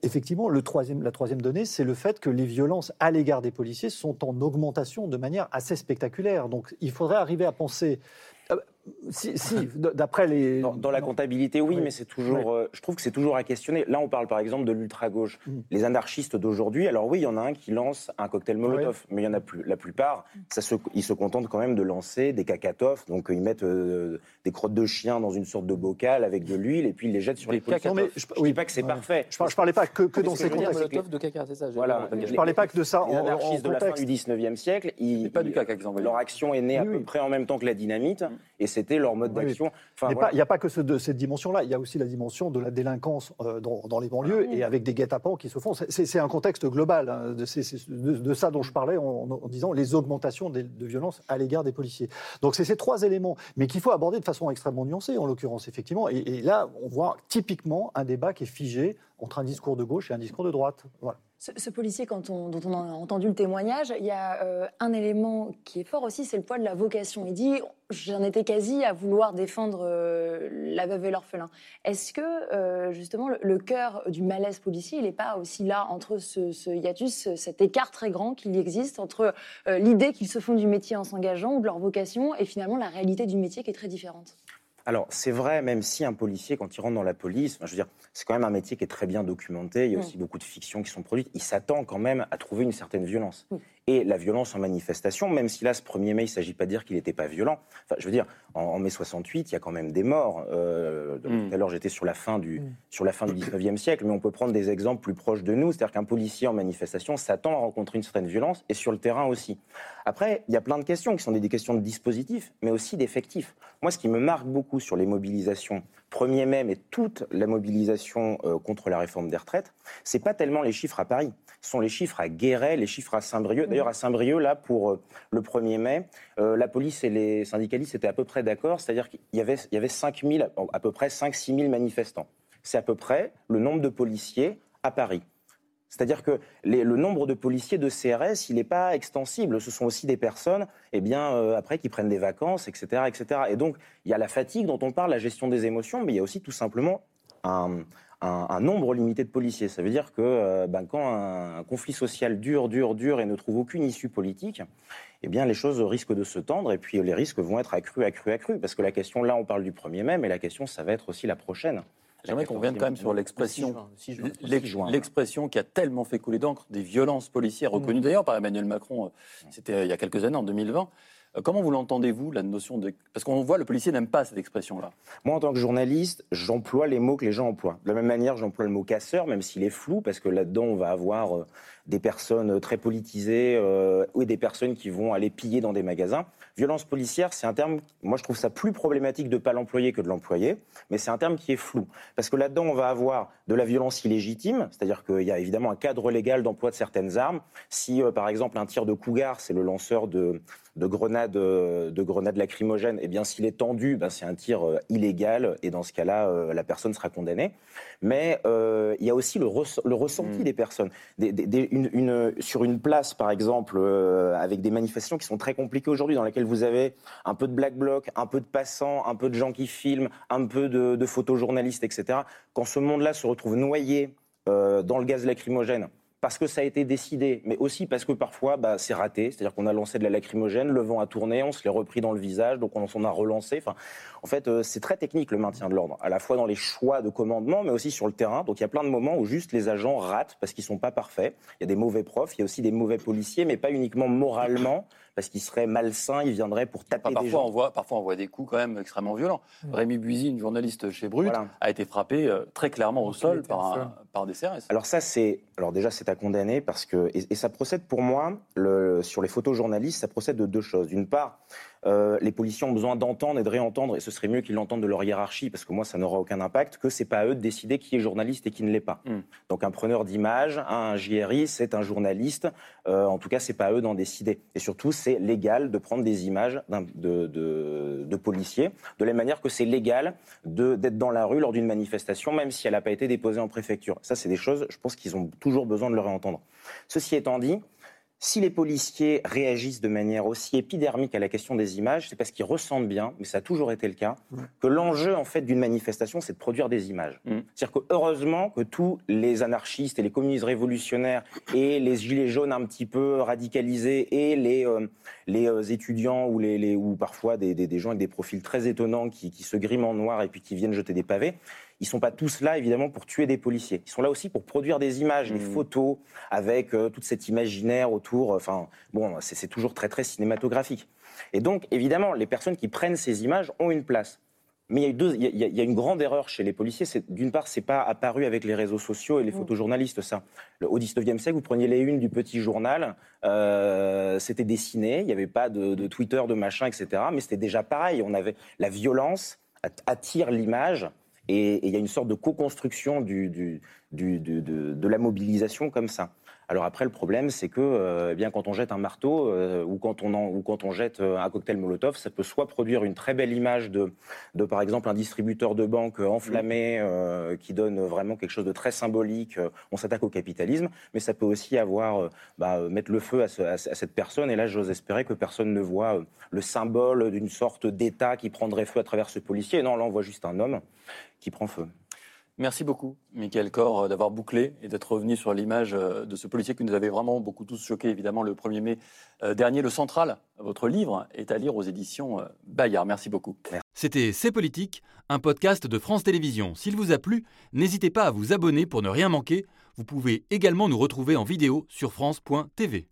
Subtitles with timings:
[0.04, 3.50] effectivement, le troisième, la troisième donnée, c'est le fait que les violences à l'égard des
[3.50, 6.48] policiers sont en augmentation de manière assez spectaculaire.
[6.48, 7.98] Donc, il faudrait arriver à penser
[9.10, 10.60] si, si d'après les.
[10.60, 12.52] Dans, la comptabilité, oui, mais c'est toujours.
[12.52, 13.84] Euh, je trouve que c'est toujours à questionner.
[13.88, 15.38] Là, on parle par exemple de l'ultra-gauche.
[15.46, 15.60] Mm.
[15.70, 19.04] Les anarchistes d'aujourd'hui, alors oui, il y en a un qui lance un cocktail Molotov,
[19.10, 19.62] mais il y en a plus.
[19.64, 23.06] La plupart, ça se, ils se contentent quand même de lancer des cacatofs.
[23.06, 26.54] Donc, ils mettent euh, des crottes de chien dans une sorte de bocal avec de
[26.54, 27.90] l'huile et puis ils les jettent sur les policiers.
[28.16, 29.26] je ne dis pas que c'est parfait.
[29.30, 30.74] Je ne parlais pas que, que dans ces contextes.
[30.74, 31.70] Molotov de caca, c'est ça.
[31.70, 32.08] Voilà.
[32.12, 33.04] Je ne parlais pas que de ça.
[33.08, 36.62] Les anarchistes de la fin du 19e siècle, ils, pas du caca leur action est
[36.62, 38.38] née à peu près en même temps que la dynamite mm.
[38.60, 39.72] et c'était leur mode d'action
[40.02, 42.70] il n'y a pas que cette dimension-là, il y a aussi la dimension de la
[42.70, 45.72] délinquance euh, dans, les banlieues ah et avec des guet-apens qui se font.
[45.74, 50.60] C'est un contexte global hein, de, ça dont je parlais en, disant les augmentations de,
[50.62, 52.08] de violence à l'égard des policiers.
[52.42, 55.68] Donc c'est ces trois éléments, mais qu'il faut aborder de façon extrêmement nuancée, en l'occurrence,
[55.68, 56.08] effectivement.
[56.08, 59.84] Et, et, là, on voit typiquement un débat qui est figé entre un discours de
[59.84, 60.84] gauche et un discours de droite.
[61.00, 61.18] Voilà.
[61.38, 65.80] Ce, policier, dont on a entendu le témoignage, il y a euh, un élément qui
[65.80, 67.26] est fort aussi, c'est le poids de la vocation.
[67.26, 67.60] Il dit
[67.90, 71.50] J'en étais quasi à vouloir défendre euh, la veuve et l'orphelin.
[71.84, 76.16] Est-ce que, euh, justement, le, cœur du malaise policier, il n'est pas aussi là, entre
[76.16, 79.34] ce, ce hiatus, cet écart très grand qu'il existe entre
[79.66, 82.88] l'idée qu'ils se font du métier en s'engageant ou de leur vocation et finalement la
[82.88, 84.36] réalité du métier qui est très différente?
[84.86, 87.74] Alors, c'est vrai, même si un policier, quand il rentre dans la police, je veux
[87.74, 90.16] dire, c'est quand même un métier qui est très bien documenté, il y a aussi
[90.16, 93.48] beaucoup de fictions qui sont produites, il s'attend quand même à trouver une certaine violence.
[93.88, 96.64] Et la violence en manifestation, même si là, ce 1er mai, il ne s'agit pas
[96.64, 97.60] de dire qu'il n'était pas violent.
[97.84, 100.44] Enfin, je veux dire, en, mai 68, il y a quand même des morts.
[100.50, 101.20] Euh, mm.
[101.48, 102.74] Tout à l'heure, j'étais sur la fin du, mm.
[102.90, 105.54] sur la fin du 19e siècle, mais on peut prendre des exemples plus proches de
[105.54, 105.70] nous.
[105.70, 109.26] C'est-à-dire qu'un policier en manifestation s'attend à rencontrer une certaine violence, et sur le terrain
[109.26, 109.56] aussi.
[110.04, 112.96] Après, il y a plein de questions qui sont des, questions de dispositifs, mais aussi
[112.96, 113.54] d'effectifs.
[113.82, 118.38] Moi, ce qui me marque beaucoup sur les mobilisations 1er mai, mais toute la mobilisation
[118.42, 119.72] euh, contre la réforme des retraites,
[120.02, 121.32] c'est pas tellement les chiffres à Paris,
[121.66, 123.68] sont les chiffres à Guéret, les chiffres à Saint-Brieuc.
[123.68, 126.08] D'ailleurs, à Saint-Brieuc, là, pour euh, le 1er mai,
[126.38, 129.56] euh, la police et les syndicalistes étaient à peu près d'accord, c'est-à-dire qu'il y avait,
[129.70, 132.28] il y avait 5 000, à peu près 5-6 000 manifestants.
[132.62, 135.22] C'est à peu près le nombre de policiers à Paris.
[135.88, 139.60] C'est-à-dire que le nombre de policiers de CRS, il n'est pas extensible.
[139.60, 143.40] Ce sont aussi des personnes, eh bien, euh, après, qui prennent des vacances, etc., etc.
[143.50, 146.12] Et donc, il y a la fatigue dont on parle, la gestion des émotions, mais
[146.12, 147.02] il y a aussi tout simplement
[147.44, 147.84] un,
[148.22, 149.68] nombre limité de policiers.
[149.68, 153.36] Ça veut dire que euh, ben, quand un, conflit social dure, dure, dure et ne
[153.36, 154.62] trouve aucune issue politique,
[155.22, 158.04] eh bien, les choses risquent de se tendre et puis les risques vont être accrus,
[158.04, 158.60] accrus, accrus.
[158.60, 160.92] Parce que la question, là, on parle du 1er mai, mais la question, ça va
[160.92, 161.82] être aussi la prochaine.
[162.26, 163.88] J'aimerais qu'on revienne quand même sur l'expression,
[164.88, 168.02] l'expression qui a tellement fait couler d'encre des violences policières reconnues mmh.
[168.02, 169.06] d'ailleurs par Emmanuel Macron.
[169.06, 169.08] Euh,
[169.50, 170.88] c'était euh, il y a quelques années, en 2020.
[171.36, 172.92] Euh, comment vous l'entendez-vous, la notion de...
[173.12, 174.90] Parce qu'on voit, le policier n'aime pas cette expression-là.
[175.24, 177.78] Moi, en tant que journaliste, j'emploie les mots que les gens emploient.
[177.84, 180.64] De la même manière, j'emploie le mot casseur, même s'il est flou, parce que là-dedans,
[180.64, 181.46] on va avoir
[181.86, 183.60] des personnes très politisées
[184.14, 186.26] ou des personnes qui vont aller piller dans des magasins.
[186.56, 189.92] Violence policière, c'est un terme, moi je trouve ça plus problématique de ne pas l'employer
[189.92, 190.56] que de l'employer,
[190.90, 191.86] mais c'est un terme qui est flou.
[192.16, 195.70] Parce que là-dedans, on va avoir de la violence illégitime, c'est-à-dire qu'il y a évidemment
[195.70, 197.40] un cadre légal d'emploi de certaines armes.
[197.68, 200.40] Si, euh, par exemple, un tir de cougar, c'est le lanceur de,
[200.76, 204.66] de grenades, euh, de grenades lacrymogènes, eh bien, s'il est tendu, ben, c'est un tir
[204.66, 207.52] euh, illégal, et dans ce cas-là, la personne sera condamnée.
[208.02, 210.44] Mais il y a aussi le, le ressenti mmh.
[210.44, 210.90] des personnes.
[211.18, 216.24] une, sur une place, par exemple, avec des manifestations qui sont très compliquées aujourd'hui, dans
[216.24, 219.34] lesquelles vous avez un peu de black bloc, un peu de passants, un peu de
[219.34, 222.20] gens qui filment, un peu de, de photojournalistes, etc.
[222.52, 224.14] Quand ce monde-là se retrouve noyé
[224.48, 225.88] euh, dans le gaz lacrymogène
[226.26, 229.30] parce que ça a été décidé, mais aussi parce que parfois bah, c'est raté.
[229.30, 232.00] C'est-à-dire qu'on a lancé de la lacrymogène, le vent a tourné, on se l'est repris
[232.00, 233.58] dans le visage, donc on s'en a relancé.
[233.58, 233.76] Enfin,
[234.24, 236.56] en fait, euh, c'est très technique le maintien de l'ordre, à la fois dans les
[236.56, 238.42] choix de commandement, mais aussi sur le terrain.
[238.42, 240.78] Donc il y a plein de moments où juste les agents ratent parce qu'ils sont
[240.78, 241.36] pas parfaits.
[241.60, 243.70] Il y a des mauvais profs, il y a aussi des mauvais policiers, mais pas
[243.70, 247.44] uniquement moralement parce qu'ils seraient malsains, ils viendraient pour taper parfois, des gens.
[247.46, 249.40] On voit, parfois, on voit des coups quand même extrêmement violents.
[249.72, 251.48] Rémi Buisy, une journaliste chez Brut, Voilà.
[251.60, 254.66] a été frappé euh, très clairement au il sol par, un- par des CRS.
[254.68, 258.02] Alors ça, c'est alors déjà c'est à condamner parce que et, et ça procède pour
[258.02, 260.88] moi le, sur les photojournalistes, ça procède de deux choses.
[260.88, 261.38] D'une part,
[261.84, 264.82] euh, les policiers ont besoin d'entendre et de réentendre, et ce serait mieux qu'ils l'entendent
[264.82, 266.78] de leur hiérarchie parce que moi ça n'aura aucun impact.
[266.78, 269.02] Que c'est pas à eux de décider qui est journaliste et qui ne l'est pas.
[269.04, 269.20] Mm.
[269.48, 272.48] Donc un preneur d'image, un JRI, c'est un journaliste.
[272.88, 274.40] Euh, en tout cas, c'est pas à eux d'en décider.
[274.54, 279.16] Et surtout, c'est légal de prendre des images de, de, de policiers, de la même
[279.16, 280.14] manière que c'est légal
[280.44, 283.48] d'être dans la rue lors d'une manifestation, même si elle n'a pas été déposée en
[283.48, 283.98] préfecture.
[284.02, 286.40] Ça, c'est des choses, je pense qu'ils ont toujours besoin de le réentendre.
[286.88, 287.60] Ceci étant dit,
[288.18, 292.30] si les policiers réagissent de manière aussi épidermique à la question des images, c'est parce
[292.30, 294.16] qu'ils ressentent bien, mais ça a toujours été le cas,
[294.60, 297.20] que l'enjeu en fait d'une manifestation, c'est de produire des images.
[297.26, 297.40] Mm.
[297.54, 302.52] C'est-à-dire que heureusement que tous les anarchistes et les communistes révolutionnaires et les gilets jaunes
[302.52, 304.86] un petit peu radicalisés et les, euh,
[305.26, 308.42] les euh, étudiants ou, les, les- ou parfois des, des- des gens avec des profils
[308.42, 311.34] très étonnants qui, qui se griment en noir et puis qui viennent jeter des pavés,
[311.80, 313.82] ils sont pas tous là évidemment pour tuer des policiers.
[313.86, 315.52] Ils sont là aussi pour produire des images, des Mhm.
[315.52, 315.96] photos
[316.30, 318.30] avec euh, toute cette imaginaire autour.
[318.30, 320.88] Enfin, bon, c'est toujours très très cinématographique.
[321.32, 324.20] Et donc évidemment, les personnes qui prennent ces images ont une place.
[324.68, 326.28] Mais il y a, eu deux- il y a- il y a une grande erreur
[326.28, 326.86] chez les policiers.
[327.08, 330.00] D'une part, c'est pas apparu avec les réseaux sociaux et les photojournalistes.
[330.00, 330.24] Ça,
[330.58, 335.00] Le- au 19e siècle, vous preniez les unes du petit journal, euh, c'était dessiné.
[335.00, 337.00] Il n'y avait pas de, de Twitter, de machin, etc.
[337.12, 338.02] Mais c'était déjà pareil.
[338.04, 340.90] On avait la violence att- attire l'image
[341.28, 343.60] et il y a une sorte de co-construction du, du-
[343.92, 346.12] du- du- de, de la mobilisation comme ça.
[346.48, 349.64] Alors après, le problème, c'est que euh, eh bien quand on jette un marteau euh,
[349.64, 352.46] ou, quand on en- ou quand on jette euh, un cocktail Molotov, ça peut soit
[352.46, 353.92] produire une très belle image de,
[354.36, 358.52] de par exemple, un distributeur de banque enflammé euh, qui donne vraiment quelque chose de
[358.52, 359.40] très symbolique.
[359.72, 363.42] on s'attaque au capitalisme, mais ça peut aussi avoir bah, mettre le feu à, ce-
[363.42, 364.30] à ce- à cette personne.
[364.30, 368.66] Et là, j'ose espérer que personne ne voit le symbole d'une sorte d'État qui prendrait
[368.66, 369.64] feu à travers ce policier.
[369.64, 370.60] Non, là, on voit juste un homme
[371.26, 371.66] qui prend feu.
[372.38, 376.28] Merci beaucoup, Michael Corr, euh, d'avoir bouclé et d'être revenu sur l'image euh, de ce
[376.28, 378.78] policier qui nous avait vraiment beaucoup tous choqués, évidemment, le 1er mai
[379.24, 379.60] euh, dernier.
[379.60, 382.86] Le Central, votre livre, est à lire aux éditions Bayard.
[382.86, 383.36] Merci beaucoup.
[383.74, 386.54] C'était C'est Politique, un podcast de France Télévisions.
[386.54, 389.46] S'il vous a plu, n'hésitez pas à vous abonner pour ne rien manquer.
[389.76, 392.86] Vous pouvez également nous retrouver en vidéo sur France.tv.